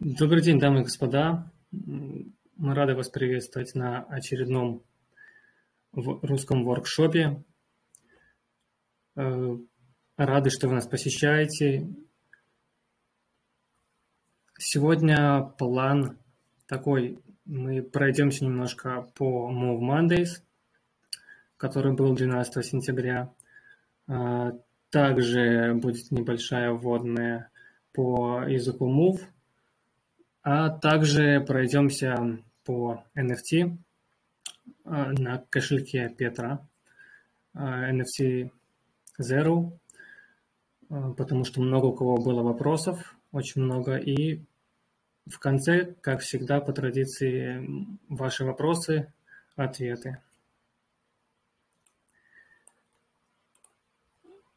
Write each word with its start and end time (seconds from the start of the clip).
Добрый 0.00 0.42
день, 0.42 0.58
дамы 0.58 0.80
и 0.80 0.82
господа. 0.82 1.52
Мы 1.70 2.34
рады 2.56 2.96
вас 2.96 3.08
приветствовать 3.10 3.76
на 3.76 4.02
очередном 4.02 4.82
русском 5.92 6.64
воркшопе. 6.64 7.44
Э, 9.14 9.56
рады, 10.16 10.50
что 10.50 10.66
вы 10.66 10.74
нас 10.74 10.88
посещаете. 10.88 11.88
Сегодня 14.58 15.54
план 15.58 16.18
такой. 16.66 17.20
Мы 17.44 17.80
пройдемся 17.80 18.44
немножко 18.44 19.08
по 19.14 19.48
Move 19.48 19.78
Mondays, 19.78 20.42
который 21.56 21.94
был 21.94 22.16
12 22.16 22.66
сентября. 22.66 23.32
Э, 24.08 24.50
также 24.90 25.72
будет 25.74 26.10
небольшая 26.10 26.72
вводная 26.72 27.52
по 27.92 28.42
языку 28.42 28.90
Move– 28.90 29.28
а 30.44 30.68
также 30.68 31.40
пройдемся 31.40 32.38
по 32.64 33.02
NFT 33.16 33.78
а, 34.84 35.12
на 35.12 35.38
кошельке 35.48 36.10
Петра, 36.10 36.60
а, 37.54 37.90
NFT 37.90 38.50
Zero, 39.18 39.72
а, 40.90 41.14
потому 41.14 41.44
что 41.44 41.62
много 41.62 41.86
у 41.86 41.94
кого 41.94 42.18
было 42.18 42.42
вопросов, 42.42 43.16
очень 43.32 43.62
много. 43.62 43.96
И 43.96 44.42
в 45.26 45.38
конце, 45.38 45.94
как 46.02 46.20
всегда, 46.20 46.60
по 46.60 46.74
традиции, 46.74 47.66
ваши 48.10 48.44
вопросы, 48.44 49.10
ответы. 49.56 50.20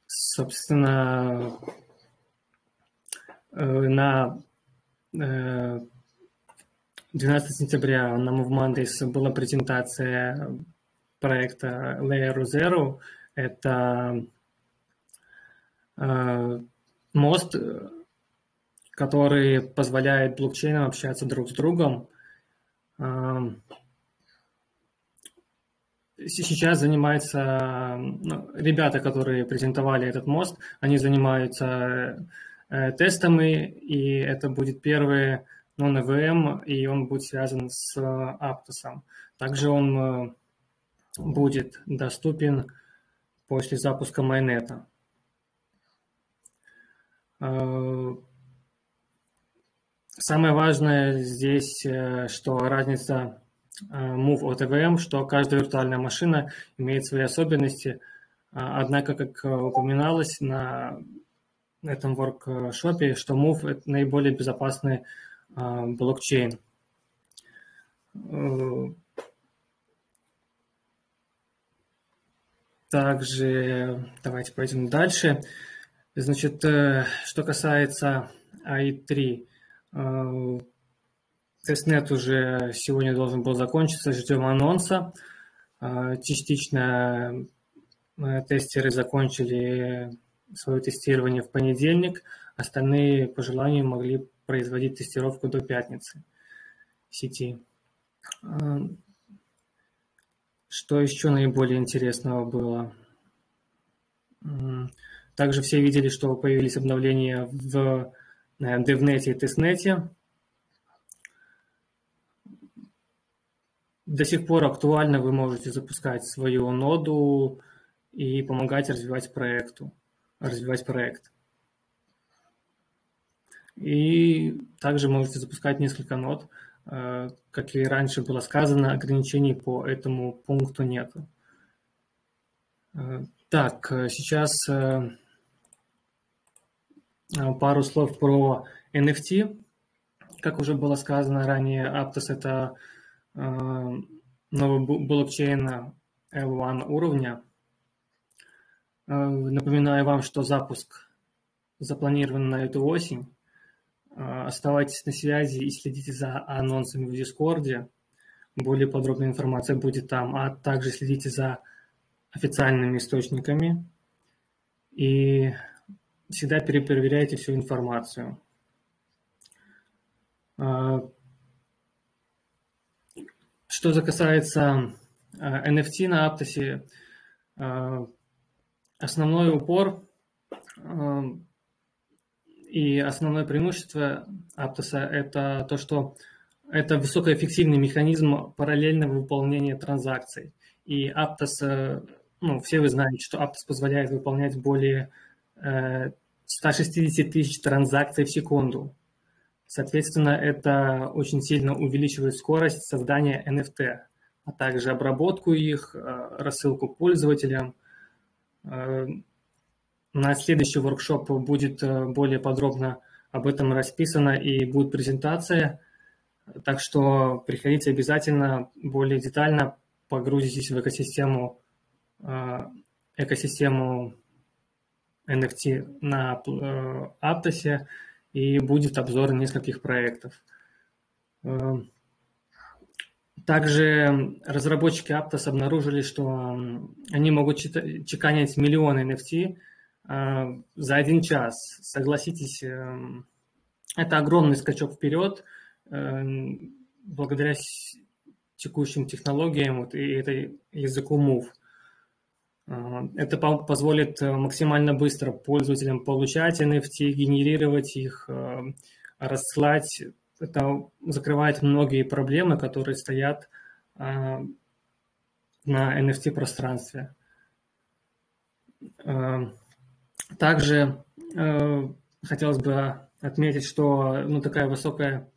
Собственно, 0.06 1.58
э, 3.52 3.64
на 3.64 4.42
12 5.18 5.90
э, 7.14 7.40
сентября 7.50 8.16
на 8.18 8.30
Move 8.30 8.50
Mondays 8.50 9.06
была 9.06 9.32
презентация 9.32 10.58
проекта 11.20 11.98
Layer 12.02 12.44
Zero. 12.44 13.00
Это 13.34 14.26
э, 15.98 16.60
мост, 17.14 17.56
который 18.92 19.62
позволяет 19.62 20.38
блокчейнам 20.38 20.86
общаться 20.86 21.26
друг 21.26 21.50
с 21.50 21.54
другом. 21.54 22.08
Э, 23.00 23.56
сейчас 26.28 26.80
занимаются 26.80 27.96
ну, 27.98 28.52
ребята, 28.54 29.00
которые 29.00 29.46
презентовали 29.46 30.08
этот 30.08 30.28
мост, 30.28 30.58
они 30.80 30.98
занимаются 30.98 32.28
тестами, 32.70 33.70
и 33.70 34.20
это 34.20 34.50
будет 34.50 34.82
первый 34.82 35.42
non-EVM, 35.80 36.66
и 36.66 36.88
он 36.88 37.08
будет 37.08 37.24
связан 37.24 37.70
с 37.70 37.98
Aptos. 37.98 39.02
Также 39.38 39.70
он 39.70 39.98
э, 39.98 40.34
будет 41.18 41.80
доступен 41.86 42.68
после 43.48 43.78
запуска 43.78 44.24
майнета. 44.24 44.88
Э, 47.40 48.16
самое 50.10 50.54
важное 50.54 51.20
здесь, 51.20 51.86
что 52.28 52.58
разница 52.58 53.42
Move 53.92 54.42
от 54.42 54.62
EVM, 54.62 54.98
что 54.98 55.26
каждая 55.28 55.60
виртуальная 55.60 56.00
машина 56.00 56.52
имеет 56.78 57.06
свои 57.06 57.22
особенности. 57.22 58.00
Однако, 58.52 59.14
как 59.14 59.44
упоминалось, 59.44 60.40
на 60.40 61.00
этом 61.88 62.16
воркшопе, 62.16 63.16
что 63.16 63.36
Move– 63.36 63.70
это 63.72 63.90
наиболее 63.90 64.36
безопасный 64.36 65.04
а, 65.56 65.86
блокчейн. 65.86 66.60
Э, 68.30 68.94
также 72.90 74.12
давайте 74.24 74.54
пойдем 74.54 74.88
дальше. 74.88 75.42
Значит, 76.16 76.64
э, 76.66 77.06
что 77.26 77.44
касается 77.44 78.32
AI3, 78.66 79.48
э, 79.94 80.60
тестнет 81.64 82.12
уже 82.12 82.72
сегодня 82.74 83.14
должен 83.14 83.44
был 83.44 83.54
закончиться, 83.54 84.14
ждем 84.14 84.46
анонса. 84.46 85.14
Частично 86.24 87.46
тестеры 88.50 88.90
закончили 88.90 90.10
свое 90.54 90.82
тестирование 90.82 91.42
в 91.42 91.52
понедельник, 91.52 92.24
остальные 92.56 93.28
по 93.28 93.42
желанию 93.42 93.86
могли 93.86 94.30
производить 94.46 94.98
тестировку 94.98 95.48
до 95.48 95.62
пятницы 95.62 96.24
сети. 97.10 97.60
А, 98.44 98.80
что 100.68 101.00
еще 101.02 101.30
наиболее 101.30 101.80
интересного 101.80 102.46
было? 102.46 102.94
Также 105.36 105.62
все 105.62 105.82
видели, 105.82 106.10
что 106.10 106.36
появились 106.36 106.78
обновления 106.78 107.46
в 107.46 108.12
DevNet 108.60 109.22
и 109.26 109.34
TestNet. 109.34 110.10
До 114.06 114.24
сих 114.24 114.48
пор 114.48 114.66
актуально 114.66 115.20
вы 115.20 115.34
можете 115.34 115.72
запускать 115.72 116.26
свою 116.26 116.72
ноду 116.72 117.60
и 118.14 118.42
помогать 118.42 118.90
развивать 118.90 119.34
проекту 119.34 119.92
развивать 120.40 120.86
проект. 120.86 121.32
И 123.76 124.60
также 124.80 125.08
можете 125.08 125.40
запускать 125.40 125.80
несколько 125.80 126.16
нод. 126.16 126.48
Э, 126.90 127.30
как 127.52 127.76
и 127.76 127.84
раньше 127.84 128.24
было 128.24 128.40
сказано, 128.40 128.92
ограничений 128.92 129.54
по 129.54 129.86
этому 129.86 130.34
пункту 130.34 130.84
нет. 130.84 131.12
Э, 132.96 133.24
так, 133.50 133.88
сейчас 134.10 134.52
э, 134.70 135.12
пару 137.60 137.84
слов 137.84 138.18
про 138.20 138.66
NFT. 138.94 139.64
Как 140.42 140.60
уже 140.60 140.76
было 140.76 140.96
сказано 140.96 141.46
ранее, 141.46 141.86
Aptos– 141.86 142.26
это 142.30 142.76
новый 143.34 144.80
блокчейн 144.86 145.94
L1 146.32 146.86
уровня– 146.86 147.42
напоминаю 149.08 150.06
вам, 150.06 150.22
что 150.22 150.44
запуск 150.44 151.10
запланирован 151.80 152.50
на 152.50 152.66
эту 152.66 152.84
осень. 152.86 153.34
Э, 154.16 154.46
оставайтесь 154.48 155.06
на 155.06 155.12
связи 155.12 155.60
и 155.60 155.70
следите 155.70 156.12
за 156.12 156.46
анонсами 156.48 157.06
в 157.06 157.14
Дискорде. 157.14 157.88
Более 158.56 158.88
подробная 158.88 159.28
информация 159.28 159.76
будет 159.76 160.10
там, 160.10 160.36
а 160.36 160.56
также 160.56 160.90
следите 160.90 161.30
за 161.30 161.60
официальными 162.32 162.98
источниками 162.98 163.88
и 164.92 165.54
всегда 166.30 166.60
перепроверяйте 166.60 167.38
всю 167.38 167.54
информацию. 167.54 168.42
Э, 170.58 171.02
что 173.68 174.02
касается 174.02 174.94
NFT 175.40 176.08
на 176.08 176.26
Аптосе, 176.26 176.84
Основной 179.00 179.56
упор 179.56 180.04
эм, 180.78 181.48
и 182.68 183.00
основное 183.00 183.46
преимущество 183.46 184.28
Аптоса– 184.56 185.00
это 185.12 185.66
то, 185.70 185.78
что 185.78 186.16
это 186.72 186.98
высокоэффективный 186.98 187.78
механизм 187.78 188.54
параллельного 188.54 189.20
выполнения 189.20 189.76
транзакций. 189.76 190.52
И 190.86 191.10
Aptos, 191.10 191.64
э, 191.64 192.02
ну, 192.42 192.60
все 192.60 192.80
вы 192.80 192.90
знаете, 192.90 193.20
что 193.20 193.38
Aptos 193.38 193.68
позволяет 193.68 194.10
выполнять 194.10 194.58
более 194.58 195.12
160 196.46 197.28
э, 197.28 197.30
тысяч 197.30 197.62
транзакций 197.62 198.26
в 198.26 198.32
секунду. 198.32 198.96
Соответственно, 199.68 200.30
это 200.30 201.12
очень 201.14 201.42
сильно 201.42 201.76
увеличивает 201.76 202.36
скорость 202.36 202.88
создания 202.88 203.44
NFT, 203.48 204.00
а 204.46 204.52
также 204.54 204.90
обработку 204.90 205.54
их, 205.54 205.96
э, 205.96 206.00
рассылку 206.40 206.90
пользователям– 206.90 207.76
на 210.14 210.36
следующий 210.36 210.80
воркшоп 210.80 211.30
будет 211.30 211.84
э, 211.84 212.06
более 212.06 212.40
подробно 212.40 213.00
об 213.32 213.46
этом 213.46 213.72
расписано 213.74 214.32
и 214.32 214.66
будет 214.66 214.92
презентация. 214.92 215.80
Так 216.64 216.80
что 216.80 217.38
приходите 217.40 217.92
обязательно 217.92 218.72
более 218.76 219.20
детально, 219.20 219.78
погрузитесь 220.10 220.72
в 220.72 220.80
экосистему, 220.80 221.62
э, 222.20 222.60
экосистему 223.18 224.16
NFT 225.30 226.00
на 226.02 226.42
Aptos, 227.22 227.86
и 228.34 228.60
будет 228.60 228.98
обзор 228.98 229.34
нескольких 229.34 229.82
проектов. 229.82 230.34
Также 233.48 234.42
разработчики 234.46 235.14
Aptos 235.14 235.48
обнаружили, 235.48 236.02
что 236.02 236.52
они 237.14 237.32
могут 237.32 237.60
чеканить 237.60 238.58
миллионы 238.58 239.10
NFT 239.10 239.56
а, 240.04 240.48
за 240.76 240.96
один 240.98 241.22
час. 241.22 241.78
Согласитесь, 241.82 242.62
эм, 242.64 243.26
Это 243.96 244.18
огромный 244.18 244.58
скачок 244.58 244.96
вперед 244.96 245.46
благодаря 247.06 247.54
текущим 248.58 249.08
технологиям 249.08 249.80
вот, 249.80 249.96
и 249.96 250.12
этой 250.12 250.60
языку 250.74 251.18
Move. 251.18 251.48
Это 253.16 253.38
позволит 253.38 254.20
максимально 254.20 254.94
быстро 254.94 255.32
пользователям 255.32 256.04
получать 256.04 256.62
NFT, 256.62 257.12
генерировать 257.14 257.96
их, 257.96 258.30
рассылать. 259.20 260.04
Это 260.40 260.90
закрывает 261.02 261.62
многие 261.62 262.04
проблемы, 262.04 262.58
которые 262.58 262.96
стоят 262.96 263.50
на 263.96 264.46
NFT-пространстве. 265.66 267.16
Также 270.38 271.04
хотелось 272.24 272.60
бы 272.60 273.08
отметить, 273.22 273.66
что 273.66 274.22
ну, 274.24 274.42
такая 274.42 274.68
высокая 274.68 275.30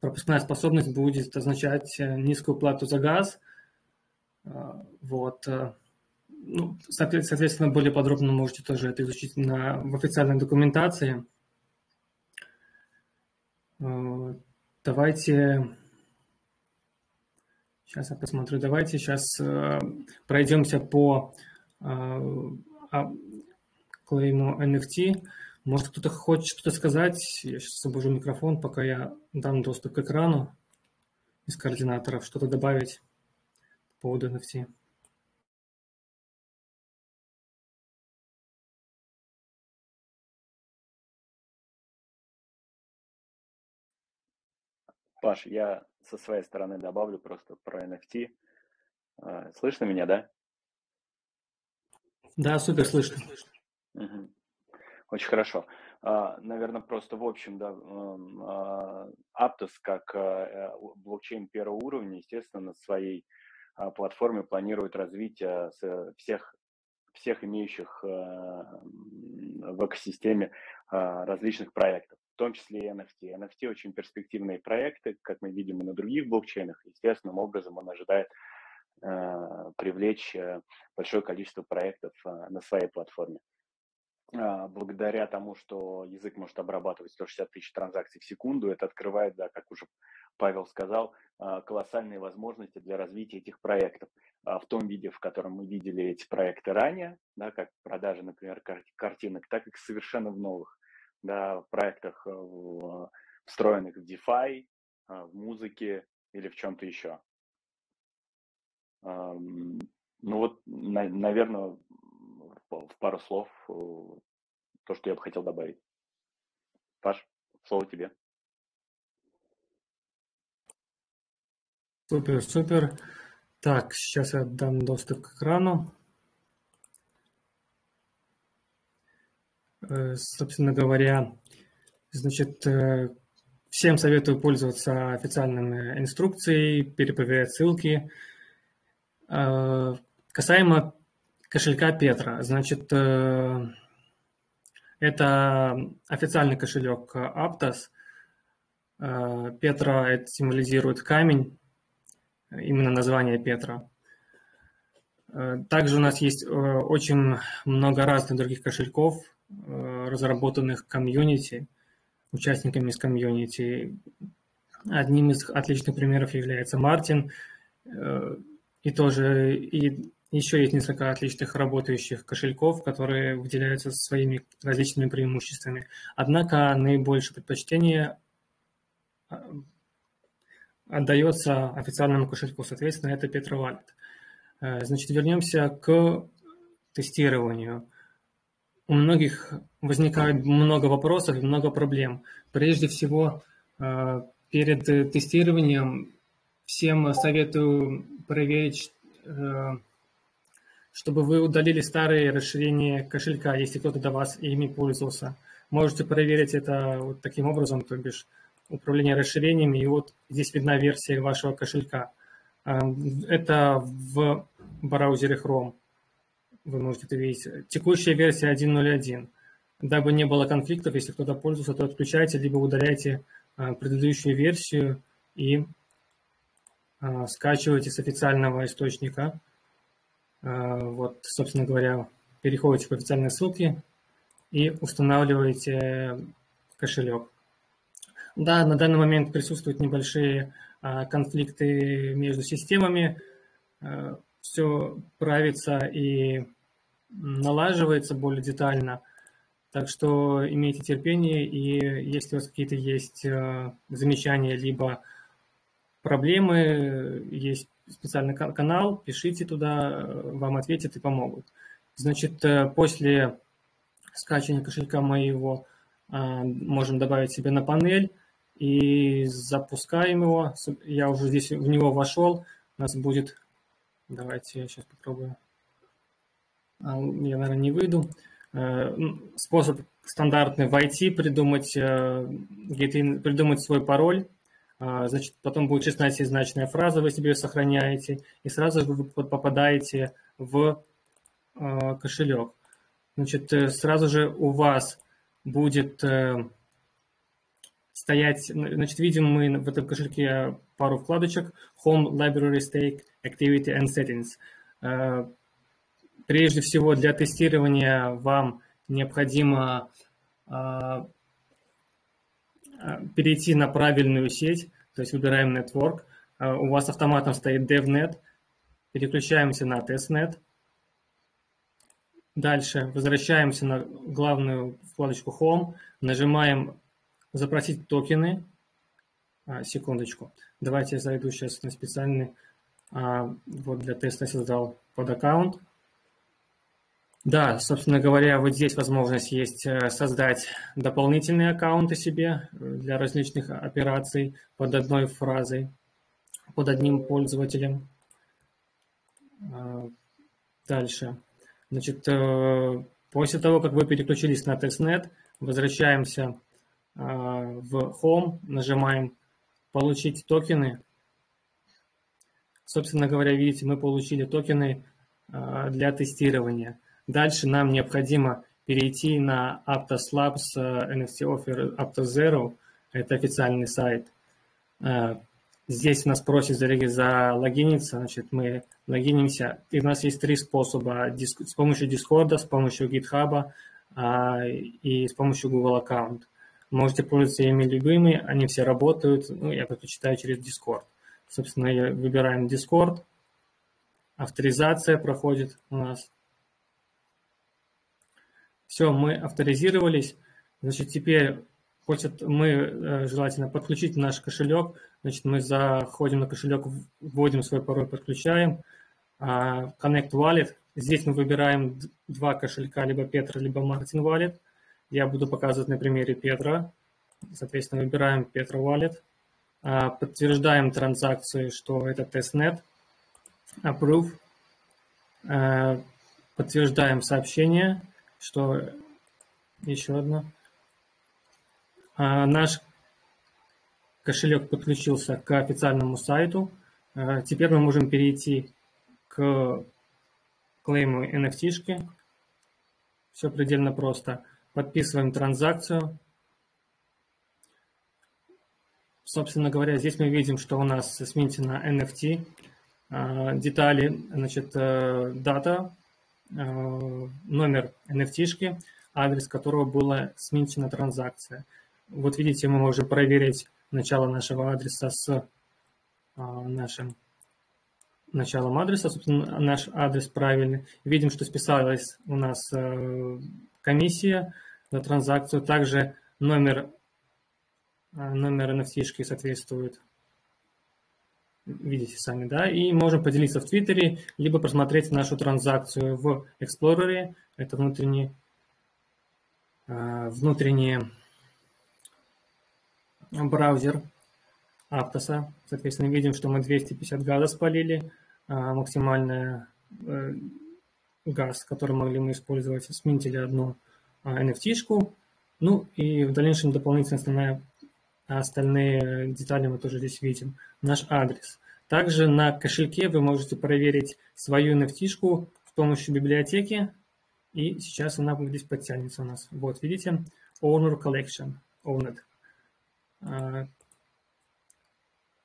пропускная 0.00 0.38
способность 0.38 0.94
будет 0.94 1.36
означать 1.36 1.98
э, 1.98 2.16
низкую 2.16 2.56
плату 2.58 2.86
за 2.86 2.98
газ. 2.98 3.38
А, 4.44 4.84
вот. 5.02 5.46
Э, 5.48 5.74
ну, 6.28 6.78
соответственно, 6.88 7.70
более 7.70 7.92
подробно 7.92 8.32
можете 8.32 8.62
тоже 8.62 8.90
это 8.90 9.02
изучить 9.02 9.36
на, 9.36 9.78
в 9.78 9.94
официальной 9.96 10.38
документации. 10.38 11.24
А, 14.88 14.90
давайте... 14.90 15.76
Сейчас 17.84 18.10
я 18.10 18.16
посмотрю. 18.16 18.58
Давайте 18.58 18.98
сейчас 18.98 19.38
э, 19.40 19.78
пройдемся 20.26 20.80
по 20.80 21.34
клейму 24.04 24.62
NFT. 24.62 25.22
Может, 25.64 25.88
кто-то 25.88 26.08
хочет 26.08 26.46
что-то 26.46 26.74
сказать? 26.74 27.18
Я 27.44 27.58
сейчас 27.58 27.76
освобожу 27.78 28.10
микрофон, 28.10 28.60
пока 28.60 28.82
я 28.82 29.14
дам 29.32 29.62
доступ 29.62 29.94
к 29.94 29.98
экрану 29.98 30.56
из 31.46 31.56
координаторов. 31.56 32.24
Что-то 32.24 32.46
добавить 32.46 33.00
по 34.00 34.08
поводу 34.08 34.28
NFT. 34.28 34.66
Паш, 45.28 45.44
я 45.44 45.84
со 46.04 46.16
своей 46.16 46.42
стороны 46.42 46.78
добавлю 46.78 47.18
просто 47.18 47.56
про 47.62 47.84
NFT. 47.84 48.28
А, 49.20 49.52
слышно 49.52 49.84
меня, 49.84 50.06
да? 50.06 50.30
Да, 52.38 52.58
супер, 52.58 52.86
слышно. 52.86 53.18
Угу. 53.92 54.30
Очень 55.10 55.28
хорошо. 55.28 55.66
А, 56.00 56.38
Наверное, 56.40 56.80
просто 56.80 57.18
в 57.18 57.24
общем, 57.24 57.58
да, 57.58 57.76
а, 57.76 59.10
Aptos 59.38 59.72
как 59.82 60.14
блокчейн 60.96 61.48
первого 61.48 61.76
уровня, 61.76 62.16
естественно, 62.16 62.62
на 62.62 62.72
своей 62.72 63.26
платформе 63.96 64.44
планирует 64.44 64.96
развитие 64.96 65.70
всех 66.16 66.54
всех 67.12 67.44
имеющих 67.44 68.02
в 68.02 69.86
экосистеме 69.86 70.52
различных 70.90 71.74
проектов, 71.74 72.17
в 72.38 72.44
том 72.44 72.52
числе 72.52 72.86
и 72.86 72.88
NFT. 72.88 73.34
NFT 73.34 73.68
очень 73.68 73.92
перспективные 73.92 74.60
проекты, 74.60 75.16
как 75.22 75.38
мы 75.40 75.50
видим 75.50 75.80
и 75.80 75.84
на 75.84 75.92
других 75.92 76.28
блокчейнах. 76.28 76.80
Естественным 76.86 77.38
образом 77.38 77.76
он 77.78 77.90
ожидает 77.90 78.28
привлечь 79.76 80.36
большое 80.96 81.22
количество 81.22 81.62
проектов 81.62 82.12
на 82.24 82.60
своей 82.60 82.88
платформе. 82.88 83.38
А, 84.34 84.68
благодаря 84.68 85.26
тому, 85.26 85.54
что 85.54 86.04
язык 86.04 86.36
может 86.36 86.58
обрабатывать 86.58 87.12
160 87.12 87.50
тысяч 87.50 87.72
транзакций 87.72 88.20
в 88.20 88.24
секунду, 88.24 88.70
это 88.70 88.86
открывает, 88.86 89.36
да, 89.36 89.48
как 89.48 89.70
уже 89.70 89.86
Павел 90.36 90.66
сказал, 90.66 91.14
а, 91.38 91.62
колоссальные 91.62 92.18
возможности 92.18 92.78
для 92.78 92.96
развития 92.96 93.38
этих 93.38 93.60
проектов 93.60 94.10
а, 94.44 94.58
в 94.58 94.66
том 94.66 94.86
виде, 94.86 95.10
в 95.10 95.18
котором 95.18 95.52
мы 95.52 95.66
видели 95.66 96.04
эти 96.04 96.28
проекты 96.28 96.72
ранее, 96.72 97.16
да, 97.36 97.50
как 97.50 97.70
продажи, 97.82 98.22
например, 98.22 98.62
картинок, 98.96 99.48
так 99.48 99.66
и 99.66 99.70
совершенно 99.74 100.30
в 100.30 100.38
новых 100.38 100.77
да, 101.22 101.62
проектах, 101.70 102.26
встроенных 103.44 103.96
в 103.96 104.04
DeFi, 104.04 104.66
в 105.08 105.34
музыке 105.34 106.06
или 106.32 106.48
в 106.48 106.54
чем-то 106.54 106.86
еще. 106.86 107.20
Ну 109.02 109.78
вот, 110.22 110.60
наверное, 110.66 111.76
в 112.70 112.96
пару 112.98 113.18
слов 113.20 113.48
э, 113.68 113.72
то, 114.84 114.94
что 114.94 115.10
я 115.10 115.14
бы 115.14 115.22
хотел 115.22 115.42
добавить. 115.42 115.80
Паш, 117.00 117.26
слово 117.64 117.86
тебе. 117.86 118.10
Супер, 122.08 122.42
супер. 122.42 122.98
Так, 123.60 123.92
сейчас 123.94 124.34
я 124.34 124.44
дам 124.44 124.80
доступ 124.80 125.22
к 125.22 125.34
экрану. 125.34 125.94
Собственно 130.16 130.72
говоря, 130.72 131.32
значит, 132.10 132.66
э, 132.66 133.10
всем 133.70 133.98
советую 133.98 134.40
пользоваться 134.40 135.12
официальными 135.12 135.98
инструкцией, 135.98 136.82
перепроверять 136.82 137.52
ссылки. 137.52 138.10
Касаемо 139.26 140.94
кошелька 141.48 141.92
Петра. 141.92 142.42
Значит, 142.42 142.92
э, 142.92 143.66
это 145.00 145.76
официальный 146.08 146.56
кошелек 146.56 147.14
Aptos. 147.14 147.90
Э, 149.00 149.52
Петра 149.60 150.10
это 150.10 150.26
символизирует 150.26 151.02
камень, 151.02 151.58
именно 152.50 152.90
название 152.90 153.38
Петра. 153.42 153.88
Э, 155.32 155.64
также 155.68 155.96
у 155.96 156.00
нас 156.00 156.20
есть 156.20 156.46
очень 156.46 157.36
много 157.64 158.04
разных 158.04 158.38
других 158.38 158.62
кошельков, 158.62 159.16
разработанных 159.50 160.86
комьюнити, 160.88 161.66
участниками 162.32 162.90
из 162.90 162.96
комьюнити. 162.96 163.98
Одним 164.88 165.30
из 165.30 165.48
отличных 165.48 165.96
примеров 165.96 166.34
является 166.34 166.78
Мартин, 166.78 167.30
и 168.82 168.90
тоже 168.90 169.56
и 169.56 170.12
еще 170.30 170.60
есть 170.60 170.74
несколько 170.74 171.10
отличных 171.10 171.54
работающих 171.54 172.26
кошельков, 172.26 172.82
которые 172.84 173.36
выделяются 173.36 173.90
своими 173.90 174.44
различными 174.62 175.08
преимуществами. 175.08 175.88
Однако 176.16 176.74
наибольшее 176.74 177.36
предпочтение 177.36 178.18
а, 179.30 179.50
отдается 180.90 181.70
официальному 181.70 182.28
кошельку, 182.28 182.62
соответственно, 182.62 183.12
это. 183.12 183.26
Э, 184.60 184.84
значит, 184.84 185.10
вернемся 185.10 185.68
к 185.68 186.28
тестированию. 186.92 187.88
У 188.88 188.94
многих 188.94 189.52
возникает 189.80 190.44
много 190.44 190.86
вопросов 190.86 191.36
и 191.36 191.46
много 191.46 191.70
проблем. 191.70 192.22
Прежде 192.52 192.88
всего, 192.88 193.42
э, 193.78 194.22
перед 194.50 194.84
тестированием 195.12 196.14
всем 196.64 197.12
советую 197.14 198.06
проверить 198.26 198.92
э, 199.24 199.76
чтобы 200.98 201.22
вы 201.22 201.40
удалили 201.40 201.80
старые 201.80 202.32
расширения 202.32 203.04
кошелька, 203.04 203.54
если 203.54 203.78
кто-то 203.78 204.00
до 204.00 204.10
вас 204.10 204.36
ими 204.40 204.66
пользовался. 204.66 205.36
Можете 205.70 206.04
проверить 206.04 206.54
это 206.54 206.98
вот 207.00 207.20
таким 207.20 207.46
образом, 207.46 207.82
то 207.82 207.96
бишь 207.96 208.26
управление 208.68 209.14
расширениями, 209.14 209.78
и 209.78 209.86
вот 209.86 210.12
здесь 210.28 210.52
видна 210.54 210.76
версия 210.76 211.20
вашего 211.20 211.52
кошелька. 211.52 212.10
Эм, 212.64 213.22
это 213.28 213.80
в 213.80 214.48
браузере 214.82 215.36
Chrome. 215.36 215.74
Вы 216.68 216.80
можете 216.80 217.06
это 217.06 217.16
видеть. 217.16 217.66
Текущая 217.68 218.12
версия 218.12 218.52
1.0.1. 218.52 219.28
Дабы 219.80 220.12
не 220.12 220.26
было 220.26 220.44
конфликтов, 220.44 220.94
если 220.94 221.12
кто-то 221.12 221.34
пользовался, 221.34 221.72
то 221.72 221.86
отключайте, 221.86 222.36
либо 222.36 222.58
удаляйте 222.58 223.24
э, 223.56 223.72
предыдущую 223.72 224.36
версию 224.36 225.02
и 225.34 225.64
э, 227.00 227.26
скачивайте 227.26 227.90
с 227.90 227.98
официального 227.98 228.66
источника 228.66 229.40
а, 230.42 230.76
вот, 230.76 231.20
собственно 231.22 231.64
говоря, 231.64 232.06
переходите 232.42 232.88
по 232.88 232.96
официальной 232.96 233.30
ссылке 233.30 233.82
и 234.50 234.70
устанавливаете 234.70 236.18
кошелек. 236.76 237.30
Да, 238.36 238.66
на 238.66 238.76
данный 238.76 238.98
момент 238.98 239.32
присутствуют 239.32 239.80
небольшие 239.80 240.52
а, 240.82 241.06
конфликты 241.06 242.14
между 242.14 242.42
системами. 242.42 243.18
А, 243.80 244.20
Все 244.40 244.98
правится 245.18 245.78
и 245.78 246.46
налаживается 247.10 248.14
более 248.14 248.42
детально. 248.42 249.00
Так 249.70 249.88
что 249.88 250.48
имейте 250.48 250.80
терпение, 250.80 251.46
и 251.46 252.08
если 252.10 252.36
у 252.36 252.38
вас 252.38 252.48
какие-то 252.48 252.74
есть 252.74 253.24
замечания, 253.88 254.56
либо 254.56 255.02
проблемы, 256.02 257.26
есть 257.30 257.68
специальный 257.88 258.34
канал, 258.34 258.96
пишите 258.96 259.44
туда, 259.44 260.06
вам 260.06 260.56
ответят 260.56 260.96
и 260.96 261.00
помогут. 261.00 261.46
Значит, 261.96 262.44
э, 262.44 262.70
после 262.70 263.38
скачивания 264.14 264.64
кошелька 264.64 265.00
моего 265.00 265.66
можем 266.08 266.98
добавить 266.98 267.32
себе 267.32 267.50
на 267.50 267.62
панель 267.62 268.10
и 268.54 269.24
запускаем 269.26 270.22
его. 270.22 270.54
Я 270.84 271.10
уже 271.10 271.28
здесь 271.28 271.50
в 271.50 271.68
него 271.68 271.92
вошел. 271.92 272.46
У 272.78 272.82
нас 272.82 272.96
будет... 272.96 273.36
Давайте 274.08 274.60
я 274.60 274.68
сейчас 274.68 274.86
попробую. 274.86 275.36
Я, 276.80 277.36
наверное, 277.36 277.56
не 277.56 277.70
выйду. 277.70 278.08
Э, 278.52 278.96
способ 279.36 279.80
стандартный 280.02 280.68
войти, 280.68 281.10
придумать, 281.10 281.76
э, 281.76 282.26
придумать 283.22 283.62
свой 283.62 283.84
пароль. 283.84 284.26
А, 284.80 285.08
значит, 285.08 285.34
потом 285.42 285.66
будет 285.68 285.86
16-значная 285.86 286.66
фраза, 286.66 287.02
вы 287.02 287.10
себе 287.10 287.34
сохраняете, 287.34 288.20
и 288.44 288.48
сразу 288.48 288.84
вы 288.84 289.04
попадаете 289.04 290.12
в 290.38 290.84
э, 291.56 291.96
кошелек. 292.00 292.52
Значит, 293.16 293.50
сразу 293.74 294.08
же 294.08 294.28
у 294.28 294.52
вас 294.52 295.00
будет 295.44 296.04
стоять, 297.92 298.46
значит, 298.46 299.00
видим 299.00 299.24
мы 299.24 299.58
в 299.58 299.68
этом 299.68 299.88
кошельке 299.88 300.56
пару 300.76 300.98
вкладочек 300.98 301.52
Home, 301.84 302.12
Library, 302.12 302.60
Stake, 302.60 303.00
Activity 303.24 303.76
and 303.76 303.86
Settings. 303.88 304.38
Прежде 306.28 306.60
всего 306.60 306.94
для 306.94 307.14
тестирования 307.14 308.10
вам 308.10 308.60
необходимо 308.86 309.90
а, 310.46 311.08
а, 312.78 313.00
перейти 313.16 313.54
на 313.54 313.66
правильную 313.66 314.28
сеть, 314.28 314.68
то 314.94 315.00
есть 315.00 315.14
выбираем 315.14 315.56
Network. 315.56 316.02
А, 316.36 316.54
у 316.54 316.68
вас 316.68 316.90
автоматом 316.90 317.32
стоит 317.32 317.70
DevNet, 317.70 318.18
переключаемся 318.92 319.64
на 319.64 319.78
TestNet. 319.78 320.36
Дальше 322.34 322.92
возвращаемся 322.94 323.64
на 323.64 323.78
главную 323.78 324.78
вкладочку 324.92 325.34
Home, 325.40 325.76
нажимаем 326.02 326.78
«Запросить 327.32 327.88
токены». 327.88 328.44
Секундочку. 329.62 330.30
Давайте 330.60 330.96
я 330.96 331.00
зайду 331.00 331.30
сейчас 331.30 331.62
на 331.62 331.70
специальный, 331.70 332.34
вот 332.90 333.78
для 333.78 333.94
теста 333.94 334.26
создал 334.26 334.78
под 334.94 335.08
аккаунт. 335.08 335.58
Да, 337.30 337.58
собственно 337.58 338.00
говоря, 338.00 338.40
вот 338.40 338.54
здесь 338.54 338.74
возможность 338.74 339.32
есть 339.32 339.66
э, 339.66 339.90
создать 339.90 340.48
дополнительные 340.76 341.50
аккаунты 341.50 341.94
себе 341.94 342.48
э, 342.52 342.56
для 342.58 342.96
различных 342.96 343.50
операций 343.50 344.34
под 344.56 344.74
одной 344.74 345.04
фразой, 345.04 345.68
под 346.54 346.70
одним 346.70 347.04
пользователем. 347.04 347.86
А, 349.52 349.90
дальше. 350.66 351.18
Значит, 351.70 352.08
э, 352.08 352.82
после 353.10 353.38
того, 353.38 353.60
как 353.60 353.74
вы 353.74 353.84
переключились 353.84 354.46
на 354.46 354.56
testnet, 354.56 355.10
возвращаемся 355.38 356.40
а, 356.96 357.42
в 357.42 357.94
Home, 358.02 358.38
нажимаем 358.42 359.12
«Получить 359.72 360.24
токены». 360.26 360.80
Собственно 362.64 363.06
говоря, 363.06 363.32
видите, 363.32 363.66
мы 363.66 363.76
получили 363.76 364.24
токены 364.24 364.86
а, 365.30 365.68
для 365.68 365.92
тестирования. 365.92 366.80
Дальше 367.08 367.48
нам 367.48 367.72
необходимо 367.72 368.44
перейти 368.66 369.18
на 369.18 369.62
Aptos 369.66 370.12
Labs 370.14 370.54
NFT 370.54 371.22
Offer 371.22 371.74
Aptos 371.76 372.04
Zero. 372.14 372.54
Это 372.92 373.14
официальный 373.14 373.66
сайт. 373.66 374.06
Э, 374.80 375.16
здесь 375.66 376.04
нас 376.04 376.20
просит 376.20 376.58
залогиниться, 376.58 377.96
значит, 377.96 378.26
мы 378.30 378.62
логинимся. 378.86 379.62
И 379.70 379.80
у 379.80 379.84
нас 379.84 380.04
есть 380.04 380.20
три 380.20 380.36
способа. 380.36 381.10
С 381.16 381.54
помощью 381.54 381.88
Discord, 381.88 382.36
с 382.36 382.44
помощью 382.44 382.90
GitHub 382.90 383.52
а, 383.96 384.44
и 384.46 385.08
с 385.08 385.14
помощью 385.14 385.48
Google 385.48 385.76
аккаунт. 385.76 386.28
Можете 386.70 387.04
пользоваться 387.04 387.44
ими 387.44 387.64
любыми, 387.64 388.22
они 388.26 388.46
все 388.46 388.64
работают. 388.64 389.30
Ну, 389.30 389.50
я 389.50 389.64
предпочитаю 389.64 390.18
через 390.18 390.40
Discord. 390.40 390.82
Собственно, 391.26 391.70
выбираем 391.94 392.48
Discord. 392.48 392.98
Авторизация 394.18 394.98
проходит 394.98 395.58
у 395.70 395.76
нас. 395.76 396.10
Все, 398.68 398.92
мы 398.92 399.14
авторизировались. 399.14 400.14
Значит, 400.60 400.88
теперь 400.88 401.38
хочет 401.86 402.20
мы 402.20 402.48
э, 402.48 403.06
желательно 403.08 403.48
подключить 403.48 403.96
наш 403.96 404.20
кошелек. 404.20 404.76
Значит, 405.02 405.24
мы 405.24 405.40
заходим 405.40 406.20
на 406.20 406.26
кошелек, 406.26 406.66
вводим 407.00 407.42
свой 407.42 407.62
пароль, 407.62 407.86
подключаем. 407.86 408.60
А, 409.18 409.72
Connect 409.80 410.10
Wallet. 410.10 410.54
Здесь 410.76 411.06
мы 411.06 411.14
выбираем 411.14 411.80
два 412.08 412.34
кошелька, 412.34 412.84
либо 412.84 413.04
Petra, 413.04 413.38
либо 413.38 413.62
Martin 413.62 414.02
Wallet. 414.02 414.36
Я 414.90 415.06
буду 415.06 415.26
показывать 415.26 415.68
на 415.68 415.78
примере 415.78 416.14
Петра. 416.14 416.70
Соответственно, 417.32 417.82
выбираем 417.82 418.28
Petra 418.32 418.56
Wallet. 418.56 418.96
А, 419.62 419.88
подтверждаем 419.88 420.72
транзакцию, 420.72 421.52
что 421.52 421.88
это 421.88 422.04
тестнет. 422.04 422.62
Approve. 423.62 424.10
А, 425.26 425.80
подтверждаем 426.36 427.00
сообщение 427.00 427.80
что 428.18 428.60
еще 429.62 429.98
одно. 429.98 430.24
А, 431.96 432.26
наш 432.26 432.60
кошелек 434.02 434.50
подключился 434.50 435.16
к 435.16 435.30
официальному 435.38 435.96
сайту. 435.96 436.52
А, 436.94 437.22
теперь 437.22 437.50
мы 437.50 437.60
можем 437.60 437.88
перейти 437.88 438.52
к 439.08 439.64
клейму 440.62 441.04
NFT. 441.04 441.48
-шки. 441.48 441.88
Все 443.12 443.30
предельно 443.30 443.72
просто. 443.72 444.24
Подписываем 444.52 445.12
транзакцию. 445.12 445.98
Собственно 449.04 449.50
говоря, 449.50 449.78
здесь 449.78 449.98
мы 449.98 450.08
видим, 450.08 450.36
что 450.36 450.58
у 450.58 450.64
нас 450.64 450.96
сменена 450.96 451.62
NFT. 451.66 452.26
А, 452.90 453.34
детали, 453.34 453.88
значит, 454.10 454.54
э, 454.54 455.12
дата 455.14 455.76
номер 456.30 457.72
NFT, 457.88 458.58
адрес 458.94 459.28
которого 459.28 459.64
была 459.64 460.12
сменена 460.16 460.68
транзакция. 460.68 461.46
Вот 461.88 462.18
видите, 462.18 462.48
мы 462.48 462.58
можем 462.58 462.88
проверить 462.88 463.46
начало 463.70 464.08
нашего 464.08 464.52
адреса 464.52 464.90
с 464.90 465.08
э, 465.08 465.22
нашим 466.16 466.96
началом 468.12 468.58
адреса, 468.58 468.90
собственно, 468.90 469.38
наш 469.38 469.68
адрес 469.72 470.08
правильный. 470.08 470.66
Видим, 470.84 471.10
что 471.10 471.24
списалась 471.24 471.98
у 472.06 472.16
нас 472.16 472.52
э, 472.52 473.18
комиссия 473.62 474.34
за 474.70 474.80
транзакцию. 474.80 475.42
Также 475.42 475.96
номер, 476.18 476.70
номер 477.92 478.60
NFT 478.60 479.04
соответствует 479.04 479.80
видите 481.48 481.96
сами, 481.96 482.26
да, 482.26 482.48
и 482.48 482.72
можем 482.72 483.02
поделиться 483.02 483.40
в 483.40 483.44
Твиттере, 483.44 483.98
либо 484.18 484.38
просмотреть 484.38 484.90
нашу 484.90 485.16
транзакцию 485.16 485.96
в 485.96 486.26
Explorer, 486.40 487.14
это 487.36 487.56
внутренний, 487.56 488.10
а, 489.66 490.10
внутренний 490.10 490.78
браузер 493.10 493.82
Аптоса. 494.68 495.32
Соответственно, 495.46 495.88
видим, 495.88 496.12
что 496.12 496.28
мы 496.28 496.42
250 496.42 497.02
газа 497.02 497.26
спалили, 497.26 497.90
а, 498.26 498.54
максимальная 498.54 499.48
э, 499.86 500.14
газ, 501.06 501.44
который 501.44 501.74
могли 501.74 501.98
мы 501.98 502.12
использовать, 502.12 502.64
сменили 502.64 503.16
одну 503.16 503.56
NFT-шку, 504.04 504.94
ну 505.40 505.68
и 505.74 506.04
в 506.04 506.12
дальнейшем 506.12 506.52
дополнительно 506.52 506.96
основная 506.96 507.42
а 508.08 508.18
остальные 508.18 509.12
детали 509.12 509.46
мы 509.46 509.58
тоже 509.58 509.78
здесь 509.78 510.02
видим. 510.02 510.36
Наш 510.62 510.86
адрес. 510.88 511.38
Также 511.68 512.08
на 512.08 512.32
кошельке 512.32 512.88
вы 512.88 513.02
можете 513.02 513.36
проверить 513.36 513.98
свою 514.14 514.58
nft 514.58 515.28
с 515.44 515.52
помощью 515.54 515.94
библиотеки. 515.94 516.72
И 517.34 517.60
сейчас 517.60 517.98
она 517.98 518.16
здесь 518.18 518.44
подтянется 518.44 519.02
у 519.02 519.04
нас. 519.04 519.28
Вот, 519.30 519.62
видите? 519.62 520.02
Owner 520.42 520.80
Collection. 520.80 521.34
Owned. 521.64 521.98
А, 523.02 523.46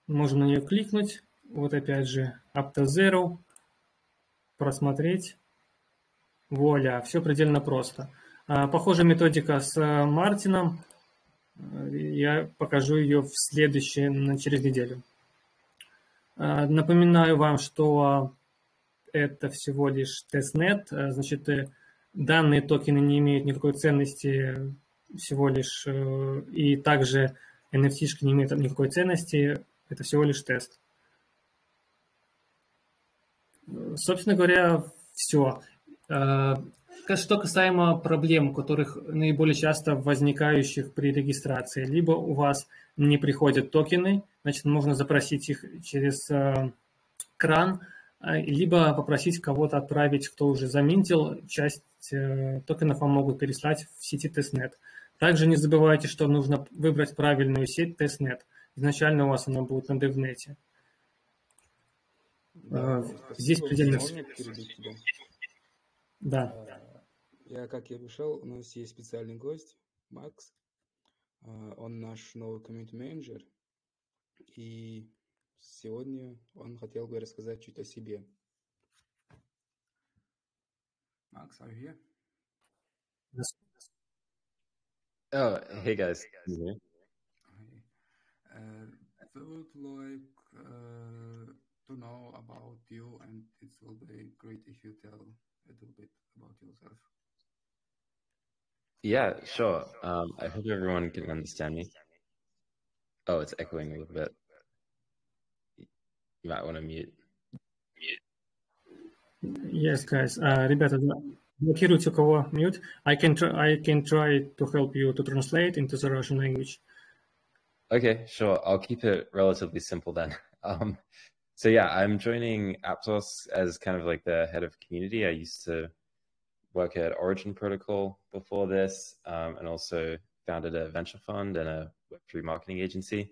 можем 0.08 0.40
на 0.40 0.44
нее 0.44 0.62
кликнуть. 0.62 1.24
Вот 1.50 1.74
опять 1.74 2.10
же 2.10 2.38
Up 2.54 2.74
to 2.74 2.84
Zero. 2.84 3.38
Просмотреть. 4.58 5.38
Вуаля, 6.50 7.02
все 7.02 7.22
предельно 7.22 7.62
просто. 7.62 8.12
А, 8.46 8.68
похожая 8.68 9.06
методика 9.06 9.60
с 9.60 9.80
Martian 9.80 10.52
ом. 10.52 10.84
Я 11.56 12.50
покажу 12.58 12.98
ее 12.98 13.22
в 13.22 13.32
следующее, 13.34 14.38
через 14.38 14.64
неделю. 14.64 15.04
А, 16.36 16.66
напоминаю 16.66 17.38
вам, 17.38 17.58
что 17.58 18.34
это 19.12 19.50
всего 19.50 19.90
лишь 19.90 20.24
testnet, 20.24 20.92
а, 20.92 21.12
значит, 21.12 21.48
э, 21.48 21.70
данные 22.14 22.62
токены 22.62 23.00
не 23.00 23.20
имеют 23.20 23.46
никакой 23.46 23.74
ценности, 23.74 24.76
всего 25.16 25.48
лишь, 25.48 25.86
э, 25.86 26.42
и 26.52 26.76
также 26.78 27.36
NFT 27.72 28.08
не 28.22 28.32
имеют 28.32 28.52
никакой 28.54 28.90
ценности, 28.90 29.64
это 29.90 30.04
всего 30.04 30.24
лишь 30.24 30.42
тест. 30.42 30.80
Собственно 33.96 34.36
говоря, 34.36 34.84
все. 35.14 35.62
А, 37.08 37.16
Что 37.16 37.38
касаемо 37.38 37.98
проблем, 37.98 38.54
которых 38.54 38.98
наиболее 39.08 39.56
часто 39.56 39.96
возникающих 39.96 40.94
при 40.94 41.12
регистрации, 41.12 41.86
либо 41.86 42.12
у 42.12 42.34
вас 42.34 42.68
не 42.98 43.18
приходят 43.18 43.72
токены, 43.72 44.24
значит, 44.44 44.66
можно 44.66 44.96
запросить 44.96 45.50
их 45.50 45.66
через 45.84 46.30
э, 46.30 46.72
кран, 47.38 47.82
э, 48.22 48.42
либо 48.42 48.94
попросить 48.94 49.42
кого-то 49.42 49.78
отправить, 49.78 50.30
кто 50.30 50.48
уже 50.48 50.68
за 50.68 50.85
mint 50.85 51.20
ил, 51.20 51.46
часть 51.48 52.14
э, 52.14 52.62
токенов 52.62 53.00
вам 53.00 53.12
могут 53.12 53.40
переслать 53.40 53.88
в 53.98 54.06
сети 54.06 54.30
testnet. 54.30 54.80
Также 55.20 55.48
не 55.48 55.56
забывайте, 55.56 56.08
что 56.08 56.28
нужно 56.28 56.66
выбрать 56.72 57.16
правильную 57.16 57.68
сеть 57.68 57.98
testnet. 57.98 58.46
Изначально 58.76 59.26
у 59.26 59.30
вас 59.30 59.48
она 59.48 59.62
будет 59.62 59.90
на 59.90 59.94
DevNet. 59.94 60.56
Да, 62.54 63.04
Здесь 63.38 63.60
предельно... 63.60 64.00
Да. 66.20 66.83
Я, 67.46 67.68
как 67.68 67.90
я 67.90 68.00
пришел, 68.00 68.38
у 68.38 68.46
нас 68.46 68.76
есть 68.76 68.94
специальный 68.94 69.36
гость, 69.36 69.78
Макс. 70.10 70.54
А, 71.42 71.74
он 71.78 72.00
наш 72.00 72.36
новый 72.36 72.62
community-менеджер. 72.62 73.46
И 74.56 75.12
сегодня 75.60 76.40
он 76.54 76.78
хотел 76.78 77.08
бы 77.08 77.20
рассказать 77.20 77.62
чуть 77.62 77.80
о 77.80 77.84
себе. 77.84 78.26
Макс, 81.32 81.60
are 81.60 81.70
you 81.70 81.80
here? 81.80 81.98
Oh, 85.34 85.60
hey 85.84 85.96
guys. 85.96 86.24
Yeah. 86.46 86.74
Uh, 88.54 88.86
I 89.20 89.26
would 89.34 89.74
like 89.74 90.22
uh, 90.56 91.52
to 91.88 91.98
know 91.98 92.32
about 92.36 92.78
you, 92.90 93.20
and 93.24 93.44
it 93.60 93.72
will 93.82 93.96
be 93.96 94.32
great 94.38 94.62
if 94.68 94.84
you 94.84 94.94
tell 95.02 95.20
a 95.20 95.72
little 95.72 95.90
bit 95.98 96.12
about 96.38 96.56
yourself. 96.62 97.00
Yeah, 99.03 99.35
sure. 99.45 99.85
Um, 100.03 100.33
I 100.39 100.49
hope 100.49 100.65
everyone 100.71 101.11
can 101.11 101.31
understand 101.31 101.75
me. 101.77 101.91
Oh, 103.27 103.41
it's 103.41 103.55
echoing 103.59 103.95
a 103.95 103.99
little 103.99 104.15
bit. 104.15 104.35
You 106.43 106.51
might 106.51 106.65
want 106.65 106.77
to 106.77 106.83
mute. 106.83 107.13
Yes, 109.71 110.05
guys. 110.05 110.39
Uh, 110.39 110.67
ребята, 110.69 110.99
блокируйте 111.61 112.11
у 112.11 112.13
кого 112.13 112.49
mute. 112.53 112.81
I 113.05 113.17
can 113.17 113.35
try. 113.35 113.51
I 113.51 113.77
can 113.77 114.05
try 114.05 114.41
to 114.57 114.67
help 114.67 114.97
you 114.97 115.13
to 115.13 115.23
translate 115.23 115.77
into 115.77 115.97
the 115.97 116.11
Russian 116.11 116.39
language. 116.39 116.81
Okay, 117.91 118.25
sure. 118.27 118.61
I'll 118.67 118.79
keep 118.79 119.05
it 119.05 119.29
relatively 119.33 119.81
simple 119.81 120.13
then. 120.13 120.35
Um, 120.65 120.99
so 121.55 121.69
yeah, 121.69 121.89
I'm 121.89 122.19
joining 122.19 122.77
Aptos 122.85 123.49
as 123.55 123.79
kind 123.79 123.97
of 123.97 124.05
like 124.05 124.25
the 124.25 124.49
head 124.53 124.65
of 124.65 124.75
community. 124.81 125.25
I 125.25 125.31
used 125.31 125.65
to 125.67 125.89
work 126.75 126.97
at 126.97 127.13
Origin 127.19 127.55
Protocol 127.55 128.19
before 128.33 128.67
this, 128.67 129.17
um, 129.27 129.57
and 129.59 129.67
also 129.67 130.17
founded 130.47 130.75
a 130.75 130.89
venture 130.89 131.19
fund 131.19 131.57
and 131.57 131.69
a 131.69 131.93
Web3 132.13 132.43
marketing 132.43 132.79
agency. 132.79 133.31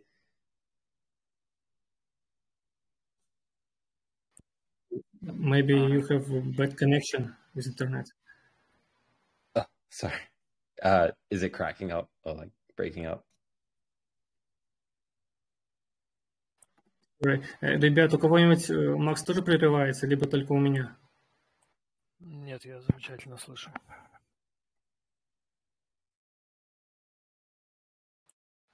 Maybe 5.23 5.75
you 5.75 6.07
have 6.07 6.31
a 6.31 6.41
bad 6.41 6.76
connection 6.76 7.35
with 7.55 7.67
internet. 7.67 8.07
Oh, 9.57 9.65
sorry. 9.91 10.15
Uh, 10.83 11.09
is 11.31 11.43
it 11.43 11.50
cracking 11.50 11.91
up 11.91 12.09
or 12.23 12.35
like 12.35 12.50
breaking 12.76 13.07
up? 13.07 13.25
Ребят, 17.62 18.12
у 18.12 18.19
кого-нибудь 18.19 18.69
Макс 18.99 19.23
тоже 19.25 19.43
прерывается, 19.43 20.07
либо 20.07 20.26
только 20.26 20.53
у 20.53 20.59
меня? 20.59 20.97
Нет, 22.21 22.65
я 22.65 22.81
замечательно 22.81 23.37
слышу. 23.37 23.71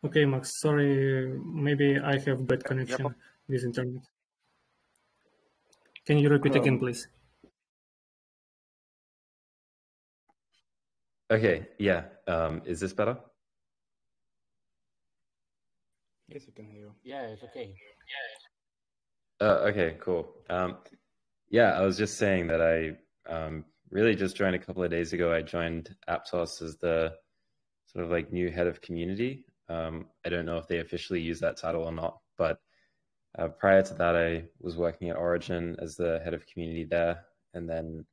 Okay, 0.04 0.24
Max, 0.24 0.58
sorry, 0.60 1.38
maybe 1.44 1.96
I 1.98 2.18
have 2.18 2.44
bad 2.46 2.64
connection 2.64 3.14
with 3.46 3.62
internet. 3.64 4.02
Can 6.04 6.18
you 6.18 6.28
repeat 6.28 6.56
again, 6.56 6.78
please? 6.78 7.08
Okay, 11.30 11.68
yeah. 11.78 12.04
Um, 12.26 12.62
is 12.64 12.80
this 12.80 12.92
better? 12.92 13.16
Yes, 16.28 16.46
you 16.46 16.52
can 16.52 16.66
hear. 16.66 16.90
Yeah, 17.04 17.28
it's 17.28 17.42
okay. 17.44 17.74
Yeah. 19.40 19.46
Uh, 19.46 19.68
okay, 19.70 19.96
cool. 20.00 20.34
Um, 20.50 20.78
yeah, 21.48 21.78
I 21.78 21.82
was 21.82 21.96
just 21.96 22.18
saying 22.18 22.48
that 22.48 22.60
I 22.60 22.96
um, 23.29 23.65
really 23.91 24.15
just 24.15 24.35
joined 24.35 24.55
a 24.55 24.59
couple 24.59 24.83
of 24.83 24.91
days 24.91 25.13
ago. 25.13 25.33
I 25.33 25.41
joined 25.41 25.95
Aptos 26.09 26.61
as 26.61 26.77
the 26.77 27.13
sort 27.85 28.05
of 28.05 28.11
like 28.11 28.31
new 28.31 28.51
head 28.51 28.67
of 28.67 28.81
community. 28.81 29.45
Um, 29.69 30.05
I 30.25 30.29
don't 30.29 30.45
know 30.45 30.57
if 30.57 30.67
they 30.67 30.79
officially 30.79 31.21
use 31.21 31.39
that 31.39 31.57
title 31.57 31.83
or 31.83 31.91
not, 31.91 32.19
but 32.37 32.59
uh, 33.37 33.47
prior 33.49 33.81
to 33.83 33.93
that, 33.95 34.15
I 34.15 34.43
was 34.59 34.77
working 34.77 35.09
at 35.09 35.17
Origin 35.17 35.75
as 35.81 35.95
the 35.95 36.19
head 36.23 36.33
of 36.33 36.47
community 36.47 36.85
there. 36.85 37.23
And 37.53 37.69
then, 37.69 38.05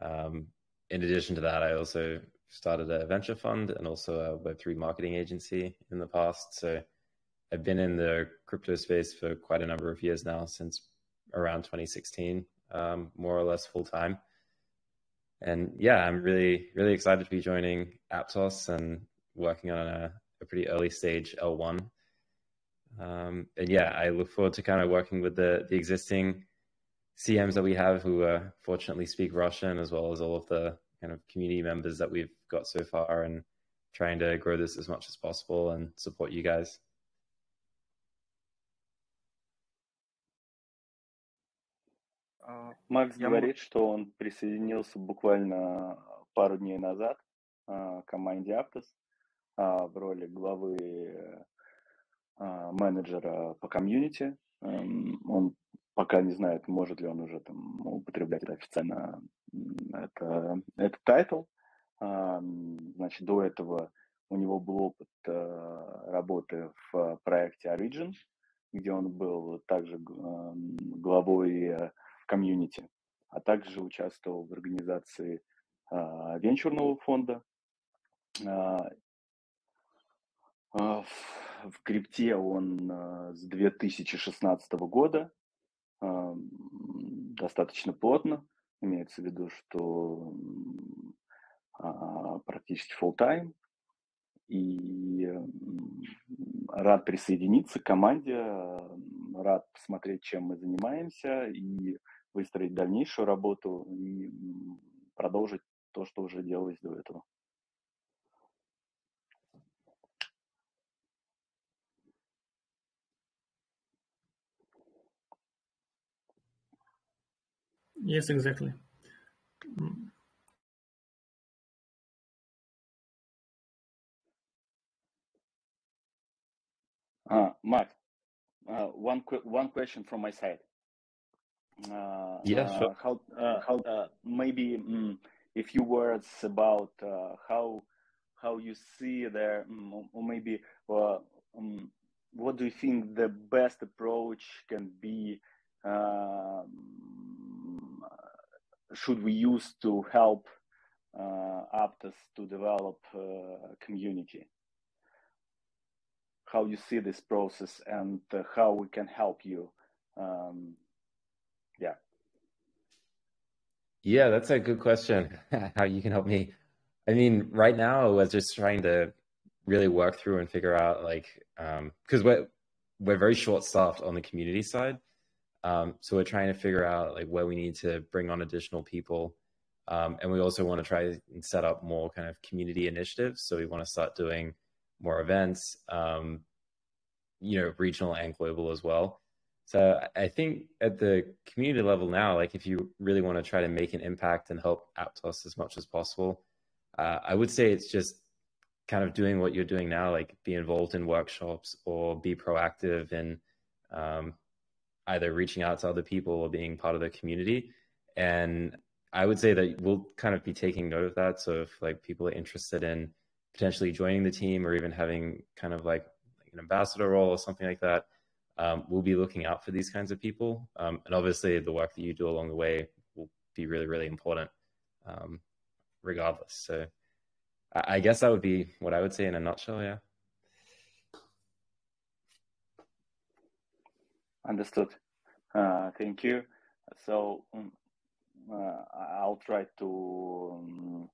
um, 0.00 0.46
in 0.90 1.02
addition 1.02 1.34
to 1.36 1.40
that, 1.42 1.62
I 1.62 1.74
also 1.74 2.20
started 2.48 2.90
a 2.90 3.06
venture 3.06 3.34
fund 3.34 3.70
and 3.70 3.86
also 3.86 4.20
a 4.20 4.38
Web3 4.38 4.76
marketing 4.76 5.14
agency 5.14 5.76
in 5.90 5.98
the 5.98 6.06
past. 6.06 6.58
So 6.58 6.82
I've 7.52 7.64
been 7.64 7.78
in 7.78 7.96
the 7.96 8.28
crypto 8.46 8.74
space 8.76 9.14
for 9.14 9.34
quite 9.34 9.62
a 9.62 9.66
number 9.66 9.90
of 9.90 10.02
years 10.02 10.24
now, 10.24 10.46
since 10.46 10.88
around 11.34 11.62
2016, 11.64 12.44
um, 12.72 13.10
more 13.16 13.38
or 13.38 13.44
less 13.44 13.66
full 13.66 13.84
time 13.84 14.18
and 15.46 15.72
yeah, 15.78 16.04
I'm 16.04 16.22
really 16.22 16.66
really 16.74 16.92
excited 16.92 17.24
to 17.24 17.30
be 17.30 17.40
joining 17.40 17.92
Aptos 18.12 18.68
and 18.68 19.00
working 19.34 19.70
on 19.70 19.86
a, 19.86 20.12
a 20.42 20.44
pretty 20.44 20.68
early 20.68 20.90
stage 20.90 21.34
L1. 21.40 21.80
Um, 23.00 23.46
and 23.56 23.68
yeah, 23.68 23.92
I 23.96 24.08
look 24.08 24.30
forward 24.30 24.54
to 24.54 24.62
kind 24.62 24.80
of 24.80 24.90
working 24.90 25.20
with 25.22 25.36
the 25.36 25.66
the 25.70 25.76
existing 25.76 26.44
CMs 27.16 27.54
that 27.54 27.62
we 27.62 27.74
have 27.74 28.02
who 28.02 28.24
uh, 28.24 28.42
fortunately 28.62 29.06
speak 29.06 29.32
Russian, 29.32 29.78
as 29.78 29.92
well 29.92 30.12
as 30.12 30.20
all 30.20 30.36
of 30.36 30.46
the 30.46 30.76
kind 31.00 31.12
of 31.12 31.20
community 31.28 31.62
members 31.62 31.96
that 31.98 32.10
we've 32.10 32.34
got 32.50 32.66
so 32.66 32.82
far, 32.84 33.22
and 33.22 33.42
trying 33.94 34.18
to 34.18 34.36
grow 34.38 34.56
this 34.56 34.76
as 34.76 34.88
much 34.88 35.08
as 35.08 35.16
possible 35.16 35.70
and 35.70 35.90
support 35.94 36.32
you 36.32 36.42
guys. 36.42 36.78
Макс 42.88 43.16
Я 43.16 43.28
говорит, 43.28 43.58
что 43.58 43.88
он 43.88 44.12
присоединился 44.18 44.98
буквально 44.98 45.98
пару 46.34 46.58
дней 46.58 46.78
назад 46.78 47.18
к 47.66 48.04
команде 48.06 48.52
Aptos 48.52 48.84
в 49.56 49.92
роли 49.96 50.26
главы 50.26 51.44
менеджера 52.38 53.54
по 53.54 53.68
community. 53.68 54.36
Он 54.60 55.54
пока 55.94 56.20
не 56.22 56.32
знает, 56.32 56.68
может 56.68 57.00
ли 57.00 57.08
он 57.08 57.20
уже 57.20 57.40
там 57.40 57.86
употреблять 57.86 58.42
это 58.44 58.52
официально, 58.52 59.20
это, 59.92 60.60
этот 60.76 61.02
title. 61.04 61.44
Значит, 61.98 63.26
до 63.26 63.42
этого 63.42 63.90
у 64.28 64.36
него 64.36 64.60
был 64.60 64.82
опыт 64.82 65.08
работы 65.24 66.70
в 66.92 67.18
проекте 67.24 67.70
Origin, 67.70 68.12
где 68.72 68.92
он 68.92 69.10
был 69.10 69.60
также 69.66 69.98
главой 69.98 71.90
комьюнити, 72.26 72.88
а 73.28 73.40
также 73.40 73.80
участвовал 73.80 74.44
в 74.44 74.52
организации 74.52 75.42
а, 75.90 76.38
венчурного 76.38 76.96
фонда. 76.98 77.42
А, 78.44 78.90
а, 80.72 81.04
в, 81.64 81.82
крипте 81.82 82.36
он 82.36 82.90
а, 82.90 83.32
с 83.32 83.42
2016 83.44 84.72
года 84.72 85.30
а, 86.00 86.34
достаточно 86.36 87.92
плотно, 87.92 88.44
имеется 88.80 89.22
в 89.22 89.24
виду, 89.24 89.48
что 89.48 90.34
а, 91.78 92.38
практически 92.40 92.94
full 93.00 93.16
time 93.16 93.52
и 94.48 95.28
рад 96.68 97.04
присоединиться 97.04 97.80
к 97.80 97.84
команде, 97.84 98.36
рад 99.34 99.66
посмотреть, 99.72 100.22
чем 100.22 100.44
мы 100.44 100.56
занимаемся 100.56 101.46
и 101.46 101.98
выстроить 102.36 102.74
дальнейшую 102.74 103.26
работу 103.26 103.86
и 103.88 104.30
продолжить 105.14 105.62
то, 105.92 106.04
что 106.04 106.22
уже 106.22 106.42
делалось 106.42 106.78
до 106.82 106.94
этого. 106.94 107.22
Yes, 118.06 118.30
exactly. 118.30 118.72
Uh, 127.28 127.50
Mark, 127.64 127.88
uh, 128.68 128.86
one 128.94 129.22
one 129.42 129.70
question 129.70 130.04
from 130.04 130.20
my 130.20 130.30
side. 130.30 130.60
Uh, 131.84 132.38
yeah, 132.44 132.78
sure. 132.78 132.96
How 133.02 133.20
how 133.66 134.08
maybe 134.24 134.76
um, 134.76 135.18
a 135.54 135.62
few 135.62 135.82
words 135.82 136.26
about 136.42 136.90
uh, 137.02 137.36
how 137.48 137.82
how 138.34 138.58
you 138.58 138.74
see 138.98 139.26
there, 139.26 139.66
mm, 139.70 140.08
or 140.12 140.22
maybe 140.22 140.60
uh, 140.88 141.18
um, 141.56 141.90
what 142.32 142.56
do 142.56 142.64
you 142.64 142.70
think 142.70 143.14
the 143.14 143.28
best 143.28 143.82
approach 143.82 144.44
can 144.68 144.90
be? 145.00 145.40
Um, 145.84 146.66
should 148.94 149.22
we 149.22 149.32
use 149.32 149.74
to 149.82 150.02
help 150.12 150.48
uh, 151.18 151.62
Aptos 151.74 152.14
to 152.36 152.46
develop 152.46 152.98
uh, 153.14 153.74
community? 153.80 154.48
How 156.46 156.64
you 156.66 156.76
see 156.76 157.00
this 157.00 157.20
process 157.20 157.80
and 157.86 158.20
uh, 158.32 158.42
how 158.54 158.72
we 158.72 158.88
can 158.88 159.06
help 159.06 159.44
you? 159.44 159.70
Um, 160.16 160.76
yeah. 161.78 161.94
Yeah, 164.02 164.30
that's 164.30 164.50
a 164.50 164.58
good 164.58 164.80
question. 164.80 165.38
how 165.76 165.84
you 165.84 166.02
can 166.02 166.12
help 166.12 166.26
me? 166.26 166.52
I 167.08 167.14
mean, 167.14 167.48
right 167.50 167.76
now 167.76 168.06
I 168.06 168.08
was 168.08 168.30
just 168.30 168.54
trying 168.54 168.82
to 168.82 169.12
really 169.66 169.88
work 169.88 170.18
through 170.18 170.38
and 170.38 170.48
figure 170.48 170.74
out 170.74 171.02
like 171.02 171.26
because 171.56 172.20
um, 172.20 172.24
we're 172.24 172.46
we're 173.00 173.18
very 173.18 173.34
short 173.34 173.64
staffed 173.64 174.02
on 174.02 174.14
the 174.14 174.20
community 174.20 174.62
side. 174.62 174.98
Um, 175.64 175.94
so 176.00 176.16
we're 176.16 176.24
trying 176.24 176.48
to 176.48 176.54
figure 176.54 176.84
out 176.84 177.14
like 177.14 177.26
where 177.26 177.46
we 177.46 177.56
need 177.56 177.74
to 177.76 178.00
bring 178.12 178.30
on 178.30 178.42
additional 178.42 178.82
people. 178.82 179.34
Um, 179.88 180.16
and 180.22 180.30
we 180.30 180.40
also 180.40 180.64
want 180.64 180.82
to 180.82 180.86
try 180.86 181.02
and 181.02 181.44
set 181.44 181.64
up 181.64 181.82
more 181.82 182.10
kind 182.10 182.28
of 182.28 182.40
community 182.42 182.88
initiatives. 182.88 183.42
So 183.42 183.56
we 183.56 183.66
want 183.66 183.84
to 183.84 183.90
start 183.90 184.16
doing 184.16 184.54
more 185.00 185.20
events, 185.20 185.76
um, 185.88 186.40
you 187.40 187.60
know, 187.60 187.72
regional 187.78 188.14
and 188.14 188.34
global 188.36 188.70
as 188.70 188.82
well. 188.82 189.20
So 189.66 190.00
I 190.14 190.28
think 190.28 190.66
at 190.80 190.96
the 190.96 191.34
community 191.44 191.82
level 191.82 192.08
now, 192.08 192.36
like 192.36 192.54
if 192.54 192.66
you 192.66 192.88
really 193.00 193.20
want 193.20 193.36
to 193.36 193.42
try 193.42 193.60
to 193.60 193.68
make 193.68 193.94
an 193.94 194.00
impact 194.00 194.50
and 194.50 194.60
help 194.60 194.86
Aptos 194.96 195.44
as 195.44 195.56
much 195.56 195.76
as 195.76 195.84
possible, 195.84 196.40
uh, 196.98 197.18
I 197.26 197.34
would 197.34 197.50
say 197.50 197.72
it's 197.72 197.90
just 197.90 198.20
kind 198.86 199.02
of 199.02 199.12
doing 199.12 199.40
what 199.40 199.54
you're 199.54 199.64
doing 199.64 199.88
now, 199.88 200.12
like 200.12 200.36
be 200.44 200.54
involved 200.54 200.94
in 200.94 201.04
workshops 201.04 201.76
or 201.84 202.18
be 202.18 202.36
proactive 202.36 203.12
in 203.12 203.40
um, 203.92 204.34
either 205.08 205.32
reaching 205.32 205.64
out 205.64 205.80
to 205.80 205.88
other 205.88 206.02
people 206.02 206.34
or 206.34 206.48
being 206.48 206.76
part 206.76 206.94
of 206.94 207.00
the 207.00 207.10
community. 207.10 207.70
And 208.16 208.76
I 209.12 209.26
would 209.26 209.40
say 209.40 209.52
that 209.52 209.80
we'll 209.80 210.06
kind 210.16 210.36
of 210.36 210.44
be 210.44 210.54
taking 210.54 210.88
note 210.88 211.04
of 211.04 211.16
that. 211.16 211.40
So 211.40 211.62
if 211.62 211.82
like 211.82 212.02
people 212.02 212.28
are 212.28 212.32
interested 212.32 212.84
in 212.84 213.10
potentially 213.52 213.90
joining 213.90 214.22
the 214.22 214.30
team 214.30 214.64
or 214.64 214.76
even 214.76 214.92
having 214.92 215.42
kind 215.56 215.74
of 215.74 215.84
like, 215.84 216.06
like 216.38 216.52
an 216.52 216.60
ambassador 216.60 217.08
role 217.08 217.30
or 217.30 217.38
something 217.38 217.66
like 217.66 217.80
that, 217.80 218.06
um, 218.57 218.83
we'll 218.89 219.01
be 219.01 219.15
looking 219.15 219.45
out 219.45 219.63
for 219.63 219.71
these 219.71 219.89
kinds 219.89 220.11
of 220.11 220.19
people. 220.19 220.69
Um, 220.77 221.01
and 221.05 221.15
obviously, 221.15 221.59
the 221.59 221.71
work 221.71 221.95
that 221.95 222.01
you 222.01 222.13
do 222.13 222.27
along 222.27 222.49
the 222.49 222.55
way 222.55 222.87
will 223.15 223.29
be 223.55 223.65
really, 223.65 223.87
really 223.87 224.07
important, 224.07 224.49
um, 225.05 225.39
regardless. 226.03 226.53
So 226.53 226.85
I, 227.73 227.95
I 227.95 227.99
guess 227.99 228.19
that 228.19 228.31
would 228.31 228.41
be 228.41 228.73
what 228.79 228.93
I 228.93 229.01
would 229.01 229.13
say 229.13 229.25
in 229.25 229.35
a 229.35 229.39
nutshell. 229.39 229.81
Yeah. 229.81 229.97
Understood. 234.47 234.89
Uh, 235.53 235.91
thank 235.97 236.23
you. 236.23 236.43
So 237.05 237.45
um, 237.53 237.71
uh, 238.51 238.83
I'll 239.19 239.39
try 239.45 239.65
to 239.79 240.49
um, 240.53 241.09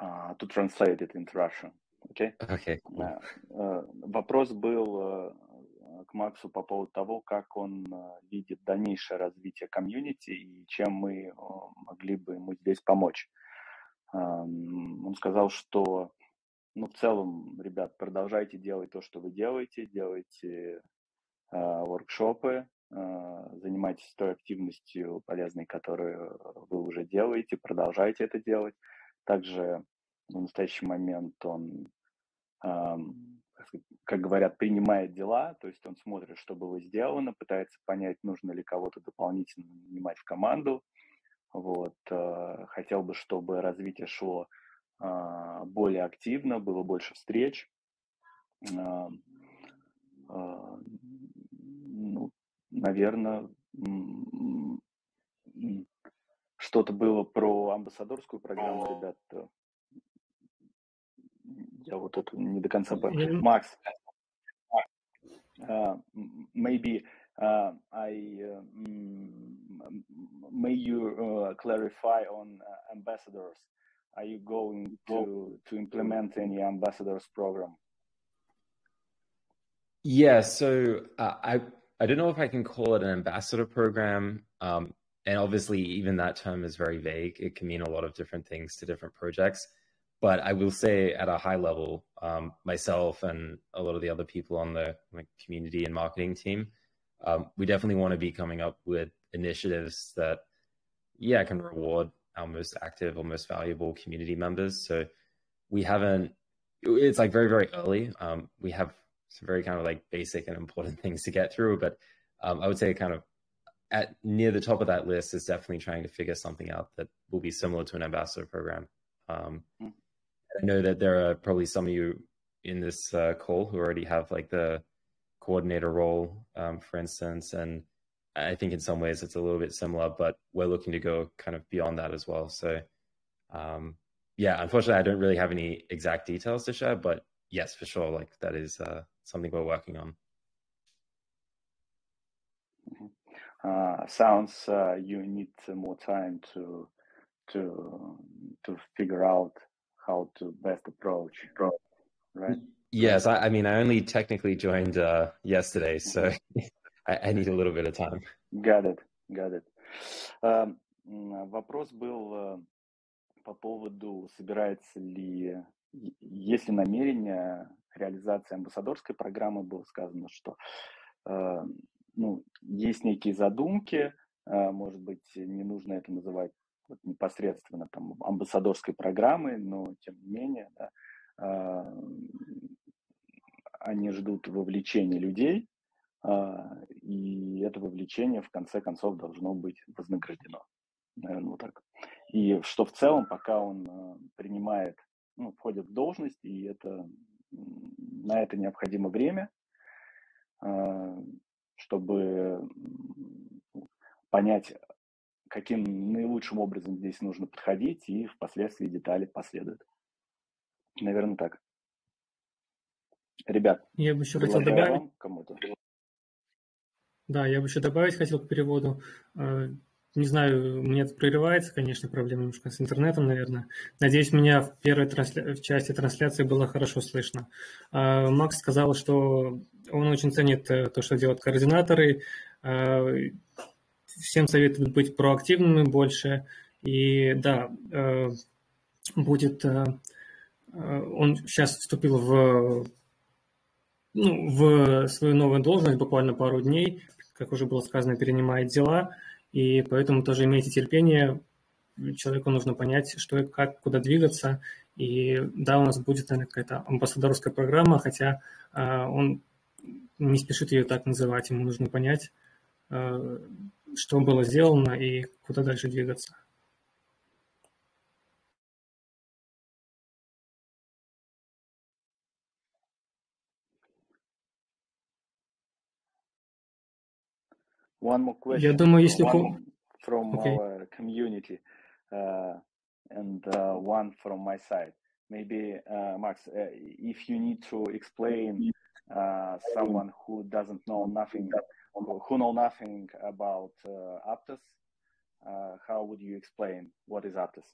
uh, 0.00 0.34
to 0.38 0.46
translate 0.46 1.00
it 1.00 1.12
into 1.14 1.38
Russian. 1.38 1.70
Okay? 2.10 2.32
Okay. 2.50 2.80
Cool. 2.84 3.20
Uh, 3.58 3.82
вопрос 4.06 4.52
был 4.52 5.32
к 6.05 6.13
Максу 6.13 6.49
по 6.49 6.63
поводу 6.63 6.91
того, 6.91 7.21
как 7.21 7.55
он 7.57 7.85
видит 8.29 8.63
дальнейшее 8.63 9.17
развитие 9.17 9.67
комьюнити 9.69 10.31
и 10.31 10.65
чем 10.67 10.93
мы 10.93 11.33
могли 11.75 12.15
бы 12.15 12.35
ему 12.35 12.53
здесь 12.55 12.81
помочь. 12.81 13.29
Он 14.11 15.15
сказал, 15.15 15.49
что 15.49 16.11
ну, 16.75 16.87
в 16.87 16.93
целом, 16.93 17.59
ребят, 17.61 17.97
продолжайте 17.97 18.57
делать 18.57 18.89
то, 18.91 19.01
что 19.01 19.19
вы 19.19 19.31
делаете, 19.31 19.85
делайте 19.85 20.81
воркшопы, 21.51 22.67
занимайтесь 22.89 24.13
той 24.15 24.31
активностью 24.31 25.21
полезной, 25.25 25.65
которую 25.65 26.39
вы 26.69 26.81
уже 26.81 27.05
делаете, 27.05 27.57
продолжайте 27.57 28.23
это 28.23 28.39
делать. 28.39 28.75
Также 29.23 29.83
в 30.29 30.39
настоящий 30.39 30.85
момент 30.85 31.35
он, 31.45 31.91
как 34.05 34.19
говорят, 34.21 34.57
принимает 34.57 35.13
дела, 35.13 35.53
то 35.61 35.67
есть 35.67 35.85
он 35.85 35.95
смотрит, 35.95 36.37
что 36.37 36.55
было 36.55 36.79
сделано, 36.79 37.33
пытается 37.33 37.79
понять, 37.85 38.17
нужно 38.23 38.51
ли 38.51 38.63
кого-то 38.63 38.99
дополнительно 39.01 39.67
нанимать 39.87 40.17
в 40.17 40.23
команду. 40.23 40.83
Вот. 41.53 41.95
Хотел 42.67 43.03
бы, 43.03 43.13
чтобы 43.13 43.61
развитие 43.61 44.07
шло 44.07 44.47
более 44.99 46.03
активно, 46.03 46.59
было 46.59 46.83
больше 46.83 47.13
встреч. 47.13 47.69
Ну, 48.61 49.11
наверное, 52.71 53.49
что-то 56.57 56.93
было 56.93 57.23
про 57.23 57.69
амбассадорскую 57.71 58.39
программу, 58.39 58.97
ребят. 58.97 59.17
Я 61.84 61.96
вот 61.96 62.16
это 62.16 62.36
не 62.36 62.60
до 62.60 62.68
конца 62.68 62.96
понял. 62.96 63.40
Макс, 63.40 63.68
uh, 65.68 65.96
maybe 66.54 67.04
uh, 67.40 67.72
I 67.92 68.38
uh, 68.42 68.62
may 70.50 70.72
you 70.72 71.48
uh, 71.48 71.54
clarify 71.54 72.22
on 72.30 72.60
uh, 72.60 72.96
ambassadors. 72.96 73.56
Are 74.16 74.24
you 74.24 74.38
going 74.38 74.98
to 75.08 75.58
to 75.68 75.76
implement 75.76 76.36
any 76.36 76.62
ambassadors 76.62 77.28
program? 77.34 77.76
Yeah, 80.02 80.40
so 80.40 81.00
uh, 81.18 81.34
I 81.42 81.60
I 82.00 82.06
don't 82.06 82.18
know 82.18 82.30
if 82.30 82.38
I 82.38 82.48
can 82.48 82.64
call 82.64 82.94
it 82.94 83.02
an 83.02 83.10
ambassador 83.10 83.66
program. 83.66 84.44
Um, 84.60 84.94
and 85.26 85.36
obviously, 85.36 85.80
even 85.82 86.16
that 86.16 86.36
term 86.36 86.64
is 86.64 86.76
very 86.76 86.98
vague. 86.98 87.36
It 87.38 87.54
can 87.54 87.68
mean 87.68 87.82
a 87.82 87.90
lot 87.90 88.04
of 88.04 88.14
different 88.14 88.46
things 88.46 88.76
to 88.76 88.86
different 88.86 89.14
projects. 89.14 89.68
But 90.23 90.39
I 90.39 90.53
will 90.53 90.71
say, 90.71 91.11
at 91.11 91.27
a 91.27 91.37
high 91.37 91.57
level, 91.57 92.05
um, 92.21 92.53
myself 92.63 93.23
and 93.23 93.57
a 93.73 93.83
lot 93.83 93.95
of 93.95 94.01
the 94.01 94.07
other 94.07 94.23
people 94.23 94.57
on 94.57 94.73
the 94.73 94.95
community 95.43 95.83
and 95.83 95.93
marketing 95.93 96.33
team, 96.33 96.67
um, 97.25 97.47
we 97.57 97.65
definitely 97.65 98.01
want 98.01 98.13
to 98.13 98.17
be 98.17 98.31
coming 98.31 98.61
up 98.61 98.79
with 98.85 99.09
initiatives 99.33 100.13
that, 100.15 100.39
yeah, 101.19 101.43
can 101.43 101.61
reward 101.61 102.09
our 102.37 102.47
most 102.47 102.77
active 102.81 103.17
or 103.17 103.25
most 103.25 103.49
valuable 103.49 103.97
community 104.01 104.33
members. 104.33 104.87
So 104.87 105.03
we 105.69 105.83
haven't. 105.83 106.31
It's 106.83 107.19
like 107.19 107.33
very 107.33 107.49
very 107.49 107.67
early. 107.73 108.09
Um, 108.21 108.49
we 108.61 108.71
have 108.71 108.93
some 109.27 109.45
very 109.45 109.61
kind 109.61 109.77
of 109.77 109.83
like 109.83 110.05
basic 110.09 110.47
and 110.47 110.55
important 110.55 110.99
things 111.01 111.23
to 111.23 111.31
get 111.31 111.53
through. 111.53 111.81
But 111.81 111.97
um, 112.41 112.61
I 112.61 112.67
would 112.69 112.77
say 112.77 112.93
kind 112.93 113.11
of 113.13 113.23
at 113.91 114.15
near 114.23 114.51
the 114.51 114.61
top 114.61 114.79
of 114.79 114.87
that 114.87 115.05
list 115.05 115.33
is 115.33 115.43
definitely 115.43 115.79
trying 115.79 116.03
to 116.03 116.07
figure 116.07 116.33
something 116.33 116.71
out 116.71 116.91
that 116.95 117.09
will 117.29 117.41
be 117.41 117.51
similar 117.51 117.83
to 117.83 117.97
an 117.97 118.03
ambassador 118.03 118.45
program. 118.45 118.87
Um, 119.27 119.63
mm. 119.81 119.91
I 120.61 120.65
know 120.65 120.81
that 120.81 120.99
there 120.99 121.29
are 121.29 121.35
probably 121.35 121.65
some 121.65 121.85
of 121.87 121.93
you 121.93 122.21
in 122.63 122.79
this 122.79 123.13
uh, 123.13 123.33
call 123.33 123.65
who 123.65 123.77
already 123.77 124.05
have 124.05 124.31
like 124.31 124.49
the 124.49 124.81
coordinator 125.39 125.91
role, 125.91 126.45
um, 126.55 126.79
for 126.79 126.97
instance, 126.97 127.53
and 127.53 127.83
I 128.35 128.55
think 128.55 128.73
in 128.73 128.79
some 128.79 128.99
ways 128.99 129.23
it's 129.23 129.35
a 129.35 129.41
little 129.41 129.59
bit 129.59 129.73
similar, 129.73 130.09
but 130.09 130.37
we're 130.53 130.65
looking 130.65 130.93
to 130.93 130.99
go 130.99 131.29
kind 131.37 131.55
of 131.55 131.69
beyond 131.69 131.99
that 131.99 132.13
as 132.13 132.27
well. 132.27 132.49
So, 132.49 132.79
um, 133.51 133.95
yeah, 134.37 134.61
unfortunately, 134.61 134.99
I 134.99 135.03
don't 135.03 135.19
really 135.19 135.35
have 135.35 135.51
any 135.51 135.83
exact 135.89 136.25
details 136.27 136.63
to 136.65 136.73
share, 136.73 136.95
but 136.95 137.25
yes, 137.51 137.75
for 137.75 137.85
sure, 137.85 138.09
like 138.09 138.29
that 138.41 138.55
is 138.55 138.79
uh, 138.79 139.03
something 139.23 139.51
we're 139.51 139.63
working 139.63 139.97
on. 139.97 140.15
Uh, 143.63 144.05
sounds 144.07 144.65
uh, 144.67 144.95
you 144.95 145.23
need 145.25 145.47
more 145.73 145.97
time 145.97 146.41
to 146.53 146.87
to 147.49 148.17
to 148.65 148.77
figure 148.97 149.23
out 149.23 149.53
how 150.05 150.29
to 150.35 150.53
best 150.61 150.87
approach, 150.87 151.33
right? 152.35 152.57
Yes, 152.91 153.25
I, 153.25 153.45
I 153.45 153.49
mean 153.49 153.65
I 153.65 153.79
only 153.79 154.01
technically 154.01 154.55
joined 154.55 154.97
uh, 154.97 155.31
yesterday, 155.43 155.99
so 155.99 156.31
I, 157.07 157.19
I 157.29 157.33
need 157.33 157.47
a 157.47 157.55
little 157.55 157.73
bit 157.73 157.87
of 157.87 157.93
time. 157.93 158.21
Got 158.61 158.85
it, 158.85 158.99
got 159.33 159.53
it. 159.53 159.63
Um, 160.41 160.77
вопрос 161.51 161.91
был 161.91 162.33
uh, 162.33 162.63
по 163.43 163.53
поводу 163.53 164.29
собирается 164.35 164.99
ли, 164.99 165.57
есть 166.21 166.67
ли 166.67 166.73
намерение 166.73 167.69
реализации 167.95 168.55
амбассадорской 168.55 169.15
программы 169.15 169.63
было 169.63 169.83
сказано, 169.83 170.27
что 170.29 170.57
э, 171.25 171.65
ну, 172.15 172.43
есть 172.61 173.03
некие 173.03 173.33
задумки, 173.33 174.13
э, 174.45 174.71
может 174.71 174.99
быть, 174.99 175.23
не 175.35 175.63
нужно 175.63 175.93
это 175.93 176.11
называть 176.11 176.51
вот, 176.87 176.99
непосредственно 177.03 177.87
там, 177.91 178.15
амбассадорской 178.21 178.93
программой, 178.93 179.57
но 179.57 179.93
тем 180.01 180.15
не 180.21 180.27
менее 180.27 180.69
да, 180.75 180.89
э, 181.39 182.01
они 183.79 184.11
ждут 184.11 184.47
вовлечения 184.47 185.19
людей, 185.19 185.67
э, 186.23 186.85
и 187.01 187.59
это 187.59 187.79
вовлечение 187.79 188.41
в 188.41 188.49
конце 188.49 188.81
концов 188.81 189.17
должно 189.17 189.53
быть 189.53 189.81
вознаграждено. 189.95 190.63
Наверное, 191.15 191.51
вот 191.51 191.59
так. 191.59 191.81
И 192.29 192.59
что 192.63 192.85
в 192.85 192.91
целом, 192.91 193.25
пока 193.27 193.59
он 193.59 193.87
э, 193.87 194.17
принимает, 194.35 194.97
ну, 195.37 195.51
входит 195.51 195.87
в 195.87 195.93
должность, 195.93 196.43
и 196.43 196.63
это, 196.63 197.09
на 197.51 198.41
это 198.41 198.55
необходимо 198.55 199.09
время, 199.09 199.49
чтобы 201.75 202.69
понять, 204.29 204.73
каким 205.53 206.11
наилучшим 206.11 206.57
образом 206.57 206.97
здесь 206.97 207.21
нужно 207.21 207.45
подходить, 207.45 208.09
и 208.09 208.25
впоследствии 208.25 208.87
детали 208.87 209.25
последуют. 209.25 209.81
Наверное, 210.99 211.37
так. 211.37 211.61
Ребят, 213.45 213.87
я 213.95 214.15
бы 214.15 214.21
еще 214.21 214.39
хотел 214.39 214.61
добавить. 214.61 215.11
Кому-то. 215.17 215.55
Да, 217.27 217.45
я 217.45 217.61
бы 217.61 217.67
еще 217.67 217.79
добавить 217.81 218.15
хотел 218.15 218.39
к 218.39 218.47
переводу. 218.47 219.01
Э, 219.37 219.69
не 220.15 220.25
знаю, 220.25 220.79
у 220.79 220.83
меня 220.83 221.03
это 221.03 221.13
прерывается, 221.13 221.73
конечно, 221.73 222.09
проблема 222.09 222.41
немножко 222.41 222.69
с 222.69 222.81
интернетом, 222.81 223.27
наверное. 223.27 223.67
Надеюсь, 223.99 224.33
меня 224.33 224.61
в 224.61 224.79
первой 224.79 225.07
трансля... 225.07 225.53
в 225.53 225.61
части 225.61 225.91
трансляции 225.93 226.43
было 226.43 226.67
хорошо 226.67 227.01
слышно. 227.01 227.47
Э, 227.91 228.27
Макс 228.27 228.57
сказал, 228.57 228.95
что 228.95 229.61
он 229.91 230.07
очень 230.07 230.31
ценит 230.31 230.69
э, 230.71 230.89
то, 230.89 231.03
что 231.03 231.15
делают 231.15 231.41
координаторы. 231.41 232.23
Всем 234.19 234.47
советует 234.47 234.93
быть 234.93 235.15
проактивными 235.15 235.83
больше. 235.83 236.45
И 236.83 237.33
да, 237.33 237.71
будет... 239.15 239.65
Он 240.75 241.37
сейчас 241.45 241.77
вступил 241.77 242.17
в 242.17 242.87
ну, 244.13 244.47
в 244.47 245.07
свою 245.07 245.35
новую 245.35 245.61
должность 245.61 245.97
буквально 245.97 246.33
пару 246.33 246.61
дней, 246.61 247.03
как 247.33 247.51
уже 247.51 247.65
было 247.65 247.81
сказано, 247.81 248.15
перенимает 248.15 248.67
дела, 248.67 249.15
и 249.51 249.81
поэтому 249.81 250.23
тоже 250.23 250.43
имейте 250.45 250.69
терпение, 250.69 251.41
человеку 252.15 252.51
нужно 252.51 252.75
понять, 252.75 253.15
что 253.17 253.39
и 253.39 253.47
как, 253.47 253.79
куда 253.79 253.99
двигаться, 253.99 254.61
и 254.95 255.39
да, 255.55 255.79
у 255.79 255.83
нас 255.83 255.99
будет, 255.99 256.29
наверное, 256.29 256.47
какая-то 256.47 256.83
амбассадорская 256.87 257.51
программа, 257.51 257.97
хотя 257.97 258.41
э, 258.73 259.05
он 259.05 259.41
не 260.19 260.37
спешит 260.37 260.71
ее 260.71 260.83
так 260.83 261.07
называть, 261.07 261.49
ему 261.49 261.63
нужно 261.63 261.87
понять, 261.87 262.31
э, 262.91 263.39
что 263.95 264.19
было 264.19 264.43
сделано 264.43 264.93
и 264.93 265.23
куда 265.41 265.63
дальше 265.63 265.89
двигаться. 265.89 266.35
One 278.01 278.25
more 278.25 278.37
question. 278.37 278.59
Я 278.59 278.73
думаю, 278.73 279.03
если 279.03 279.23
from 280.03 280.37
okay. 280.37 280.57
our 280.57 280.87
community 280.95 281.59
uh, 282.11 282.55
and 283.11 283.47
uh, 283.55 283.73
one 283.75 284.11
from 284.21 284.41
my 284.41 284.57
side. 284.69 284.93
Maybe 285.29 285.75
uh, 285.89 286.17
Max, 286.19 286.41
uh, 286.47 286.67
if 286.71 287.29
you 287.29 287.39
need 287.39 287.63
to 287.69 287.85
explain 287.85 288.71
uh, 289.15 289.57
someone 289.73 290.11
who 290.25 290.43
doesn't 290.43 290.81
know 290.85 291.05
nothing, 291.05 291.49
who 291.93 292.37
know 292.37 292.51
nothing 292.51 293.09
about 293.21 293.71
uh, 293.85 294.31
Aptos, 294.33 294.59
how 295.87 296.03
would 296.03 296.21
you 296.21 296.35
explain 296.35 296.89
what 297.07 297.25
is 297.25 297.35
Aptos? 297.35 297.67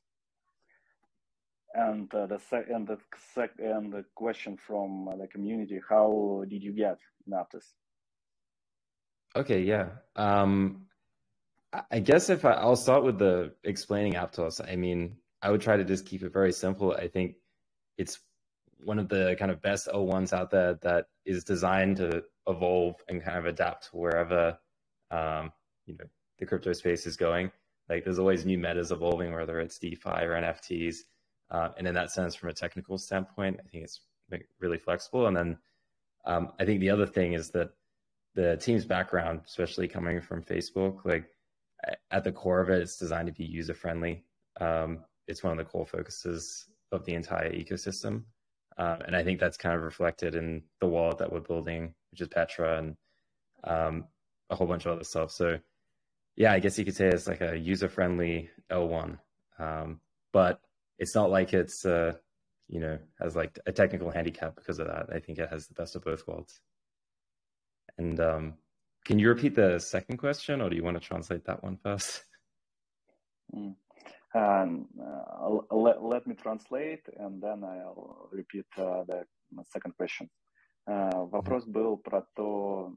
And 1.74 2.10
the 2.10 2.40
sec- 2.50 2.70
and 2.70 2.88
the 2.88 2.98
sec- 3.36 3.60
and 3.60 3.94
the 3.94 4.04
question 4.16 4.58
from 4.58 5.08
the 5.20 5.28
community: 5.28 5.80
How 5.88 6.44
did 6.50 6.64
you 6.64 6.74
get 6.74 6.98
in 7.28 7.34
Aptos? 7.34 7.66
Okay, 9.36 9.62
yeah. 9.62 9.90
Um, 10.16 10.88
I 11.92 12.00
guess 12.00 12.32
if 12.32 12.46
I, 12.46 12.54
I'll 12.54 12.76
start 12.76 13.04
with 13.04 13.20
the 13.20 13.54
explaining 13.64 14.14
Aptos. 14.14 14.60
I 14.68 14.76
mean, 14.76 15.18
I 15.42 15.52
would 15.52 15.62
try 15.62 15.78
to 15.78 15.84
just 15.84 16.08
keep 16.08 16.24
it 16.24 16.34
very 16.34 16.52
simple. 16.52 16.92
I 16.94 17.08
think 17.08 17.36
it's 17.98 18.20
one 18.84 18.98
of 18.98 19.10
the 19.10 19.36
kind 19.38 19.52
of 19.52 19.62
best 19.62 19.88
O1s 19.88 20.34
out 20.34 20.50
there 20.50 20.76
that 20.82 21.06
is 21.26 21.44
designed 21.44 21.98
to 21.98 22.24
evolve 22.50 22.96
and 23.08 23.24
kind 23.24 23.38
of 23.38 23.46
adapt 23.46 23.90
wherever 23.94 24.58
um, 25.12 25.52
you 25.86 25.96
know 25.98 26.06
the 26.40 26.46
crypto 26.46 26.74
space 26.74 27.06
is 27.06 27.16
going. 27.16 27.52
Like 27.88 28.04
there's 28.04 28.20
always 28.20 28.46
new 28.46 28.58
metas 28.58 28.92
evolving, 28.92 29.34
whether 29.34 29.60
it's 29.60 29.80
DeFi 29.80 30.10
or 30.10 30.34
NFTs. 30.34 30.98
Uh, 31.50 31.70
and 31.78 31.88
in 31.88 31.96
that 31.96 32.12
sense, 32.12 32.36
from 32.36 32.50
a 32.50 32.54
technical 32.54 32.98
standpoint, 32.98 33.60
I 33.60 33.68
think 33.70 33.84
it's 33.84 34.02
really 34.60 34.78
flexible. 34.78 35.26
And 35.26 35.36
then 35.36 35.58
um, 36.26 36.52
I 36.60 36.66
think 36.66 36.80
the 36.80 36.92
other 36.92 37.08
thing 37.08 37.34
is 37.34 37.50
that 37.52 37.72
the 38.36 38.58
team's 38.58 38.86
background, 38.86 39.42
especially 39.46 39.88
coming 39.88 40.22
from 40.22 40.44
Facebook, 40.44 41.04
like 41.06 41.26
at 42.12 42.24
the 42.24 42.32
core 42.32 42.62
of 42.62 42.70
it, 42.70 42.82
it's 42.82 42.98
designed 42.98 43.28
to 43.28 43.34
be 43.34 43.44
user 43.44 43.74
friendly. 43.74 44.24
Um, 44.62 45.00
it's 45.28 45.44
one 45.44 45.52
of 45.52 45.58
the 45.58 45.70
core 45.70 45.86
focuses 45.86 46.68
of 46.92 47.06
the 47.06 47.14
entire 47.14 47.52
ecosystem. 47.52 48.24
Uh, 48.78 48.98
and 49.06 49.16
I 49.16 49.24
think 49.24 49.40
that's 49.40 49.58
kind 49.58 49.76
of 49.76 49.82
reflected 49.82 50.36
in 50.36 50.64
the 50.80 50.88
wallet 50.88 51.18
that 51.18 51.32
we're 51.32 51.40
building, 51.40 51.94
which 52.12 52.22
is 52.22 52.28
Petra 52.28 52.80
and 52.80 52.96
um, 53.64 54.06
a 54.50 54.56
whole 54.56 54.68
bunch 54.68 54.86
of 54.86 54.94
other 54.94 55.04
stuff. 55.04 55.32
So, 55.32 55.60
yeah, 56.36 56.54
I 56.54 56.60
guess 56.60 56.78
you 56.78 56.86
could 56.86 56.96
say 56.96 57.08
it's 57.08 57.28
like 57.28 57.42
a 57.42 57.58
user 57.58 57.90
friendly 57.90 58.50
L1. 58.72 59.18
Um, 59.58 60.00
but 60.32 60.62
it's 60.98 61.16
not 61.16 61.30
like 61.30 61.54
it's, 61.54 61.86
uh, 61.86 62.14
you 62.68 62.80
know, 62.80 62.98
has 63.20 63.36
like 63.36 63.58
a 63.66 63.72
technical 63.72 64.12
handicap 64.12 64.56
because 64.56 64.80
of 64.80 64.88
that. 64.88 65.08
I 65.14 65.20
think 65.20 65.40
it 65.40 65.50
has 65.50 65.68
the 65.68 65.74
best 65.74 65.96
of 65.96 66.04
both 66.04 66.28
worlds. 66.28 66.62
And 67.98 68.20
um, 68.20 68.54
can 69.06 69.20
you 69.20 69.28
repeat 69.28 69.56
the 69.56 69.80
second 69.80 70.18
question, 70.18 70.62
or 70.62 70.70
do 70.70 70.76
you 70.76 70.84
want 70.84 70.96
to 70.96 71.06
translate 71.06 71.46
that 71.46 71.64
one 71.64 71.78
first? 71.78 72.24
Mm. 73.56 73.74
Um, 74.36 74.88
uh, 75.02 75.76
let, 75.76 76.04
let 76.04 76.28
me 76.28 76.36
translate, 76.36 77.02
and 77.18 77.42
then 77.42 77.64
I'll 77.64 78.30
repeat 78.32 78.68
uh, 78.78 79.04
the 79.08 79.26
second 79.64 79.98
question. 79.98 80.30
Uh, 80.90 81.30
вопрос 81.30 81.68
был 81.68 81.98
про 81.98 82.24
то, 82.34 82.96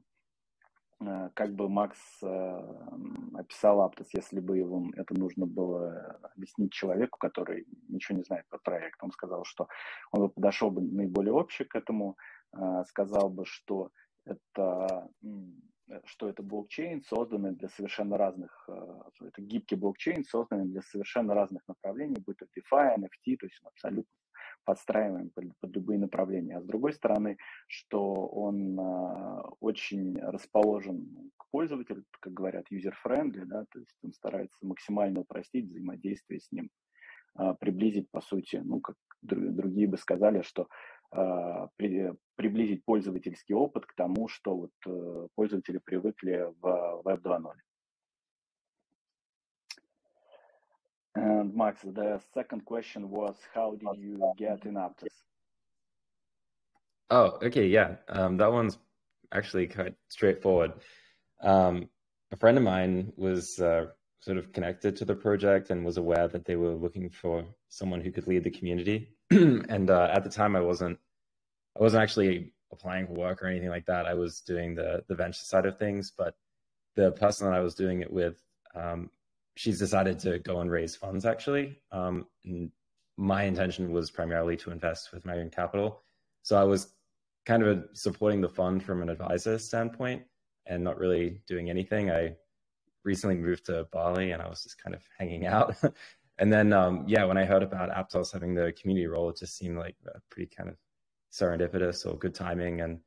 uh, 0.99 1.29
как 1.35 1.53
бы 1.53 1.69
Макс 1.69 1.99
uh, 2.23 3.37
описал 3.37 3.81
Аптос, 3.81 4.07
если 4.13 4.39
бы 4.39 4.57
его 4.57 4.89
это 4.95 5.13
нужно 5.13 5.45
было 5.45 6.19
объяснить 6.35 6.71
человеку, 6.71 7.19
который 7.19 7.67
ничего 7.89 8.17
не 8.17 8.23
знает 8.23 8.47
про 8.49 8.57
проект. 8.57 9.03
Он 9.03 9.11
сказал, 9.11 9.43
что 9.45 9.67
он 10.11 10.21
бы 10.21 10.29
подошел 10.29 10.71
бы 10.71 10.81
наиболее 10.81 11.33
общий 11.33 11.65
к 11.65 11.75
этому, 11.75 12.17
сказал 12.87 13.29
бы, 13.29 13.45
что 13.45 13.91
это 14.25 15.07
что 16.05 16.29
это 16.29 16.41
блокчейн, 16.41 17.03
созданный 17.03 17.51
для 17.51 17.67
совершенно 17.69 18.17
разных, 18.17 18.65
э, 18.69 19.01
это 19.21 19.41
гибкий 19.41 19.75
блокчейн, 19.75 20.23
созданный 20.23 20.65
для 20.65 20.81
совершенно 20.81 21.33
разных 21.33 21.61
направлений, 21.67 22.15
будь 22.25 22.37
то 22.37 22.45
DeFi, 22.45 22.95
NFT, 22.97 23.37
то 23.37 23.45
есть 23.45 23.59
абсолютно 23.63 24.11
подстраиваем 24.65 25.29
под, 25.29 25.45
под 25.59 25.75
любые 25.75 25.99
направления. 25.99 26.57
А 26.57 26.61
с 26.61 26.65
другой 26.65 26.93
стороны, 26.93 27.37
что 27.67 28.13
он 28.27 28.79
э, 28.79 29.41
очень 29.59 30.17
расположен 30.19 31.31
к 31.37 31.49
пользователю, 31.51 32.03
как 32.19 32.33
говорят, 32.33 32.65
user-friendly, 32.71 33.45
да, 33.45 33.65
то 33.71 33.79
есть 33.79 33.95
он 34.03 34.13
старается 34.13 34.57
максимально 34.65 35.21
упростить 35.21 35.65
взаимодействие 35.65 36.39
с 36.39 36.51
ним, 36.51 36.69
э, 37.39 37.55
приблизить, 37.59 38.09
по 38.11 38.21
сути, 38.21 38.61
ну, 38.63 38.79
как 38.81 38.95
другие 39.21 39.87
бы 39.87 39.97
сказали, 39.97 40.41
что 40.41 40.67
а, 41.15 41.69
приблизить 42.35 42.83
пользовательский 42.85 43.53
опыт 43.53 43.85
к 43.85 43.93
тому, 43.93 44.27
что 44.27 44.55
вот 44.55 44.71
э, 44.87 45.27
пользователи 45.35 45.77
привыкли 45.77 46.47
в 46.59 47.01
Web 47.05 47.21
2.0. 47.21 47.51
And 51.23 51.55
Max, 51.55 51.81
the 51.83 52.19
second 52.33 52.65
question 52.65 53.09
was, 53.09 53.35
how 53.53 53.71
did 53.71 53.97
you 53.97 54.33
get 54.37 54.65
in 54.65 54.73
Aptos? 54.73 55.07
Oh, 57.09 57.39
okay, 57.41 57.65
yeah. 57.65 57.95
Um, 58.09 58.35
that 58.37 58.51
one's 58.51 58.77
actually 59.31 59.67
quite 59.67 59.95
straightforward. 60.09 60.73
Um, 61.41 61.87
a 62.33 62.35
friend 62.35 62.57
of 62.57 62.63
mine 62.65 63.13
was 63.15 63.57
uh, 63.61 63.85
sort 64.19 64.37
of 64.37 64.51
connected 64.51 64.97
to 64.97 65.05
the 65.05 65.15
project 65.15 65.69
and 65.69 65.85
was 65.85 65.95
aware 65.95 66.27
that 66.27 66.43
they 66.43 66.57
were 66.57 66.73
looking 66.73 67.09
for 67.09 67.45
someone 67.69 68.01
who 68.01 68.11
could 68.11 68.27
lead 68.27 68.43
the 68.43 68.51
community. 68.51 69.15
and 69.29 69.89
uh, 69.89 70.09
at 70.11 70.25
the 70.25 70.29
time, 70.29 70.57
I 70.57 70.61
wasn't 70.61 70.99
I 71.77 71.81
wasn't 71.81 72.03
actually 72.03 72.51
applying 72.69 73.07
for 73.07 73.13
work 73.13 73.41
or 73.41 73.47
anything 73.47 73.69
like 73.69 73.85
that. 73.85 74.07
I 74.07 74.13
was 74.13 74.41
doing 74.41 74.75
the 74.75 75.05
the 75.07 75.15
venture 75.15 75.45
side 75.45 75.65
of 75.65 75.79
things, 75.79 76.11
but 76.17 76.35
the 76.97 77.11
person 77.11 77.47
that 77.47 77.55
I 77.55 77.61
was 77.61 77.75
doing 77.75 78.01
it 78.01 78.11
with, 78.11 78.35
um, 78.75 79.09
she's 79.55 79.79
decided 79.79 80.19
to 80.19 80.39
go 80.39 80.61
and 80.61 80.71
raise 80.71 80.95
funds 80.95 81.25
actually. 81.25 81.79
Um, 81.91 82.27
my 83.17 83.43
intention 83.43 83.91
was 83.91 84.09
primarily 84.09 84.57
to 84.57 84.71
invest 84.71 85.13
with 85.13 85.25
my 85.25 85.37
own 85.37 85.49
capital, 85.49 86.01
so 86.41 86.57
I 86.59 86.63
was 86.63 86.93
kind 87.45 87.63
of 87.63 87.85
supporting 87.93 88.41
the 88.41 88.49
fund 88.49 88.83
from 88.83 89.01
an 89.01 89.09
advisor 89.09 89.57
standpoint 89.57 90.23
and 90.65 90.83
not 90.83 90.97
really 90.97 91.41
doing 91.47 91.69
anything. 91.69 92.09
I 92.09 92.35
recently 93.03 93.35
moved 93.35 93.65
to 93.65 93.85
Bali 93.91 94.31
and 94.31 94.41
I 94.41 94.47
was 94.47 94.63
just 94.63 94.81
kind 94.81 94.95
of 94.95 95.01
hanging 95.17 95.45
out. 95.45 95.75
and 96.37 96.51
then, 96.51 96.71
um, 96.73 97.03
yeah, 97.07 97.25
when 97.25 97.37
I 97.37 97.45
heard 97.45 97.63
about 97.63 97.91
Aptos 97.91 98.31
having 98.31 98.55
the 98.55 98.73
community 98.73 99.07
role, 99.07 99.29
it 99.29 99.37
just 99.37 99.57
seemed 99.57 99.77
like 99.77 99.95
pretty 100.29 100.49
kind 100.55 100.69
of 100.69 100.75
serendipitous 101.31 102.05
or 102.05 102.17
good 102.17 102.33
timing. 102.33 102.81
And 102.81 102.99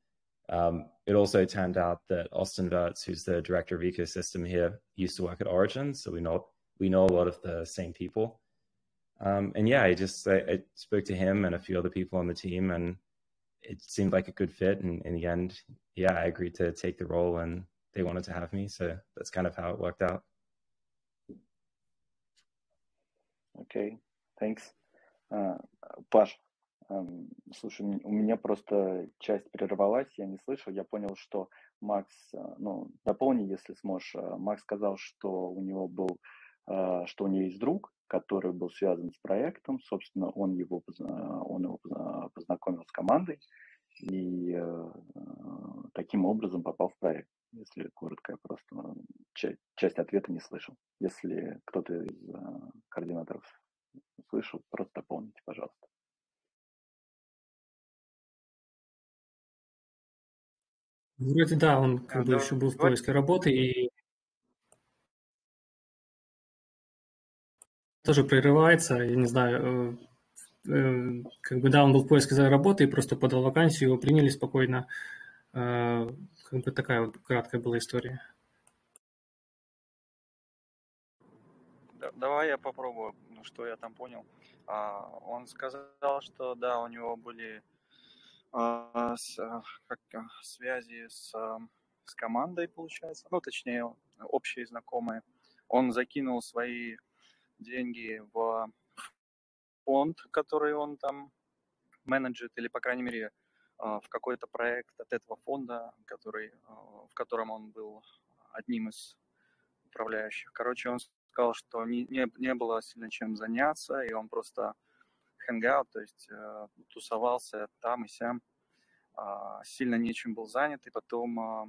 um, 0.49 0.87
it 1.07 1.15
also 1.15 1.45
turned 1.45 1.77
out 1.77 2.01
that 2.09 2.29
Austin 2.33 2.69
Wertz, 2.71 3.03
who's 3.03 3.25
the 3.25 3.43
director 3.43 3.77
of 3.77 3.83
ecosystem 3.83 4.47
here, 4.47 4.81
used 4.97 5.17
to 5.17 5.25
work 5.25 5.41
at 5.41 5.47
Origin, 5.47 5.95
so 5.95 6.11
we 6.11 6.21
know 6.21 6.47
we 6.79 6.89
know 6.89 7.07
a 7.07 7.13
lot 7.13 7.29
of 7.29 7.41
the 7.43 7.65
same 7.65 7.93
people. 7.93 8.41
Um, 9.21 9.53
and 9.55 9.69
yeah, 9.69 9.83
I 9.83 9.95
just 9.95 10.27
I, 10.29 10.37
I, 10.37 10.59
spoke 10.75 11.05
to 11.05 11.17
him 11.17 11.47
and 11.47 11.55
a 11.55 11.59
few 11.59 11.79
other 11.79 11.89
people 11.89 12.19
on 12.19 12.27
the 12.27 12.35
team, 12.35 12.71
and 12.71 12.97
it 13.63 13.81
seemed 13.81 14.13
like 14.13 14.29
a 14.29 14.33
good 14.33 14.53
fit. 14.53 14.83
And 14.83 15.01
in 15.07 15.15
the 15.15 15.27
end, 15.27 15.61
yeah, 15.95 16.13
I 16.13 16.25
agreed 16.27 16.55
to 16.57 16.73
take 16.73 16.99
the 16.99 17.07
role, 17.07 17.39
and 17.39 17.65
they 17.95 18.03
wanted 18.03 18.25
to 18.25 18.33
have 18.33 18.53
me, 18.53 18.69
so 18.69 18.97
that's 19.17 19.31
kind 19.31 19.47
of 19.47 19.57
how 19.57 19.71
it 19.71 19.79
worked 19.79 20.03
out. 20.03 20.23
Okay, 23.63 23.97
thanks, 24.39 24.71
uh, 25.35 25.55
слушай, 27.55 27.83
у 27.83 28.11
меня 28.11 28.37
просто 28.37 29.09
часть 29.19 29.51
прервалась, 29.51 30.13
я 30.17 30.27
не 30.27 30.39
слышал. 30.45 30.73
Я 30.73 30.85
понял, 30.85 31.17
что 31.17 31.49
Макс, 31.81 32.15
ну, 32.59 32.91
дополни, 33.05 33.45
если 33.45 33.75
сможешь. 33.75 34.15
Макс 34.39 34.63
сказал, 34.63 34.97
что 34.97 35.51
у 35.51 35.63
него 35.63 35.89
был, 35.89 36.19
что 36.67 37.25
у 37.25 37.27
него 37.27 37.45
есть 37.45 37.59
друг, 37.59 37.93
который 38.07 38.53
был 38.53 38.71
связан 38.71 39.13
с 39.13 39.19
проектом. 39.19 39.81
Собственно, 39.81 40.31
он 40.31 40.55
его, 40.55 40.83
он 40.99 41.63
его 41.63 41.81
познакомил 42.35 42.85
с 42.85 42.93
командой 42.93 43.41
и 44.01 44.53
э, 44.53 44.91
таким 45.95 46.27
образом 46.27 46.63
попал 46.63 46.89
в 46.89 46.99
проект. 46.99 47.29
Если 47.53 47.89
коротко, 47.95 48.33
я 48.33 48.39
просто 48.43 48.95
часть, 49.33 49.61
часть 49.77 49.99
ответа 49.99 50.33
не 50.33 50.41
слышал. 50.41 50.77
Если 51.01 51.61
кто-то 51.65 51.95
из 52.03 52.29
э, 52.29 52.35
координаторов 52.89 53.45
слышал, 54.29 54.61
просто 54.71 54.93
дополните, 55.01 55.41
пожалуйста. 55.45 55.87
Вроде 61.19 61.57
да, 61.57 61.81
он 61.81 61.99
как 61.99 62.25
бы 62.25 62.33
Да, 62.33 62.39
еще 62.43 62.55
был 62.57 62.71
в 62.71 62.77
поиске 62.77 63.13
работы 63.13 63.51
и 63.51 63.91
тоже 68.03 68.23
прерывается, 68.23 68.97
я 68.97 69.17
не 69.17 69.27
знаю, 69.27 69.99
э, 70.69 70.73
э, 70.73 71.23
как 71.41 71.61
бы 71.61 71.71
да, 71.71 71.85
он 71.85 71.93
был 71.93 72.05
в 72.05 72.09
поиске 72.09 72.35
за 72.35 72.49
работы 72.49 72.85
и 72.85 72.87
просто 72.87 73.17
подал 73.17 73.43
вакансию, 73.43 73.89
его 73.91 73.99
приняли 73.99 74.29
спокойно. 74.29 74.87
Э, 75.53 76.09
Как 76.45 76.63
бы 76.65 76.71
такая 76.71 77.01
вот 77.01 77.19
краткая 77.19 77.61
была 77.61 77.79
история. 77.79 78.21
Да- 81.95 82.13
Давай 82.15 82.49
я 82.49 82.59
попробую, 82.59 83.15
ну, 83.31 83.43
что 83.43 83.67
я 83.67 83.77
там 83.77 83.95
понял. 83.95 84.25
А, 84.67 85.09
Он 85.27 85.47
сказал, 85.47 86.21
что 86.21 86.55
да, 86.55 86.81
у 86.81 86.89
него 86.89 87.17
были 87.17 87.63
с- 88.57 89.39
а, 89.39 89.63
как, 89.87 90.01
а, 90.15 90.27
связи 90.43 91.07
с, 91.09 91.35
а, 91.35 91.59
с 92.05 92.15
командой, 92.15 92.69
получается, 92.69 93.27
ну, 93.31 93.41
точнее, 93.41 93.95
общие 94.21 94.67
знакомые. 94.67 95.23
Он 95.69 95.93
закинул 95.93 96.41
свои 96.43 96.97
деньги 97.59 98.23
в 98.33 98.71
фонд, 99.85 100.21
который 100.31 100.75
он 100.75 100.97
там 100.97 101.33
менеджит, 102.05 102.53
или, 102.57 102.69
по 102.69 102.81
крайней 102.81 103.03
мере, 103.03 103.31
а, 103.79 104.01
в 104.01 104.09
какой-то 104.09 104.47
проект 104.47 104.99
от 105.01 105.13
этого 105.13 105.37
фонда, 105.45 105.93
который, 106.07 106.53
а, 106.67 107.07
в 107.07 107.15
котором 107.15 107.51
он 107.51 107.71
был 107.71 108.03
одним 108.53 108.89
из 108.89 109.17
управляющих. 109.87 110.53
Короче, 110.53 110.89
он 110.91 110.99
сказал, 111.33 111.53
что 111.55 111.85
не, 111.85 112.07
не, 112.07 112.27
не 112.39 112.55
было 112.55 112.81
сильно 112.83 113.11
чем 113.11 113.37
заняться, 113.37 114.01
и 114.03 114.13
он 114.13 114.29
просто 114.29 114.75
hangout, 115.49 115.87
то 115.91 116.01
есть 116.01 116.29
э, 116.31 116.69
тусовался 116.89 117.69
там 117.81 118.05
и 118.05 118.09
сям, 118.09 118.43
а, 119.17 119.65
сильно 119.65 119.95
нечем 119.97 120.35
был 120.35 120.47
занят, 120.47 120.87
и 120.87 120.91
потом 120.91 121.41
а, 121.41 121.69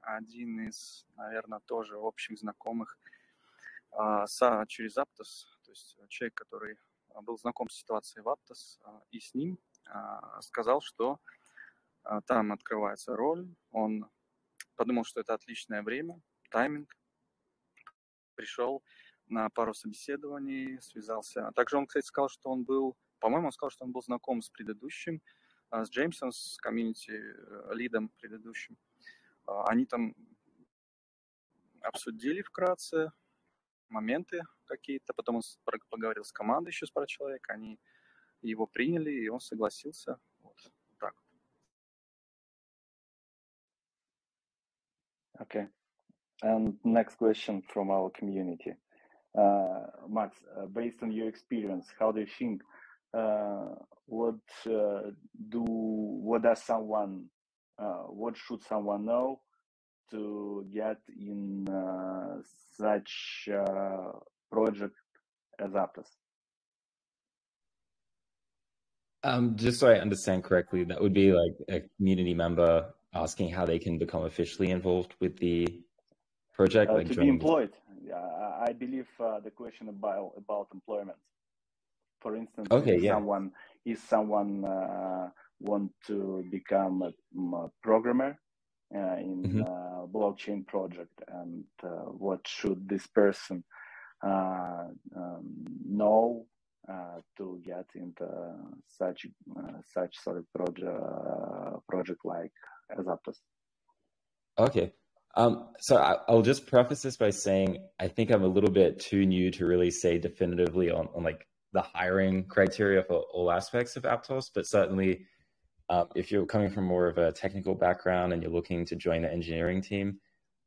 один 0.00 0.68
из, 0.68 1.06
наверное, 1.16 1.60
тоже 1.60 1.96
общих 1.96 2.38
знакомых 2.38 2.98
са- 3.92 4.66
через 4.66 4.98
Aptos, 4.98 5.46
то 5.64 5.70
есть 5.70 5.96
человек, 6.08 6.34
который 6.34 6.76
был 7.22 7.38
знаком 7.38 7.70
с 7.70 7.76
ситуацией 7.76 8.22
в 8.22 8.28
Aptos, 8.28 8.80
а, 8.82 9.02
и 9.10 9.20
с 9.20 9.34
ним 9.34 9.58
сказал, 10.40 10.80
что 10.80 11.20
там 12.26 12.52
открывается 12.52 13.14
роль, 13.14 13.46
он 13.70 14.10
подумал, 14.76 15.04
что 15.04 15.20
это 15.20 15.34
отличное 15.34 15.82
время, 15.82 16.20
тайминг, 16.50 16.96
пришел 18.34 18.82
на 19.34 19.50
пару 19.50 19.74
собеседований, 19.74 20.80
связался. 20.80 21.50
Также 21.54 21.76
он, 21.76 21.86
кстати, 21.86 22.06
сказал, 22.06 22.28
что 22.28 22.50
он 22.50 22.64
был, 22.64 22.96
по-моему, 23.18 23.46
он 23.46 23.52
сказал, 23.52 23.70
что 23.70 23.84
он 23.84 23.92
был 23.92 24.02
знаком 24.02 24.40
с 24.40 24.48
предыдущим, 24.48 25.20
а, 25.70 25.84
с 25.84 25.90
Джеймсом, 25.90 26.30
с 26.30 26.56
комьюнити 26.58 27.10
э, 27.10 27.74
лидом 27.74 28.08
предыдущим. 28.20 28.76
А, 29.46 29.64
Они 29.64 29.86
там 29.86 30.14
обсудили 31.80 32.42
вкратце 32.42 33.12
моменты 33.88 34.42
какие-то, 34.66 35.12
потом 35.14 35.36
он 35.36 35.42
поговорил 35.90 36.24
с 36.24 36.32
командой 36.32 36.70
еще 36.70 36.86
с 36.86 36.90
парой 36.90 37.08
человек, 37.08 37.44
они 37.50 37.80
его 38.40 38.66
приняли, 38.66 39.10
и 39.10 39.28
он 39.28 39.40
согласился. 39.40 40.18
Вот 40.42 40.56
так. 40.98 41.14
Okay. 45.40 45.68
And 46.42 46.78
next 46.84 47.16
question 47.16 47.62
from 47.62 47.90
our 47.90 48.10
community. 48.10 48.76
Uh, 49.36 49.86
Max, 50.08 50.36
uh, 50.56 50.66
based 50.66 51.02
on 51.02 51.10
your 51.10 51.28
experience, 51.28 51.86
how 51.98 52.12
do 52.12 52.20
you 52.20 52.26
think 52.38 52.62
uh, 53.12 53.74
what 54.06 54.36
uh, 54.66 55.10
do 55.48 55.64
what 55.66 56.42
does 56.42 56.62
someone 56.62 57.24
uh, 57.78 58.04
what 58.20 58.36
should 58.36 58.62
someone 58.62 59.04
know 59.04 59.40
to 60.10 60.64
get 60.72 60.98
in 61.18 61.66
uh, 61.68 62.36
such 62.78 63.48
uh, 63.52 64.12
project 64.52 64.94
as 65.58 65.72
Aptos? 65.72 66.08
Um, 69.24 69.56
just 69.56 69.80
so 69.80 69.88
I 69.88 69.98
understand 69.98 70.44
correctly, 70.44 70.84
that 70.84 71.00
would 71.00 71.14
be 71.14 71.32
like 71.32 71.56
a 71.68 71.80
community 71.96 72.34
member 72.34 72.92
asking 73.14 73.50
how 73.50 73.64
they 73.64 73.78
can 73.78 73.98
become 73.98 74.24
officially 74.24 74.70
involved 74.70 75.14
with 75.18 75.38
the 75.38 75.66
project, 76.52 76.90
Uh, 76.90 76.94
like 76.94 77.08
to 77.08 77.16
be 77.16 77.28
employed, 77.28 77.72
I 78.12 78.68
I 78.68 78.72
believe 78.72 79.08
uh, 79.20 79.40
the 79.40 79.50
question 79.50 79.88
about 79.88 80.32
about 80.36 80.68
employment. 80.74 81.18
For 82.20 82.36
instance, 82.36 82.72
Okay, 82.72 82.96
if 82.96 83.00
yeah. 83.00 83.12
someone 83.12 83.52
if 83.84 83.98
someone 84.00 84.64
uh, 84.64 85.30
want 85.60 85.92
to 86.06 86.44
become 86.50 87.02
a, 87.02 87.12
mm, 87.36 87.66
a 87.66 87.70
programmer 87.82 88.38
uh, 88.94 89.16
in 89.18 89.40
Mhm. 89.44 89.60
uh, 89.60 90.06
blockchain 90.06 90.66
project, 90.66 91.12
and 91.28 91.64
uh, 91.82 92.06
what 92.24 92.46
should 92.46 92.88
this 92.88 93.06
person 93.06 93.64
uh, 94.24 94.88
um, 95.16 95.64
know 95.84 96.46
uh, 96.88 97.20
to 97.36 97.60
get 97.64 97.86
into 97.94 98.26
such 98.86 99.26
uh, 99.58 99.78
such 99.92 100.16
sort 100.18 100.38
of 100.38 100.46
project 100.52 100.88
project 101.88 102.20
like 102.24 102.52
Azaptos? 102.98 103.38
Okay. 104.58 104.94
Um, 105.36 105.68
so 105.80 105.96
I, 105.96 106.16
I'll 106.28 106.42
just 106.42 106.66
preface 106.66 107.02
this 107.02 107.16
by 107.16 107.30
saying 107.30 107.78
I 107.98 108.08
think 108.08 108.30
I'm 108.30 108.44
a 108.44 108.48
little 108.48 108.70
bit 108.70 109.00
too 109.00 109.26
new 109.26 109.50
to 109.52 109.66
really 109.66 109.90
say 109.90 110.18
definitively 110.18 110.90
on, 110.90 111.08
on 111.14 111.24
like 111.24 111.46
the 111.72 111.82
hiring 111.82 112.44
criteria 112.44 113.02
for 113.02 113.24
all 113.32 113.50
aspects 113.50 113.96
of 113.96 114.04
Aptos, 114.04 114.50
but 114.54 114.66
certainly 114.66 115.26
um, 115.90 116.08
if 116.14 116.30
you're 116.30 116.46
coming 116.46 116.70
from 116.70 116.84
more 116.84 117.08
of 117.08 117.18
a 117.18 117.32
technical 117.32 117.74
background 117.74 118.32
and 118.32 118.42
you're 118.42 118.52
looking 118.52 118.86
to 118.86 118.96
join 118.96 119.22
the 119.22 119.32
engineering 119.32 119.82
team, 119.82 120.18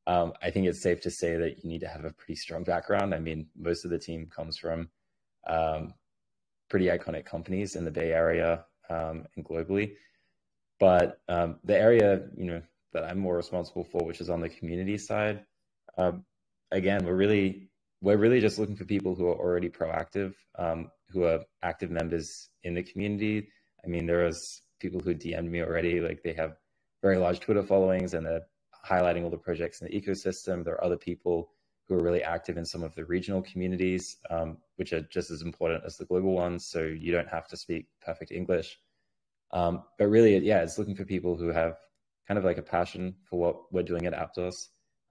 um, 0.05 0.33
I 0.41 0.51
think 0.51 0.67
it's 0.67 0.81
safe 0.81 1.01
to 1.01 1.11
say 1.11 1.37
that 1.37 1.63
you 1.63 1.69
need 1.69 1.81
to 1.81 1.87
have 1.87 2.05
a 2.05 2.13
pretty 2.13 2.35
strong 2.35 2.63
background. 2.63 3.15
I 3.15 3.19
mean, 3.19 3.47
most 3.55 3.83
of 3.83 3.91
the 3.91 3.99
team 3.99 4.27
comes 4.33 4.57
from 4.57 4.89
um, 5.47 5.93
pretty 6.69 6.85
iconic 6.85 7.25
companies 7.25 7.75
in 7.75 7.85
the 7.85 7.91
Bay 7.91 8.11
Area 8.11 8.65
um, 8.89 9.25
and 9.35 9.45
globally. 9.45 9.93
But 10.79 11.19
um, 11.27 11.57
the 11.63 11.77
area, 11.77 12.21
you 12.37 12.45
know, 12.45 12.61
that 12.97 13.09
I'm 13.09 13.19
more 13.19 13.35
responsible 13.35 13.83
for, 13.83 14.03
which 14.05 14.21
is 14.21 14.29
on 14.29 14.41
the 14.41 14.49
community 14.49 14.97
side, 14.97 15.45
um, 15.97 16.25
again, 16.71 17.05
we're 17.05 17.15
really 17.15 17.69
we're 18.01 18.17
really 18.17 18.39
just 18.39 18.59
looking 18.59 18.75
for 18.75 18.85
people 18.85 19.15
who 19.15 19.27
are 19.27 19.35
already 19.35 19.69
proactive, 19.69 20.33
um, 20.59 20.91
who 21.09 21.23
are 21.23 21.39
active 21.63 21.89
members 21.89 22.49
in 22.63 22.75
the 22.75 22.83
community. 22.83 23.47
I 23.83 23.87
mean, 23.87 24.05
there 24.05 24.27
is 24.27 24.61
people 24.79 24.99
who 24.99 25.15
DM'd 25.15 25.49
me 25.49 25.61
already, 25.61 25.99
like 25.99 26.21
they 26.23 26.33
have 26.33 26.57
very 27.01 27.17
large 27.17 27.39
Twitter 27.39 27.63
followings 27.63 28.13
and 28.13 28.25
they're 28.25 28.45
highlighting 28.85 29.23
all 29.23 29.31
the 29.31 29.37
projects 29.37 29.81
in 29.81 29.87
the 29.87 29.99
ecosystem. 29.99 30.63
There 30.63 30.75
are 30.75 30.83
other 30.83 30.97
people 30.97 31.49
who 31.87 31.95
are 31.95 32.03
really 32.03 32.21
active 32.21 32.57
in 32.57 32.65
some 32.65 32.83
of 32.83 32.93
the 32.93 33.05
regional 33.05 33.41
communities, 33.41 34.17
um, 34.29 34.57
which 34.75 34.93
are 34.93 35.01
just 35.01 35.31
as 35.31 35.41
important 35.41 35.83
as 35.83 35.97
the 35.97 36.05
global 36.05 36.33
ones. 36.33 36.67
So 36.67 36.83
you 36.83 37.11
don't 37.11 37.29
have 37.29 37.47
to 37.47 37.57
speak 37.57 37.87
perfect 38.05 38.31
English. 38.31 38.79
Um, 39.51 39.83
but 39.97 40.07
really, 40.07 40.37
yeah, 40.37 40.61
it's 40.61 40.77
looking 40.77 40.95
for 40.95 41.05
people 41.05 41.35
who 41.35 41.47
have 41.47 41.77
kind 42.27 42.37
of 42.37 42.43
like 42.43 42.57
a 42.57 42.63
passion 42.63 43.15
for 43.23 43.39
what 43.39 43.71
we're 43.71 43.83
doing 43.83 44.05
at 44.05 44.13
Aptos 44.13 44.67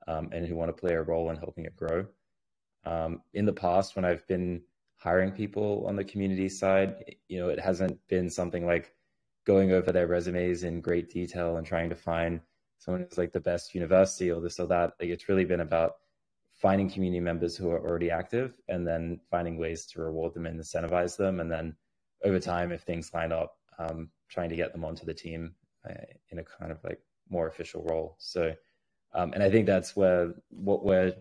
um, 0.06 0.28
and 0.32 0.46
who 0.46 0.54
want 0.54 0.68
to 0.68 0.80
play 0.80 0.94
a 0.94 1.02
role 1.02 1.30
in 1.30 1.36
helping 1.36 1.64
it 1.64 1.76
grow. 1.76 2.06
Um, 2.84 3.22
in 3.34 3.46
the 3.46 3.52
past, 3.52 3.96
when 3.96 4.04
I've 4.04 4.26
been 4.26 4.62
hiring 4.96 5.32
people 5.32 5.84
on 5.86 5.96
the 5.96 6.04
community 6.04 6.48
side, 6.48 7.16
you 7.28 7.38
know, 7.38 7.48
it 7.48 7.60
hasn't 7.60 7.98
been 8.08 8.30
something 8.30 8.66
like 8.66 8.94
going 9.44 9.72
over 9.72 9.92
their 9.92 10.06
resumes 10.06 10.62
in 10.62 10.80
great 10.80 11.10
detail 11.10 11.56
and 11.56 11.66
trying 11.66 11.88
to 11.88 11.94
find 11.96 12.40
someone 12.78 13.02
who's 13.02 13.18
like 13.18 13.32
the 13.32 13.40
best 13.40 13.74
university 13.74 14.30
or 14.30 14.40
this 14.40 14.60
or 14.60 14.66
that. 14.66 14.92
Like 15.00 15.10
it's 15.10 15.28
really 15.28 15.44
been 15.44 15.60
about 15.60 15.92
finding 16.54 16.90
community 16.90 17.20
members 17.20 17.56
who 17.56 17.70
are 17.70 17.80
already 17.80 18.10
active 18.10 18.54
and 18.68 18.86
then 18.86 19.20
finding 19.30 19.58
ways 19.58 19.86
to 19.86 20.00
reward 20.00 20.34
them 20.34 20.46
and 20.46 20.58
incentivize 20.58 21.16
them. 21.16 21.40
And 21.40 21.50
then 21.50 21.76
over 22.24 22.40
time, 22.40 22.72
if 22.72 22.82
things 22.82 23.12
line 23.12 23.32
up, 23.32 23.56
um, 23.78 24.10
trying 24.28 24.48
to 24.48 24.56
get 24.56 24.72
them 24.72 24.84
onto 24.84 25.04
the 25.04 25.14
team 25.14 25.54
in 26.30 26.38
a 26.38 26.44
kind 26.44 26.72
of 26.72 26.78
like 26.84 27.00
more 27.28 27.48
official 27.48 27.82
role. 27.84 28.16
So, 28.18 28.54
um, 29.14 29.32
and 29.32 29.42
I 29.42 29.50
think 29.50 29.66
that's 29.66 29.96
where 29.96 30.34
what 30.50 30.84
we're 30.84 31.14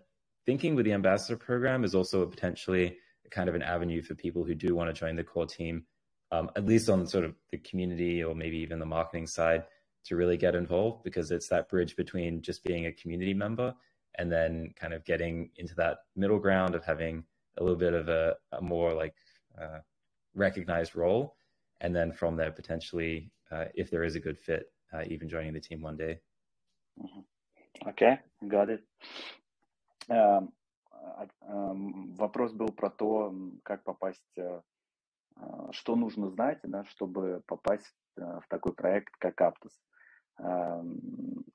thinking 0.46 0.76
with 0.76 0.86
the 0.86 0.94
ambassador 0.94 1.38
program 1.38 1.84
is 1.84 1.96
also 1.96 2.26
potentially 2.26 2.98
kind 3.32 3.50
of 3.50 3.56
an 3.56 3.64
avenue 3.64 4.02
for 4.02 4.16
people 4.16 4.44
who 4.44 4.56
do 4.56 4.76
want 4.76 4.94
to 4.94 5.00
join 5.00 5.16
the 5.16 5.24
core 5.24 5.48
team, 5.48 5.86
um, 6.32 6.50
at 6.56 6.66
least 6.66 6.90
on 6.90 7.08
sort 7.08 7.26
of 7.26 7.36
the 7.52 7.58
community 7.58 8.24
or 8.24 8.36
maybe 8.36 8.58
even 8.58 8.80
the 8.80 8.86
marketing 8.86 9.28
side, 9.28 9.64
to 10.06 10.16
really 10.16 10.38
get 10.38 10.56
involved 10.56 11.04
because 11.04 11.32
it's 11.32 11.50
that 11.50 11.68
bridge 11.68 11.96
between 11.96 12.42
just 12.42 12.64
being 12.64 12.86
a 12.86 12.92
community 12.92 13.34
member 13.34 13.74
and 14.18 14.32
then 14.32 14.72
kind 14.80 14.94
of 14.94 15.04
getting 15.04 15.50
into 15.58 15.76
that 15.76 15.98
middle 16.16 16.40
ground 16.40 16.76
of 16.76 16.86
having 16.86 17.24
a 17.58 17.64
little 17.64 17.78
bit 17.78 17.94
of 17.94 18.08
a, 18.08 18.36
a 18.52 18.62
more 18.62 18.94
like 18.94 19.16
uh, 19.60 19.80
recognized 20.36 20.96
role. 20.96 21.36
And 21.82 21.96
then 21.96 22.12
from 22.12 22.38
there, 22.38 22.52
potentially, 22.52 23.32
uh, 23.52 23.66
if 23.76 23.90
there 23.90 24.04
is 24.04 24.16
a 24.16 24.20
good 24.20 24.38
fit, 24.38 24.72
uh, 24.94 25.04
even 25.08 25.30
joining 25.30 25.54
the 25.54 25.60
team 25.60 25.82
one 25.82 25.98
day. 25.98 26.20
Okay, 27.88 28.20
got 28.48 28.70
it. 28.70 28.84
Um, 30.10 30.54
вопрос 32.16 32.54
был 32.54 32.70
про 32.70 32.90
то, 32.90 33.34
как 33.64 33.84
попасть, 33.84 34.24
что 35.72 35.96
нужно 35.96 36.30
знать, 36.30 36.60
да, 36.64 36.84
чтобы 36.86 37.42
попасть 37.46 37.94
в 38.16 38.44
такой 38.50 38.74
проект, 38.74 39.16
как 39.18 39.42
Aptos. 39.42 39.74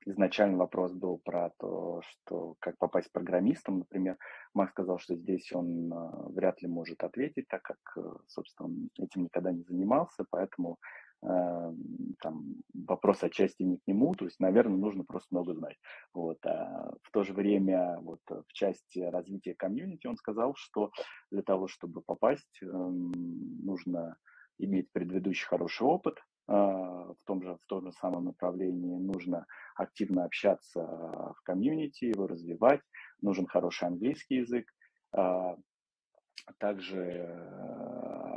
Изначально 0.05 0.57
вопрос 0.57 0.93
был 0.93 1.19
про 1.19 1.51
то, 1.59 2.01
что 2.03 2.55
как 2.59 2.77
попасть 2.77 3.11
программистом, 3.11 3.79
например. 3.79 4.17
Макс 4.53 4.71
сказал, 4.71 4.97
что 4.99 5.15
здесь 5.15 5.51
он 5.51 5.91
вряд 6.33 6.61
ли 6.61 6.67
может 6.67 7.03
ответить, 7.03 7.47
так 7.47 7.61
как, 7.61 7.77
собственно, 8.27 8.69
этим 8.97 9.23
никогда 9.23 9.51
не 9.51 9.63
занимался, 9.63 10.25
поэтому 10.29 10.77
там, 11.21 12.55
вопрос 12.73 13.23
отчасти 13.23 13.63
не 13.63 13.77
к 13.77 13.87
нему, 13.87 14.13
то 14.15 14.25
есть, 14.25 14.39
наверное, 14.39 14.77
нужно 14.77 15.03
просто 15.03 15.27
много 15.31 15.53
знать. 15.53 15.77
Вот. 16.13 16.43
А 16.45 16.91
в 17.03 17.11
то 17.11 17.23
же 17.23 17.33
время 17.33 17.99
вот, 18.01 18.21
в 18.27 18.53
части 18.53 18.99
развития 18.99 19.53
комьюнити 19.53 20.07
он 20.07 20.17
сказал, 20.17 20.55
что 20.55 20.91
для 21.29 21.43
того, 21.43 21.67
чтобы 21.67 22.01
попасть, 22.01 22.59
нужно 22.61 24.17
иметь 24.57 24.91
предыдущий 24.91 25.45
хороший 25.45 25.83
опыт, 25.87 26.17
в 26.47 27.15
том 27.25 27.43
же, 27.43 27.55
в 27.55 27.65
том 27.67 27.85
же 27.85 27.91
самом 27.93 28.25
направлении, 28.25 28.97
нужно 28.97 29.45
активно 29.75 30.25
общаться 30.25 30.83
в 30.83 31.41
комьюнити, 31.43 32.05
его 32.05 32.27
развивать, 32.27 32.81
нужен 33.21 33.45
хороший 33.45 33.87
английский 33.87 34.37
язык, 34.37 34.65
также 36.57 37.27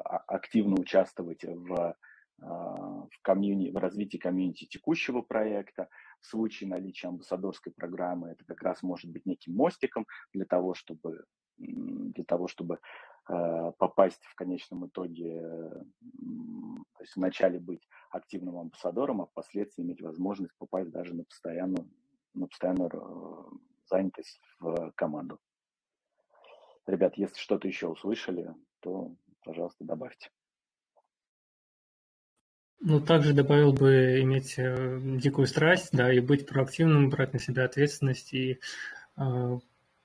активно 0.05 0.76
участвовать 0.78 1.45
в 1.45 1.97
в, 2.45 3.22
комьюни, 3.22 3.70
в 3.70 3.76
развитии 3.76 4.18
комьюнити 4.18 4.66
текущего 4.66 5.22
проекта. 5.22 5.88
В 6.20 6.26
случае 6.26 6.68
наличия 6.68 7.09
амбассадорской 7.09 7.72
программы 7.72 8.30
это 8.30 8.45
как 8.45 8.62
раз 8.62 8.82
может 8.82 9.11
быть 9.11 9.26
неким 9.26 9.55
мостиком 9.55 10.07
для 10.32 10.45
того, 10.45 10.74
чтобы, 10.74 11.24
для 11.59 12.24
того, 12.24 12.49
чтобы 12.49 12.78
э, 13.28 13.72
попасть 13.78 14.24
в 14.24 14.34
конечном 14.34 14.86
итоге, 14.86 15.40
то 15.40 17.01
есть 17.01 17.16
вначале 17.16 17.59
быть 17.59 17.88
активным 18.11 18.59
амбассадором, 18.59 19.22
а 19.22 19.26
впоследствии 19.26 19.82
иметь 19.82 20.03
возможность 20.03 20.57
попасть 20.59 20.90
даже 20.90 21.14
на 21.14 21.24
постоянную, 21.24 21.88
на 22.34 22.47
постоянную 22.47 22.90
э, 22.92 23.57
занятость 23.86 24.40
в 24.61 24.92
команду. 24.92 25.38
Ребят, 26.86 27.16
если 27.16 27.38
что-то 27.38 27.66
еще 27.66 27.88
услышали, 27.88 28.55
то, 28.80 29.14
пожалуйста, 29.42 29.84
добавьте. 29.84 30.30
Ну, 32.87 33.01
также 33.01 33.32
добавил 33.32 33.72
бы 33.72 34.20
иметь 34.20 34.59
э, 34.59 34.99
дикую 35.03 35.47
страсть, 35.47 35.89
да, 35.93 36.12
и 36.12 36.20
быть 36.20 36.47
проактивным, 36.47 37.09
брать 37.09 37.32
на 37.32 37.39
себя 37.39 37.64
ответственность 37.64 38.35
и 38.35 38.61
э, 39.16 39.59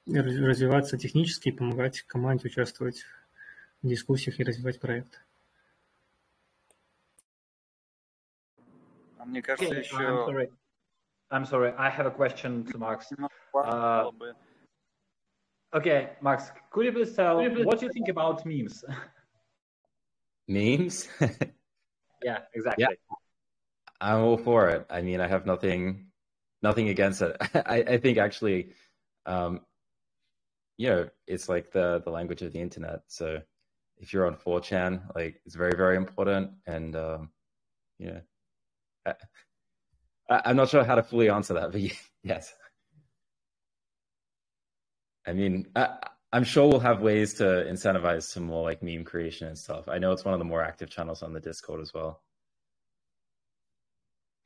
развиваться 0.07 0.97
технически, 0.97 1.51
помогать 1.51 2.03
команде 2.03 2.47
участвовать 2.47 3.03
в 3.81 3.87
дискуссиях 3.89 4.39
и 4.39 4.45
развивать 4.45 4.79
проект. 4.79 5.21
А 9.17 9.25
мне 9.25 9.41
кажется, 9.41 9.75
Okay, 9.75 9.79
еще... 9.79 9.95
I'm 9.97 10.25
sorry. 10.25 10.49
I'm 11.31 11.45
sorry. 11.45 11.73
I 11.77 11.89
have 11.89 12.05
a 12.05 12.11
question 12.11 12.63
to 12.63 12.77
Max. 12.77 13.11
Uh, 13.53 14.09
okay, 15.73 16.11
Max, 16.21 16.53
could 16.71 16.85
you 16.85 16.93
please 16.93 17.13
tell 17.13 17.43
what 17.65 17.81
you 17.81 17.89
think 17.91 18.07
about 18.07 18.45
memes? 18.45 18.85
Memes? 20.47 21.09
Yeah, 22.23 22.39
exactly. 22.53 22.83
Yeah. 22.89 22.95
I'm 24.01 24.21
all 24.21 24.37
for 24.37 24.69
it. 24.69 24.85
I 24.89 25.01
mean, 25.01 25.19
I 25.19 25.27
have 25.27 25.45
nothing, 25.45 26.07
nothing 26.61 26.89
against 26.89 27.21
it. 27.21 27.35
I, 27.53 27.83
I 27.87 27.97
think 27.97 28.17
actually, 28.17 28.73
um, 29.25 29.61
you 30.77 30.89
know, 30.89 31.09
it's 31.27 31.49
like 31.49 31.71
the 31.71 32.01
the 32.03 32.09
language 32.11 32.41
of 32.41 32.53
the 32.53 32.59
internet. 32.61 33.01
So 33.07 33.41
if 33.97 34.13
you're 34.13 34.25
on 34.25 34.35
4chan, 34.35 35.13
like 35.15 35.41
it's 35.45 35.55
very 35.55 35.75
very 35.75 35.97
important. 35.97 36.51
And 36.65 36.95
um, 36.95 37.31
you 37.99 38.07
know, 38.07 38.21
I, 40.29 40.41
I'm 40.45 40.55
not 40.55 40.69
sure 40.69 40.83
how 40.83 40.95
to 40.95 41.03
fully 41.03 41.29
answer 41.29 41.53
that, 41.55 41.71
but 41.71 41.81
yes. 42.23 42.53
I 45.25 45.33
mean, 45.33 45.67
I, 45.75 45.97
I'm 46.31 46.43
sure 46.43 46.67
we'll 46.67 46.79
have 46.79 47.01
ways 47.01 47.33
to 47.35 47.43
incentivize 47.43 48.23
some 48.23 48.43
more 48.43 48.63
like 48.63 48.83
meme 48.83 49.03
creation 49.03 49.47
and 49.47 49.57
stuff. 49.57 49.87
I 49.87 49.97
know 49.97 50.11
it's 50.11 50.23
one 50.23 50.33
of 50.33 50.39
the 50.39 50.45
more 50.45 50.63
active 50.63 50.89
channels 50.89 51.23
on 51.23 51.33
the 51.33 51.39
Discord 51.39 51.81
as 51.81 51.93
well. 51.93 52.21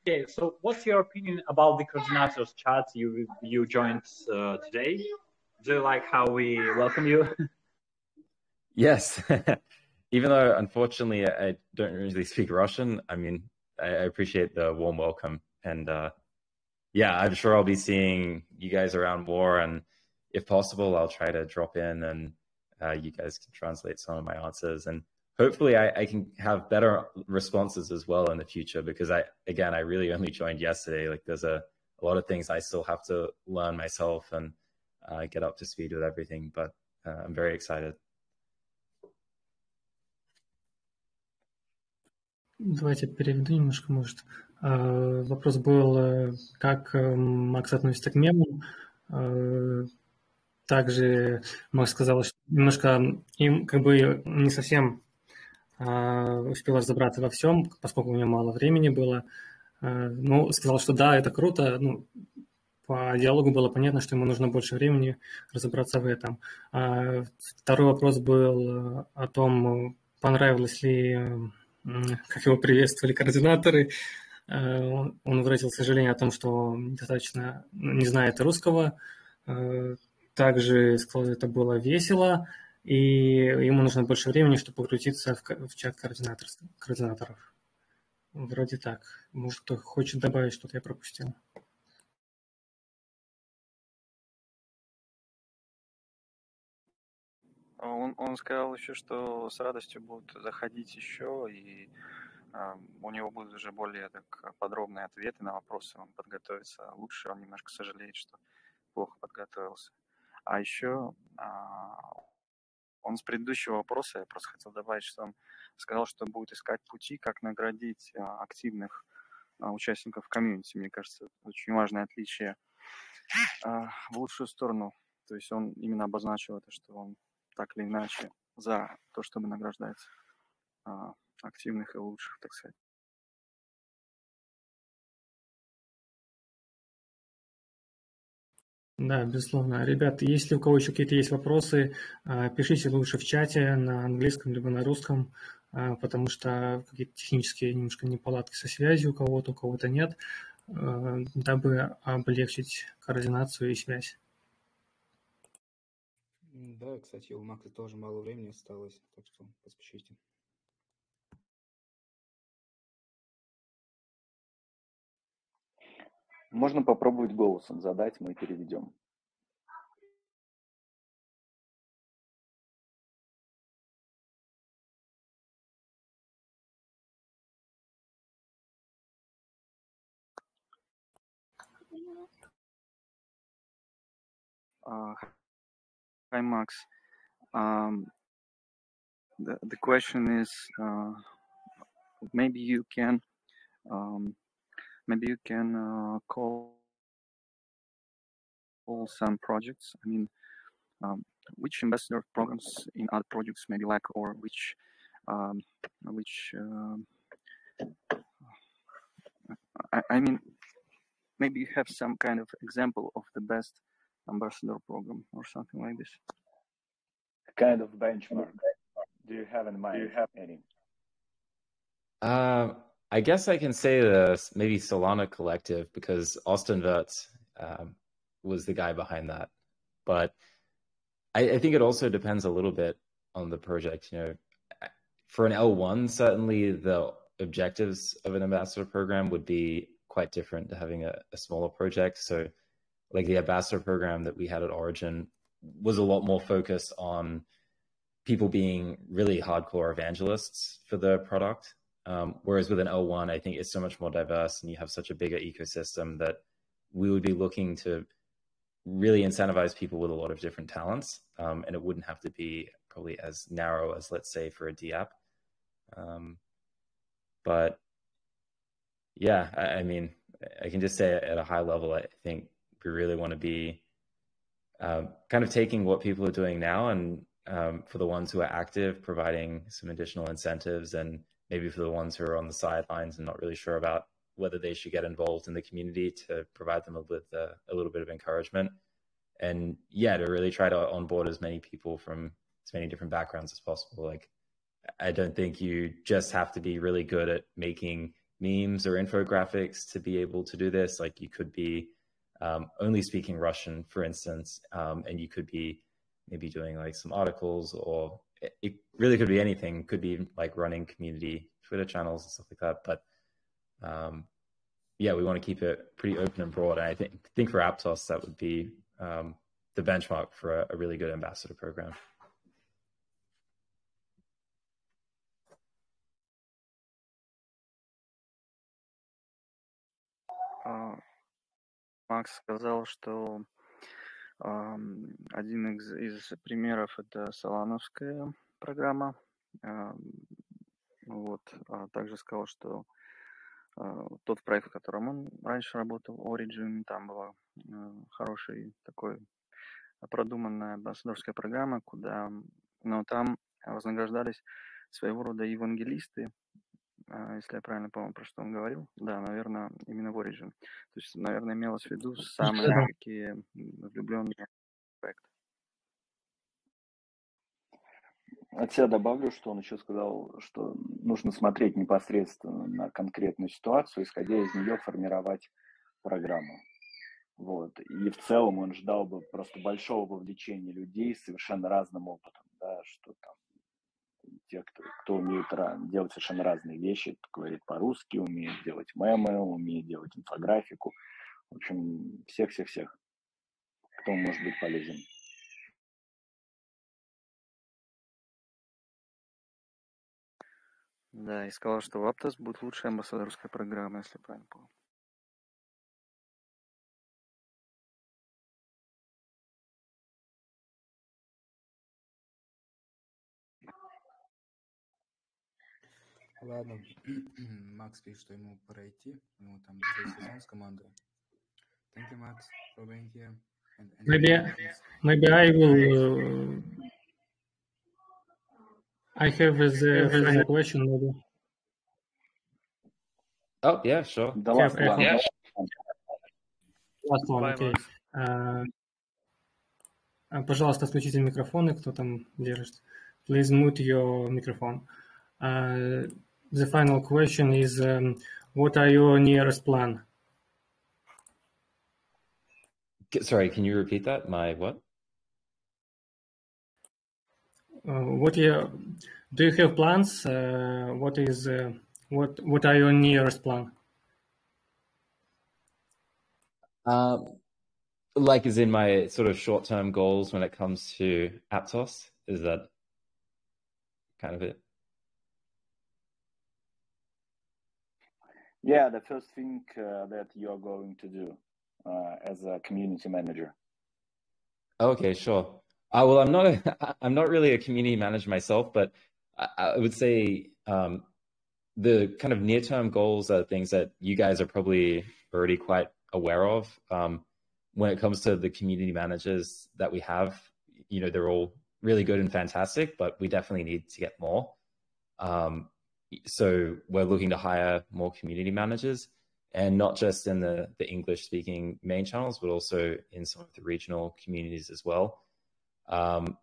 Okay, 0.06 0.24
so 0.28 0.56
what's 0.62 0.84
your 0.86 1.00
opinion 1.00 1.42
about 1.48 1.78
the 1.78 1.84
coordinators 1.84 2.54
chat 2.56 2.84
you 2.94 3.26
you 3.42 3.66
joined 3.66 4.02
uh, 4.32 4.58
today? 4.58 5.02
Do 5.62 5.74
you 5.74 5.80
like 5.80 6.04
how 6.10 6.26
we 6.26 6.58
welcome 6.76 7.06
you? 7.06 7.28
Yes, 8.76 9.22
even 10.10 10.30
though 10.30 10.56
unfortunately 10.58 11.28
I 11.28 11.54
don't 11.76 11.92
really 11.92 12.24
speak 12.24 12.50
Russian. 12.50 13.00
I 13.08 13.14
mean, 13.14 13.44
I, 13.80 13.86
I 13.86 14.02
appreciate 14.10 14.52
the 14.52 14.74
warm 14.74 14.96
welcome, 14.96 15.40
and 15.62 15.88
uh, 15.88 16.10
yeah, 16.92 17.16
I'm 17.16 17.34
sure 17.34 17.56
I'll 17.56 17.62
be 17.62 17.76
seeing 17.76 18.42
you 18.58 18.70
guys 18.70 18.96
around 18.96 19.26
more 19.26 19.60
and 19.60 19.82
if 20.33 20.45
possible, 20.45 20.95
I'll 20.95 21.07
try 21.07 21.31
to 21.31 21.45
drop 21.45 21.77
in 21.77 22.03
and 22.03 22.31
uh, 22.81 22.91
you 22.91 23.11
guys 23.11 23.37
can 23.37 23.51
translate 23.53 23.99
some 23.99 24.17
of 24.17 24.23
my 24.23 24.35
answers. 24.35 24.87
And 24.87 25.01
hopefully 25.37 25.75
I, 25.75 25.89
I, 25.95 26.05
can 26.05 26.27
have 26.37 26.69
better 26.69 27.05
responses 27.27 27.91
as 27.91 28.07
well 28.07 28.31
in 28.31 28.37
the 28.37 28.45
future 28.45 28.81
because 28.81 29.11
I, 29.11 29.23
again, 29.47 29.73
I 29.73 29.79
really 29.79 30.13
only 30.13 30.31
joined 30.31 30.61
yesterday. 30.61 31.09
Like 31.09 31.23
there's 31.25 31.43
a, 31.43 31.63
a 32.01 32.05
lot 32.05 32.17
of 32.17 32.25
things 32.27 32.49
I 32.49 32.59
still 32.59 32.83
have 32.83 33.03
to 33.05 33.29
learn 33.47 33.75
myself 33.75 34.31
and 34.31 34.53
uh, 35.09 35.25
get 35.25 35.43
up 35.43 35.57
to 35.57 35.65
speed 35.65 35.93
with 35.93 36.03
everything, 36.03 36.51
but 36.53 36.71
uh, 37.05 37.23
I'm 37.25 37.33
very 37.33 37.53
excited. 37.53 37.95
Давайте 42.61 43.07
переведу 43.07 43.53
немножко, 43.53 43.91
может. 43.93 44.25
Вопрос 44.61 45.57
был, 45.57 46.35
как 46.59 46.93
Макс 46.93 47.71
относится 47.71 48.11
к 48.11 48.15
мемам. 48.15 48.61
Также 50.66 51.42
Макс 51.72 51.90
сказал, 51.90 52.22
что 52.22 52.36
немножко 52.48 53.00
им 53.36 53.66
как 53.66 53.82
бы 53.82 54.22
не 54.24 54.50
совсем 54.50 55.02
а, 55.78 56.40
успел 56.40 56.76
разобраться 56.76 57.20
во 57.20 57.28
всем, 57.28 57.70
поскольку 57.80 58.10
у 58.10 58.16
него 58.16 58.28
мало 58.28 58.52
времени 58.52 58.88
было. 58.88 59.24
А, 59.80 60.08
ну, 60.08 60.50
сказал, 60.52 60.78
что 60.78 60.92
да, 60.92 61.18
это 61.18 61.30
круто. 61.30 61.78
Ну, 61.78 62.06
по 62.86 63.12
диалогу 63.16 63.50
было 63.50 63.68
понятно, 63.68 64.00
что 64.00 64.16
ему 64.16 64.24
нужно 64.24 64.48
больше 64.48 64.76
времени 64.76 65.16
разобраться 65.52 66.00
в 66.00 66.06
этом. 66.06 66.38
А, 66.72 67.24
второй 67.38 67.92
вопрос 67.92 68.18
был 68.18 69.06
о 69.12 69.28
том, 69.28 69.96
понравилось 70.20 70.82
ли, 70.82 71.50
как 72.28 72.46
его 72.46 72.56
приветствовали 72.56 73.12
координаторы. 73.12 73.90
Он 74.46 75.18
выразил 75.24 75.70
сожаление 75.70 76.12
о 76.12 76.18
том, 76.18 76.30
что 76.30 76.74
достаточно 76.78 77.64
не 77.72 78.06
знает 78.06 78.40
русского. 78.40 78.98
Также 80.34 80.98
сказал, 80.98 81.30
это 81.30 81.46
было 81.46 81.78
весело, 81.78 82.48
и 82.82 82.96
ему 82.96 83.82
нужно 83.82 84.02
больше 84.02 84.30
времени, 84.30 84.56
чтобы 84.56 84.76
погрузиться 84.76 85.34
в, 85.34 85.68
в 85.68 85.74
чат 85.76 85.96
координаторов. 85.96 87.54
Вроде 88.32 88.76
так. 88.78 89.28
Может, 89.32 89.60
кто 89.60 89.76
хочет 89.76 90.20
добавить 90.20 90.52
что-то, 90.52 90.76
я 90.76 90.80
пропустил. 90.80 91.34
Он, 97.78 98.14
он 98.16 98.36
сказал 98.36 98.74
еще, 98.74 98.94
что 98.94 99.48
с 99.50 99.60
радостью 99.60 100.00
будут 100.00 100.32
заходить 100.42 100.96
еще, 100.96 101.46
и 101.50 101.90
э, 102.52 102.74
у 103.02 103.10
него 103.10 103.30
будут 103.30 103.52
уже 103.52 103.72
более 103.72 104.08
так, 104.08 104.54
подробные 104.58 105.04
ответы 105.04 105.44
на 105.44 105.52
вопросы, 105.52 105.98
он 105.98 106.08
подготовится 106.14 106.90
лучше, 106.94 107.28
он 107.28 107.40
немножко 107.40 107.70
сожалеет, 107.70 108.16
что 108.16 108.38
плохо 108.94 109.16
подготовился. 109.20 109.92
А 110.44 110.60
еще 110.60 111.12
а, 111.38 111.96
он 113.02 113.16
с 113.16 113.22
предыдущего 113.22 113.76
вопроса, 113.76 114.20
я 114.20 114.26
просто 114.26 114.50
хотел 114.50 114.72
добавить, 114.72 115.04
что 115.04 115.24
он 115.24 115.34
сказал, 115.76 116.06
что 116.06 116.26
будет 116.26 116.52
искать 116.52 116.80
пути, 116.86 117.18
как 117.18 117.42
наградить 117.42 118.12
а, 118.18 118.42
активных 118.42 119.04
а, 119.60 119.72
участников 119.72 120.28
комьюнити. 120.28 120.76
Мне 120.76 120.90
кажется, 120.90 121.28
очень 121.42 121.72
важное 121.72 122.04
отличие 122.04 122.56
в 123.62 124.18
лучшую 124.18 124.46
сторону. 124.46 124.92
То 125.26 125.34
есть 125.36 125.50
он 125.50 125.72
именно 125.72 126.04
обозначил 126.04 126.58
это, 126.58 126.70
что 126.70 126.94
он 126.94 127.16
так 127.56 127.74
или 127.74 127.84
иначе 127.84 128.30
за 128.56 128.98
то, 129.12 129.22
чтобы 129.22 129.48
награждать 129.48 129.96
активных 131.42 131.94
и 131.94 131.98
лучших, 131.98 132.38
так 132.40 132.52
сказать. 132.52 132.76
Да, 139.06 139.24
безусловно. 139.26 139.84
Ребята, 139.84 140.24
если 140.24 140.54
у 140.54 140.60
кого 140.60 140.76
еще 140.78 140.92
какие-то 140.92 141.14
есть 141.14 141.30
вопросы, 141.30 141.94
а, 142.24 142.48
пишите 142.48 142.88
лучше 142.88 143.18
в 143.18 143.24
чате 143.24 143.76
на 143.76 144.06
английском 144.06 144.54
либо 144.54 144.70
на 144.70 144.82
русском, 144.82 145.30
а, 145.72 145.94
потому 145.96 146.28
что 146.28 146.82
какие-то 146.88 147.12
технические 147.14 147.74
немножко 147.74 148.06
неполадки 148.06 148.54
со 148.54 148.66
связью 148.66 149.10
у 149.10 149.14
кого-то, 149.14 149.50
у 149.50 149.54
кого-то 149.54 149.88
нет, 149.90 150.16
а, 150.68 151.18
дабы 151.34 151.96
облегчить 152.02 152.86
координацию 153.00 153.72
и 153.72 153.74
связь. 153.74 154.18
Да, 156.52 156.98
кстати, 156.98 157.34
у 157.34 157.42
Макса 157.42 157.68
тоже 157.68 157.98
мало 157.98 158.22
времени 158.22 158.48
осталось, 158.48 159.02
так 159.16 159.26
что 159.26 159.44
поспешите. 159.64 160.14
Можно 166.54 166.84
попробовать 166.84 167.32
голосом 167.34 167.80
задать, 167.80 168.20
мы 168.20 168.32
переведем. 168.32 168.94
Uh, 184.86 185.14
hi, 186.30 186.40
Max. 186.40 186.76
Um, 187.52 188.06
the, 189.40 189.56
the 189.62 189.76
question 189.80 190.40
is, 190.40 190.52
uh, 190.80 191.14
maybe 192.32 192.60
you 192.60 192.84
can 192.94 193.20
um, 193.90 194.36
maybe 195.06 195.26
you 195.28 195.36
can 195.44 195.74
uh, 195.76 196.18
call 196.28 196.74
some 199.06 199.38
projects. 199.42 199.94
I 200.04 200.08
mean, 200.08 200.28
um, 201.02 201.24
which 201.56 201.80
ambassador 201.82 202.24
programs 202.34 202.86
in 202.94 203.06
other 203.12 203.24
projects 203.30 203.66
maybe 203.68 203.84
lack, 203.84 204.02
or 204.14 204.34
which 204.40 204.74
um, 205.28 205.60
which 206.04 206.50
um, 206.58 207.06
I, 209.92 210.02
I, 210.10 210.20
mean, 210.20 210.38
maybe 211.38 211.60
you 211.60 211.66
have 211.74 211.86
some 211.88 212.16
kind 212.18 212.40
of 212.40 212.48
example 212.62 213.12
of 213.16 213.22
the 213.34 213.40
best 213.40 213.72
ambassador 214.28 214.76
program 214.86 215.24
or 215.32 215.42
something 215.44 215.80
like 215.80 215.98
this. 215.98 216.10
Kind 217.56 217.80
of 217.80 217.90
benchmark. 217.90 218.50
Do 219.26 219.34
you 219.34 219.46
have 219.50 219.66
in 219.66 219.80
mind? 219.80 219.96
Do 219.96 220.02
you 220.02 220.10
have 220.14 220.28
any? 220.36 220.58
Uh, 222.20 222.74
I 223.10 223.20
guess 223.20 223.48
I 223.48 223.56
can 223.56 223.72
say 223.72 224.00
the 224.00 224.50
maybe 224.54 224.78
Solana 224.78 225.30
Collective 225.30 225.92
because 225.92 226.36
Austin 226.46 226.82
Wirtz 226.82 227.28
um, 227.58 227.94
was 228.42 228.66
the 228.66 228.74
guy 228.74 228.92
behind 228.92 229.30
that. 229.30 229.50
But 230.04 230.34
I, 231.34 231.50
I, 231.50 231.58
think 231.58 231.74
it 231.74 231.82
also 231.82 232.08
depends 232.08 232.44
a 232.44 232.50
little 232.50 232.72
bit 232.72 232.98
on 233.34 233.50
the 233.50 233.58
project. 233.58 234.10
You 234.12 234.18
know, 234.18 234.34
for 235.28 235.46
an 235.46 235.52
L1, 235.52 236.10
certainly 236.10 236.72
the 236.72 237.12
objectives 237.40 238.14
of 238.24 238.34
an 238.34 238.42
ambassador 238.42 238.84
program 238.84 239.30
would 239.30 239.44
be 239.44 239.88
quite 240.08 240.32
different 240.32 240.68
to 240.70 240.76
having 240.76 241.04
a, 241.04 241.14
a 241.32 241.36
smaller 241.36 241.68
project. 241.68 242.18
So, 242.18 242.48
like 243.12 243.26
the 243.26 243.38
ambassador 243.38 243.80
program 243.80 244.24
that 244.24 244.36
we 244.36 244.46
had 244.46 244.62
at 244.62 244.70
Origin 244.70 245.28
was 245.80 245.98
a 245.98 246.02
lot 246.02 246.24
more 246.24 246.40
focused 246.40 246.92
on 246.98 247.42
people 248.24 248.48
being 248.48 248.96
really 249.10 249.40
hardcore 249.40 249.92
evangelists 249.92 250.80
for 250.86 250.96
the 250.96 251.18
product 251.18 251.74
um, 252.06 252.36
whereas 252.42 252.68
with 252.68 252.80
an 252.80 252.86
L1, 252.86 253.30
I 253.30 253.38
think 253.38 253.56
it's 253.56 253.72
so 253.72 253.80
much 253.80 253.98
more 254.00 254.10
diverse 254.10 254.62
and 254.62 254.70
you 254.70 254.76
have 254.76 254.90
such 254.90 255.10
a 255.10 255.14
bigger 255.14 255.38
ecosystem 255.38 256.18
that 256.18 256.36
we 256.92 257.10
would 257.10 257.22
be 257.22 257.32
looking 257.32 257.74
to 257.76 258.04
really 258.84 259.22
incentivize 259.22 259.74
people 259.74 259.98
with 259.98 260.10
a 260.10 260.14
lot 260.14 260.30
of 260.30 260.38
different 260.38 260.68
talents. 260.68 261.20
Um, 261.38 261.64
and 261.66 261.74
it 261.74 261.82
wouldn't 261.82 262.04
have 262.04 262.20
to 262.20 262.30
be 262.30 262.68
probably 262.90 263.18
as 263.20 263.46
narrow 263.50 263.92
as, 263.92 264.12
let's 264.12 264.30
say, 264.30 264.50
for 264.50 264.68
a 264.68 264.72
DApp. 264.72 265.08
Um, 265.96 266.36
but 267.44 267.78
yeah, 269.16 269.48
I, 269.56 269.78
I, 269.78 269.82
mean, 269.82 270.10
I 270.62 270.68
can 270.68 270.80
just 270.80 270.96
say 270.96 271.14
at 271.14 271.38
a 271.38 271.44
high 271.44 271.60
level, 271.60 271.94
I 271.94 272.04
think 272.22 272.46
we 272.84 272.90
really 272.90 273.16
want 273.16 273.30
to 273.30 273.36
be 273.36 273.80
um, 274.80 275.08
kind 275.30 275.42
of 275.42 275.50
taking 275.50 275.84
what 275.84 276.02
people 276.02 276.26
are 276.26 276.32
doing 276.32 276.60
now 276.60 276.88
and 276.88 277.24
um, 277.46 277.82
for 277.86 277.98
the 277.98 278.06
ones 278.06 278.30
who 278.30 278.40
are 278.42 278.52
active, 278.52 279.02
providing 279.02 279.62
some 279.68 279.88
additional 279.88 280.26
incentives 280.26 280.94
and 280.94 281.20
maybe 281.50 281.68
for 281.68 281.82
the 281.82 281.90
ones 281.90 282.16
who 282.16 282.24
are 282.24 282.36
on 282.36 282.46
the 282.46 282.52
sidelines 282.52 283.18
and 283.18 283.26
not 283.26 283.40
really 283.40 283.54
sure 283.54 283.76
about 283.76 284.04
whether 284.36 284.58
they 284.58 284.74
should 284.74 284.92
get 284.92 285.04
involved 285.04 285.46
in 285.46 285.54
the 285.54 285.62
community 285.62 286.10
to 286.10 286.44
provide 286.54 286.84
them 286.84 286.98
with 287.08 287.32
a, 287.32 287.54
little 287.72 287.92
bit 287.92 288.02
of 288.02 288.08
encouragement. 288.08 288.70
And 289.40 289.76
yeah, 289.90 290.16
to 290.16 290.24
really 290.24 290.50
try 290.50 290.68
to 290.68 290.88
onboard 290.90 291.28
as 291.28 291.40
many 291.40 291.60
people 291.60 291.98
from 291.98 292.32
as 292.66 292.72
many 292.72 292.86
different 292.86 293.10
backgrounds 293.10 293.52
as 293.52 293.60
possible. 293.60 294.04
Like, 294.04 294.28
I 295.00 295.12
don't 295.12 295.34
think 295.34 295.60
you 295.60 295.92
just 296.04 296.32
have 296.32 296.52
to 296.52 296.60
be 296.60 296.78
really 296.78 297.04
good 297.04 297.28
at 297.28 297.44
making 297.56 298.12
memes 298.40 298.86
or 298.86 298.92
infographics 298.92 299.90
to 299.92 300.00
be 300.00 300.18
able 300.18 300.44
to 300.44 300.56
do 300.56 300.70
this. 300.70 301.00
Like, 301.00 301.20
you 301.20 301.28
could 301.28 301.52
be 301.52 301.88
um, 302.40 302.66
only 302.80 303.02
speaking 303.02 303.36
Russian, 303.36 303.84
for 303.88 304.04
instance, 304.04 304.60
um, 304.72 305.04
and 305.08 305.20
you 305.20 305.28
could 305.28 305.46
be 305.46 305.80
maybe 306.30 306.48
doing 306.48 306.76
like 306.76 306.94
some 306.94 307.12
articles 307.12 307.74
or 307.74 308.18
it 308.61 308.75
really 308.97 309.17
could 309.17 309.27
be 309.27 309.39
anything. 309.39 309.85
Could 309.85 310.01
be 310.01 310.27
like 310.37 310.57
running 310.57 310.85
community 310.85 311.49
Twitter 311.67 311.85
channels 311.85 312.23
and 312.23 312.31
stuff 312.31 312.47
like 312.51 312.59
that. 312.59 312.77
But 312.85 313.03
um, 313.87 314.25
yeah, 314.97 315.13
we 315.13 315.23
want 315.23 315.41
to 315.41 315.45
keep 315.45 315.61
it 315.61 315.95
pretty 315.97 316.17
open 316.17 316.41
and 316.41 316.51
broad. 316.51 316.77
And 316.77 316.87
I 316.87 316.95
think 316.95 317.11
think 317.35 317.49
for 317.49 317.59
Aptos 317.59 318.07
that 318.07 318.21
would 318.21 318.37
be 318.37 318.71
um, 318.99 319.35
the 319.75 319.81
benchmark 319.81 320.27
for 320.33 320.61
a, 320.61 320.67
a, 320.71 320.77
really 320.77 320.97
good 320.97 321.11
ambassador 321.11 321.53
program. 321.53 321.93
Макс 332.09 332.37
сказал, 332.37 332.85
что 332.85 333.45
один 334.38 335.76
из, 335.76 335.92
из 335.92 336.32
примеров 336.42 336.98
это 336.98 337.30
Солановская 337.32 338.32
программа. 338.58 339.14
Вот. 341.06 341.42
А 341.68 341.88
также 341.88 342.16
сказал, 342.16 342.46
что 342.46 342.84
а, 343.76 344.06
тот 344.24 344.42
проект, 344.42 344.68
в 344.68 344.72
котором 344.72 345.08
он 345.08 345.30
раньше 345.42 345.78
работал, 345.78 346.16
Origin, 346.16 346.82
там 346.86 347.08
была 347.08 347.32
а, 347.72 347.92
хорошая 348.10 348.70
такой 348.84 349.18
продуманная 350.10 350.74
амбассадорская 350.74 351.32
программа, 351.32 351.80
куда, 351.80 352.30
но 352.82 353.04
там 353.04 353.38
вознаграждались 353.66 354.42
своего 354.90 355.22
рода 355.22 355.44
евангелисты, 355.44 356.30
если 357.08 357.56
я 357.56 357.60
правильно 357.60 357.90
помню, 357.90 358.12
про 358.12 358.24
что 358.24 358.42
он 358.42 358.52
говорил. 358.52 358.86
Да, 358.96 359.20
наверное, 359.20 359.70
именно 359.86 360.12
в 360.12 360.18
Origin. 360.18 360.50
То 360.60 360.96
есть, 360.96 361.14
наверное, 361.16 361.54
имелось 361.54 361.84
в 361.84 361.90
виду 361.90 362.16
самые 362.16 362.86
такие 362.86 363.36
влюбленные 363.54 364.46
проекты. 365.00 365.28
От 368.52 368.72
себя 368.72 368.86
добавлю, 368.86 369.30
что 369.30 369.50
он 369.50 369.58
еще 369.58 369.76
сказал, 369.78 370.34
что 370.38 370.74
нужно 371.02 371.32
смотреть 371.32 371.76
непосредственно 371.76 372.66
на 372.66 372.90
конкретную 372.90 373.48
ситуацию, 373.48 374.04
исходя 374.04 374.36
из 374.36 374.54
нее 374.54 374.78
формировать 374.78 375.50
программу. 376.02 376.60
Вот. 377.36 377.78
И 377.80 378.10
в 378.10 378.16
целом 378.18 378.58
он 378.58 378.72
ждал 378.72 379.06
бы 379.06 379.20
просто 379.32 379.58
большого 379.60 380.06
вовлечения 380.06 380.72
людей 380.72 381.14
с 381.16 381.24
совершенно 381.24 381.68
разным 381.68 382.06
опытом, 382.06 382.44
да, 382.60 382.80
что 382.84 383.12
там 383.20 383.34
те, 384.54 384.62
кто, 384.62 384.84
кто 385.02 385.14
умеет 385.16 385.46
делать 385.90 386.12
совершенно 386.12 386.44
разные 386.44 386.78
вещи, 386.78 387.18
говорит 387.32 387.64
по-русски, 387.64 388.18
умеет 388.18 388.62
делать 388.64 388.94
мемы, 388.94 389.40
умеет 389.40 389.86
делать 389.86 390.12
инфографику. 390.16 390.92
В 391.50 391.56
общем, 391.56 392.24
всех-всех-всех, 392.28 392.96
кто 394.02 394.12
может 394.12 394.42
быть 394.44 394.54
полезен. 394.60 394.96
Да, 401.12 401.46
и 401.46 401.50
сказал, 401.50 401.80
что 401.80 402.00
в 402.00 402.06
Aptos 402.06 402.34
будет 402.38 402.62
лучшая 402.62 402.90
амбассадорская 402.90 403.48
программа, 403.48 403.98
если 403.98 404.18
правильно 404.18 404.46
помню. 404.50 404.68
Ладно, 416.46 416.78
Макс 417.76 418.00
пишет, 418.02 418.22
что 418.22 418.34
ему 418.34 418.58
пора 418.66 418.86
идти, 418.86 419.18
ему 419.38 419.60
там 419.66 419.80
сезон 420.18 420.40
с 420.40 420.46
командой. 420.46 420.86
Thank 421.96 422.10
you, 422.10 422.18
Max, 422.18 422.46
for 422.76 422.86
being 422.86 423.08
here. 423.14 423.34
And, 423.78 423.90
and 423.98 424.06
maybe, 424.06 424.28
maybe 425.02 425.28
I 425.28 425.50
will. 425.50 426.18
Uh, 426.18 426.84
I 429.16 429.30
have 429.30 429.58
the 429.58 430.10
final 430.10 430.44
question, 430.44 430.84
maybe. 430.90 431.14
Oh 433.62 433.80
yeah, 433.84 434.02
sure. 434.02 434.32
The 434.36 434.52
last 434.52 434.78
Have 434.78 434.88
one. 434.90 435.00
Yeah. 435.00 435.18
Last 437.04 437.28
one, 437.28 437.44
okay. 437.44 437.72
Uh, 438.12 438.64
uh, 440.30 440.42
Пожалуйста, 440.42 440.86
включите 440.86 441.20
микрофоны, 441.20 441.74
кто 441.74 441.92
там 441.92 442.26
держит. 442.36 442.82
Please 443.26 443.50
mute 443.50 443.78
your 443.78 444.28
microphone. 444.30 444.86
Uh, 445.40 446.06
the 446.54 446.66
final 446.66 447.00
question 447.00 447.52
is, 447.52 447.80
um, 447.80 448.16
what 448.52 448.76
are 448.76 448.88
your 448.88 449.18
nearest 449.18 449.64
plan? 449.64 450.00
Sorry, 453.20 453.48
can 453.50 453.64
you 453.64 453.76
repeat 453.76 454.04
that? 454.04 454.28
My 454.28 454.54
what? 454.54 454.80
Uh, 457.86 458.04
what 458.22 458.36
you, 458.36 458.70
do 459.34 459.44
you 459.46 459.52
have 459.52 459.76
plans? 459.76 460.24
Uh, 460.24 460.94
what 460.96 461.18
is 461.18 461.46
uh, 461.46 461.72
what 462.08 462.40
what 462.42 462.64
are 462.64 462.76
your 462.76 462.92
nearest 462.92 463.42
plan? 463.42 463.70
Um, 466.86 467.36
like 468.14 468.46
is 468.46 468.58
in 468.58 468.70
my 468.70 469.06
sort 469.08 469.28
of 469.28 469.38
short-term 469.38 469.90
goals 469.90 470.32
when 470.32 470.42
it 470.42 470.52
comes 470.52 470.94
to 470.98 471.30
Aptos? 471.52 472.10
Is 472.28 472.40
that 472.42 472.68
kind 474.20 474.34
of 474.34 474.42
it? 474.42 474.63
Yeah, 478.66 478.88
the 478.88 479.00
first 479.00 479.26
thing 479.34 479.62
uh, 479.76 480.06
that 480.06 480.28
you're 480.34 480.58
going 480.58 480.96
to 481.02 481.08
do 481.08 481.36
uh, 481.84 482.16
as 482.24 482.42
a 482.44 482.60
community 482.64 483.08
manager. 483.08 483.54
Okay, 484.80 485.12
sure. 485.12 485.60
Uh, 485.92 486.04
well, 486.06 486.18
I'm 486.18 486.32
not 486.32 486.46
a, 486.46 486.96
I'm 487.02 487.14
not 487.14 487.28
really 487.28 487.52
a 487.52 487.58
community 487.58 487.96
manager 487.96 488.30
myself, 488.30 488.72
but 488.72 488.92
I, 489.38 489.48
I 489.58 489.78
would 489.78 489.92
say 489.92 490.46
um, 490.66 491.02
the 491.76 492.16
kind 492.18 492.32
of 492.32 492.40
near-term 492.40 492.90
goals 492.90 493.30
are 493.30 493.44
things 493.44 493.70
that 493.70 493.90
you 494.00 494.16
guys 494.16 494.40
are 494.40 494.46
probably 494.46 495.04
already 495.32 495.58
quite 495.58 495.88
aware 496.14 496.46
of. 496.46 496.68
Um, 496.90 497.24
when 497.74 497.90
it 497.90 497.98
comes 497.98 498.20
to 498.20 498.36
the 498.36 498.48
community 498.48 498.92
managers 498.92 499.68
that 499.76 499.92
we 499.92 500.00
have, 500.00 500.40
you 500.88 501.00
know, 501.00 501.10
they're 501.10 501.28
all 501.28 501.54
really 501.82 502.04
good 502.04 502.20
and 502.20 502.32
fantastic, 502.32 502.96
but 502.96 503.20
we 503.20 503.28
definitely 503.28 503.64
need 503.64 503.90
to 503.90 504.00
get 504.00 504.12
more. 504.18 504.50
Um, 505.18 505.68
so 506.26 506.76
we're 506.88 507.04
looking 507.04 507.30
to 507.30 507.36
hire 507.36 507.84
more 507.92 508.12
community 508.12 508.50
managers 508.50 509.08
and 509.54 509.78
not 509.78 509.96
just 509.96 510.26
in 510.26 510.40
the, 510.40 510.68
the 510.78 510.88
English 510.88 511.24
speaking 511.24 511.78
main 511.82 512.04
channels, 512.04 512.38
but 512.40 512.48
also 512.48 512.96
in 513.12 513.24
some 513.24 513.42
of 513.42 513.48
the 513.54 513.62
regional 513.62 514.16
communities 514.22 514.68
as 514.68 514.84
well. 514.84 515.20
Um, 515.88 516.36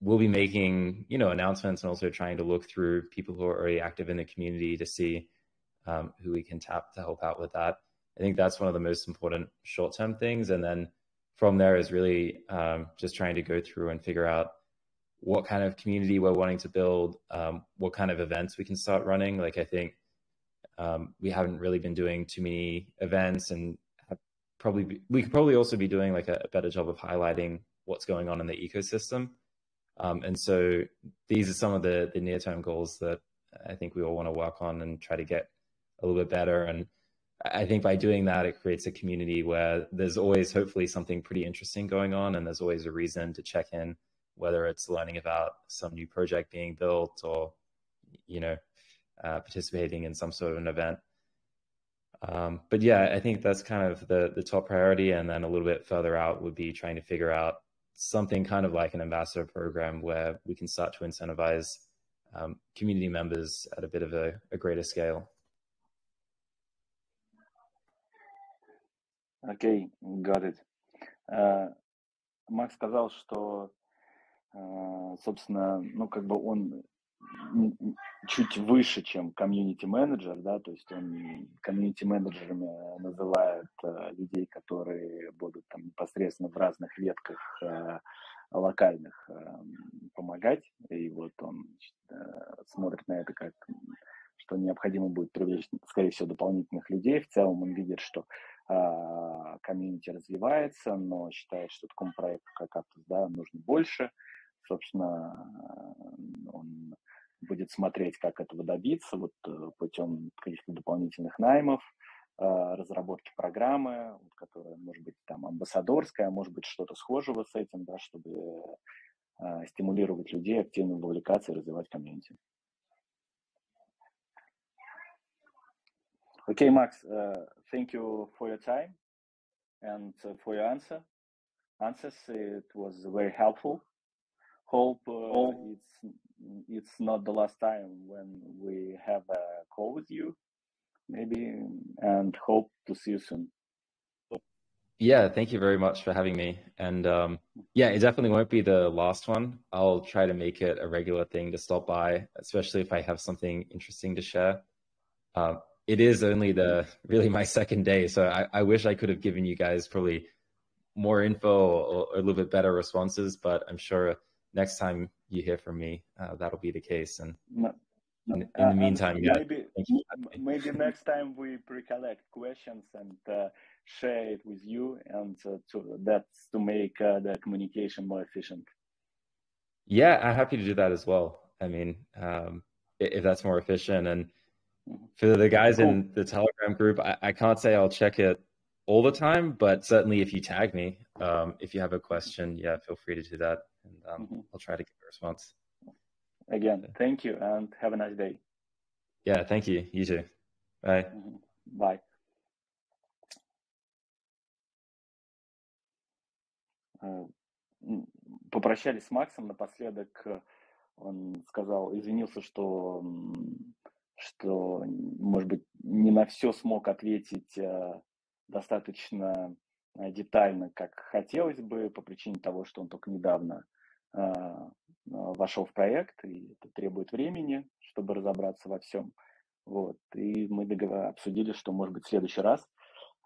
we'll 0.00 0.18
be 0.18 0.28
making, 0.28 1.04
you 1.08 1.18
know, 1.18 1.30
announcements 1.30 1.82
and 1.82 1.88
also 1.88 2.08
trying 2.08 2.36
to 2.36 2.44
look 2.44 2.68
through 2.68 3.02
people 3.08 3.34
who 3.34 3.44
are 3.44 3.58
already 3.58 3.80
active 3.80 4.10
in 4.10 4.16
the 4.16 4.24
community 4.24 4.76
to 4.76 4.86
see 4.86 5.28
um, 5.86 6.12
who 6.22 6.32
we 6.32 6.42
can 6.42 6.60
tap 6.60 6.92
to 6.94 7.00
help 7.00 7.22
out 7.22 7.40
with 7.40 7.52
that. 7.52 7.78
I 8.16 8.20
think 8.20 8.36
that's 8.36 8.60
one 8.60 8.68
of 8.68 8.74
the 8.74 8.80
most 8.80 9.08
important 9.08 9.48
short 9.62 9.96
term 9.96 10.14
things. 10.14 10.50
And 10.50 10.62
then 10.62 10.88
from 11.36 11.58
there 11.58 11.76
is 11.76 11.90
really 11.90 12.40
um, 12.48 12.86
just 12.96 13.16
trying 13.16 13.34
to 13.34 13.42
go 13.42 13.60
through 13.60 13.90
and 13.90 14.02
figure 14.02 14.26
out 14.26 14.52
what 15.22 15.44
kind 15.44 15.62
of 15.62 15.76
community 15.76 16.18
we're 16.18 16.32
wanting 16.32 16.58
to 16.58 16.68
build, 16.68 17.16
um, 17.30 17.62
what 17.78 17.92
kind 17.92 18.10
of 18.10 18.18
events 18.20 18.58
we 18.58 18.64
can 18.64 18.76
start 18.76 19.04
running. 19.04 19.38
Like, 19.38 19.56
I 19.56 19.64
think 19.64 19.94
um, 20.78 21.14
we 21.20 21.30
haven't 21.30 21.60
really 21.60 21.78
been 21.78 21.94
doing 21.94 22.26
too 22.26 22.42
many 22.42 22.88
events 22.98 23.52
and 23.52 23.78
probably 24.58 24.84
be, 24.84 25.00
we 25.08 25.22
could 25.22 25.32
probably 25.32 25.54
also 25.54 25.76
be 25.76 25.88
doing 25.88 26.12
like 26.12 26.28
a, 26.28 26.40
a, 26.44 26.48
better 26.48 26.70
job 26.70 26.88
of 26.88 26.96
highlighting 26.96 27.60
what's 27.84 28.04
going 28.04 28.28
on 28.28 28.40
in 28.40 28.46
the 28.46 28.54
ecosystem. 28.54 29.30
Um, 29.98 30.22
and 30.22 30.38
so 30.38 30.82
these 31.28 31.48
are 31.48 31.54
some 31.54 31.72
of 31.72 31.82
the, 31.82 32.10
the 32.14 32.20
near 32.20 32.38
term 32.38 32.62
goals 32.62 32.98
that 33.00 33.20
I 33.68 33.74
think 33.74 33.94
we 33.94 34.02
all 34.02 34.14
want 34.14 34.26
to 34.26 34.32
work 34.32 34.60
on 34.60 34.82
and 34.82 35.00
try 35.00 35.16
to 35.16 35.24
get 35.24 35.48
a 36.02 36.06
little 36.06 36.20
bit 36.20 36.30
better. 36.30 36.64
And 36.64 36.86
I 37.44 37.64
think 37.64 37.82
by 37.82 37.96
doing 37.96 38.24
that, 38.26 38.46
it 38.46 38.60
creates 38.60 38.86
a 38.86 38.92
community 38.92 39.42
where 39.42 39.86
there's 39.92 40.16
always 40.16 40.52
hopefully 40.52 40.86
something 40.86 41.22
pretty 41.22 41.44
interesting 41.44 41.86
going 41.86 42.14
on, 42.14 42.34
and 42.34 42.46
there's 42.46 42.60
always 42.60 42.86
a 42.86 42.92
reason 42.92 43.32
to 43.34 43.42
check 43.42 43.66
in, 43.72 43.96
whether 44.35 44.67
it's 44.67 44.89
learning 44.89 45.17
about 45.17 45.51
some 45.67 45.93
new 45.93 46.07
project 46.07 46.51
being 46.51 46.75
built 46.75 47.21
or, 47.23 47.53
you 48.27 48.39
know, 48.39 48.55
uh, 49.23 49.39
participating 49.39 50.03
in 50.03 50.13
some 50.13 50.31
sort 50.31 50.51
of 50.51 50.57
an 50.57 50.67
event. 50.67 50.99
Um, 52.21 52.61
but 52.69 52.81
yeah, 52.81 53.11
I 53.13 53.19
think 53.19 53.41
that's 53.41 53.61
kind 53.61 53.91
of 53.91 54.07
the 54.07 54.31
the 54.35 54.41
top 54.43 54.67
priority, 54.67 55.11
and 55.11 55.29
then 55.29 55.43
a 55.43 55.47
little 55.47 55.67
bit 55.67 55.85
further 55.85 56.15
out 56.17 56.41
would 56.41 56.55
be 56.55 56.73
trying 56.73 56.95
to 56.95 57.01
figure 57.01 57.31
out 57.31 57.61
something 57.93 58.43
kind 58.43 58.65
of 58.65 58.73
like 58.73 58.93
an 58.93 59.01
ambassador 59.01 59.45
program 59.45 60.01
where 60.01 60.39
we 60.45 60.55
can 60.55 60.67
start 60.67 60.93
to 60.93 61.03
incentivize 61.03 61.77
um, 62.35 62.57
community 62.75 63.09
members 63.09 63.67
at 63.77 63.83
a 63.83 63.87
bit 63.87 64.01
of 64.01 64.13
a, 64.13 64.33
a 64.51 64.57
greater 64.57 64.83
scale. 64.83 65.29
Окей, 69.47 69.89
okay, 70.03 70.21
got 70.21 70.43
it. 70.43 70.59
Uh, 71.31 71.67
Макс 72.49 72.73
сказал, 72.73 73.09
что, 73.09 73.63
uh, 73.63 73.67
собственно, 75.22 75.80
ну, 75.80 76.08
как 76.08 76.24
бы 76.24 76.36
он 76.42 76.82
чуть 78.28 78.58
выше, 78.58 79.02
чем 79.02 79.32
комьюнити-менеджер, 79.32 80.36
да, 80.36 80.58
то 80.58 80.70
есть 80.70 80.90
он 80.92 81.48
комьюнити-менеджерами 81.62 83.00
называет 83.00 83.66
uh, 83.82 84.14
людей, 84.14 84.46
которые 84.46 85.30
будут 85.32 85.64
там 85.68 85.86
непосредственно 85.86 86.50
в 86.50 86.56
разных 86.56 86.96
ветках 86.98 87.38
uh, 87.62 88.00
локальных 88.50 89.30
помогать, 90.12 90.62
и 90.90 91.08
вот 91.08 91.32
он 91.40 91.66
смотрит 92.66 93.08
на 93.08 93.20
это 93.20 93.32
как 93.32 93.54
что 94.42 94.56
необходимо 94.56 95.08
будет 95.08 95.32
привлечь, 95.32 95.68
скорее 95.86 96.10
всего, 96.10 96.28
дополнительных 96.28 96.88
людей. 96.90 97.20
В 97.20 97.28
целом 97.28 97.62
он 97.62 97.72
видит, 97.72 98.00
что 98.00 98.26
э, 98.68 99.58
комьюнити 99.62 100.10
развивается, 100.10 100.96
но 100.96 101.30
считает, 101.30 101.70
что 101.70 101.86
такому 101.86 102.12
проекту, 102.12 102.50
как 102.54 102.76
Aptos, 102.76 103.04
да, 103.06 103.28
нужно 103.28 103.60
больше. 103.60 104.10
Собственно, 104.66 105.94
он 106.52 106.94
будет 107.40 107.70
смотреть, 107.70 108.18
как 108.18 108.40
этого 108.40 108.64
добиться, 108.64 109.16
вот 109.16 109.32
путем 109.78 110.30
каких-то 110.36 110.72
дополнительных 110.72 111.38
наймов, 111.38 111.82
э, 112.38 112.44
разработки 112.44 113.32
программы, 113.36 114.18
которая 114.36 114.76
может 114.76 115.04
быть 115.04 115.16
там 115.26 115.46
амбассадорская, 115.46 116.30
может 116.30 116.52
быть 116.52 116.64
что-то 116.64 116.94
схожего 116.94 117.44
с 117.44 117.54
этим, 117.54 117.84
да, 117.84 117.98
чтобы 117.98 118.76
э, 119.40 119.66
стимулировать 119.66 120.32
людей 120.32 120.60
активно 120.60 120.96
вовлекаться 120.96 121.52
и 121.52 121.54
развивать 121.56 121.88
комьюнити. 121.88 122.36
Max, 126.48 127.04
uh, 127.04 127.46
thank 127.72 127.92
you 127.92 128.28
for 128.36 128.48
your 128.48 128.58
time 128.58 128.94
and 129.80 130.12
for 130.44 130.54
your 130.54 130.66
answer. 130.66 131.00
Answers. 131.80 132.14
It 132.28 132.64
was 132.74 133.06
very 133.06 133.32
helpful. 133.32 133.82
Hope 134.72 135.02
uh, 135.06 135.52
it's 135.72 136.14
it's 136.68 136.94
not 136.98 137.24
the 137.24 137.30
last 137.30 137.60
time 137.60 137.90
when 138.06 138.40
we 138.58 138.98
have 139.04 139.22
a 139.28 139.42
call 139.70 139.92
with 139.92 140.10
you, 140.10 140.34
maybe, 141.10 141.54
and 141.98 142.34
hope 142.36 142.70
to 142.86 142.94
see 142.94 143.12
you 143.12 143.18
soon. 143.18 143.48
Yeah, 144.98 145.28
thank 145.28 145.52
you 145.52 145.58
very 145.58 145.78
much 145.78 146.04
for 146.04 146.14
having 146.14 146.36
me. 146.36 146.60
And 146.78 147.06
um, 147.06 147.38
yeah, 147.74 147.88
it 147.88 147.98
definitely 147.98 148.30
won't 148.30 148.48
be 148.48 148.62
the 148.62 148.88
last 148.88 149.28
one. 149.28 149.58
I'll 149.72 150.00
try 150.00 150.26
to 150.26 150.32
make 150.32 150.62
it 150.62 150.78
a 150.80 150.88
regular 150.88 151.26
thing 151.26 151.52
to 151.52 151.58
stop 151.58 151.86
by, 151.86 152.28
especially 152.36 152.80
if 152.80 152.92
I 152.92 153.02
have 153.02 153.20
something 153.20 153.66
interesting 153.70 154.14
to 154.14 154.22
share. 154.22 154.62
Uh, 155.34 155.56
it 155.86 156.00
is 156.00 156.22
only 156.24 156.52
the 156.52 156.86
really 157.06 157.28
my 157.28 157.42
second 157.42 157.84
day, 157.84 158.06
so 158.06 158.24
I, 158.24 158.46
I, 158.52 158.62
wish 158.62 158.86
I 158.86 158.94
could 158.94 159.08
have 159.08 159.20
given 159.20 159.44
you 159.44 159.56
guys 159.56 159.88
probably 159.88 160.28
more 160.94 161.22
info 161.22 161.50
or, 161.50 162.06
or, 162.06 162.14
a 162.14 162.18
little 162.18 162.34
bit 162.34 162.50
better 162.50 162.72
responses. 162.72 163.36
But 163.36 163.64
I'm 163.68 163.78
sure 163.78 164.16
next 164.54 164.78
time 164.78 165.08
you 165.28 165.42
hear 165.42 165.58
from 165.58 165.78
me, 165.78 166.02
uh, 166.20 166.34
that'll 166.36 166.58
be 166.58 166.70
the 166.70 166.80
case. 166.80 167.18
And 167.18 167.34
no, 167.54 167.72
no, 168.26 168.36
in, 168.36 168.48
in, 168.58 168.68
the 168.68 168.74
meantime, 168.74 169.18
yeah, 169.18 169.32
maybe 169.36 169.64
maybe 170.38 170.70
next 170.72 171.04
time 171.04 171.34
we 171.36 171.56
pre-collect 171.66 172.22
questions 172.30 172.84
and 172.94 173.16
uh, 173.28 173.48
share 173.84 174.32
it 174.32 174.40
with 174.44 174.60
you, 174.64 174.98
and 175.06 175.36
uh, 175.46 175.56
to, 175.72 175.98
that's 176.04 176.48
to 176.52 176.60
make 176.60 177.00
uh, 177.00 177.20
the 177.20 177.36
communication 177.42 178.06
more 178.06 178.22
efficient. 178.22 178.64
Yeah, 179.86 180.20
I'm 180.22 180.34
happy 180.34 180.56
to 180.56 180.64
do 180.64 180.74
that 180.74 180.92
as 180.92 181.06
well. 181.06 181.50
I 181.60 181.68
mean, 181.68 181.96
um, 182.20 182.62
if 183.00 183.22
that's 183.22 183.44
more 183.44 183.58
efficient 183.58 184.06
and 184.06 184.28
for 185.16 185.36
the 185.36 185.48
guys 185.48 185.76
cool. 185.76 185.88
in 185.88 186.10
the 186.14 186.24
Telegram 186.24 186.74
group, 186.74 187.00
I, 187.00 187.16
I, 187.22 187.32
can't 187.32 187.58
say 187.58 187.74
I'll 187.74 187.88
check 187.88 188.18
it 188.18 188.40
all 188.86 189.02
the 189.02 189.12
time, 189.12 189.52
but 189.52 189.84
certainly 189.84 190.20
if 190.20 190.32
you 190.32 190.40
tag 190.40 190.74
me, 190.74 190.98
um, 191.20 191.54
if 191.60 191.74
you 191.74 191.80
have 191.80 191.92
a 191.92 192.00
question, 192.00 192.58
yeah, 192.58 192.76
feel 192.78 192.96
free 193.04 193.14
to 193.14 193.22
do 193.22 193.36
that, 193.38 193.58
and 193.84 193.96
um, 194.08 194.22
mm-hmm. 194.22 194.40
I'll 194.52 194.60
try 194.60 194.76
to 194.76 194.82
get 194.82 194.92
a 195.02 195.06
response. 195.06 195.54
Again, 196.50 196.86
thank 196.98 197.24
you, 197.24 197.36
and 197.40 197.68
have 197.80 197.92
a 197.92 197.96
nice 197.96 198.16
day. 198.16 198.36
Yeah, 199.24 199.44
thank 199.44 199.68
you. 199.68 199.86
You 199.92 200.04
too. 200.04 200.24
Bye. 200.82 201.06
Bye. 201.66 202.00
Попрощались 208.50 209.06
с 209.06 209.10
Максом 209.10 209.46
напоследок. 209.46 210.26
Он 210.96 211.42
сказал, 211.48 211.96
извинился, 211.96 212.42
что, 212.42 213.02
что, 214.16 214.84
может 214.86 215.48
быть, 215.48 215.64
не 215.82 216.10
на 216.10 216.26
все 216.26 216.52
смог 216.52 216.86
ответить 216.86 217.58
достаточно 218.48 219.56
детально, 219.96 220.70
как 220.70 221.00
хотелось 221.10 221.60
бы, 221.60 221.90
по 221.90 222.02
причине 222.02 222.38
того, 222.38 222.64
что 222.64 222.82
он 222.82 222.88
только 222.88 223.10
недавно 223.10 223.64
вошел 225.04 225.64
в 225.64 225.72
проект, 225.72 226.24
и 226.24 226.52
это 226.52 226.68
требует 226.74 227.12
времени, 227.12 227.68
чтобы 227.80 228.14
разобраться 228.14 228.68
во 228.68 228.78
всем. 228.78 229.12
Вот. 229.66 229.98
И 230.14 230.48
мы 230.48 230.66
договор... 230.66 231.06
обсудили, 231.06 231.52
что, 231.52 231.72
может 231.72 231.94
быть, 231.94 232.04
в 232.04 232.08
следующий 232.08 232.40
раз, 232.40 232.66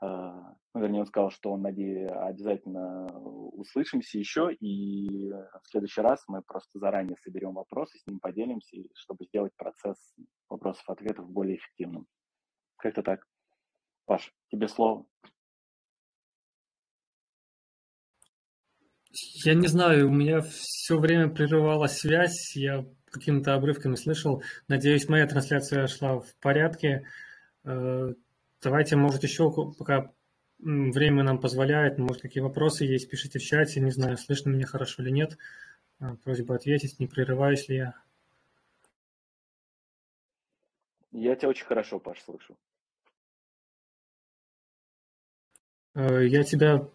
ну, 0.03 0.57
вернее, 0.75 1.01
он 1.01 1.07
сказал, 1.07 1.31
что 1.31 1.53
он 1.53 1.63
надеюсь, 1.63 2.11
обязательно 2.11 3.07
услышимся 3.17 4.19
еще, 4.19 4.53
и 4.53 5.31
в 5.31 5.63
следующий 5.71 6.03
раз 6.03 6.23
мы 6.29 6.43
просто 6.43 6.79
заранее 6.79 7.17
соберем 7.17 7.55
вопросы, 7.55 7.99
с 7.99 8.07
ним 8.07 8.21
поделимся, 8.21 8.77
чтобы 8.95 9.25
сделать 9.25 9.57
процесс 9.57 10.15
вопросов-ответов 10.51 11.31
более 11.31 11.57
эффективным. 11.57 12.07
Как-то 12.77 13.03
так. 13.03 13.27
Паш, 14.05 14.35
тебе 14.51 14.69
слово. 14.69 15.07
Я 19.45 19.55
не 19.55 19.67
знаю, 19.67 20.09
у 20.09 20.13
меня 20.13 20.41
все 20.43 20.99
время 20.99 21.29
прерывалась 21.29 21.99
связь, 21.99 22.55
я 22.57 22.85
какими-то 23.11 23.55
обрывками 23.55 23.95
слышал. 23.95 24.43
Надеюсь, 24.69 25.09
моя 25.09 25.27
трансляция 25.27 25.87
шла 25.87 26.21
в 26.21 26.35
порядке. 26.41 27.07
Э, 27.65 28.13
давайте, 28.63 28.97
может, 28.97 29.23
еще, 29.23 29.51
пока 29.79 30.13
время 30.59 31.23
нам 31.23 31.39
позволяет, 31.39 31.99
может, 31.99 32.23
какие 32.23 32.43
вопросы 32.43 32.85
есть, 32.85 33.09
пишите 33.09 33.39
в 33.39 33.43
чате. 33.43 33.81
Не 33.81 33.91
знаю, 33.91 34.19
слышно 34.19 34.51
меня 34.51 34.67
хорошо 34.67 35.03
или 35.03 35.11
нет. 35.11 35.39
Э, 36.01 36.17
просьба 36.23 36.57
ответить, 36.57 36.99
не 37.01 37.07
прерываюсь 37.07 37.69
ли 37.69 37.77
я. 37.77 37.95
Я 41.13 41.35
тебя 41.37 41.49
очень 41.49 41.65
хорошо, 41.65 41.99
Паш, 41.99 42.21
слышу. 42.23 42.57
Э, 45.95 46.27
я 46.27 46.43
тебя 46.45 46.91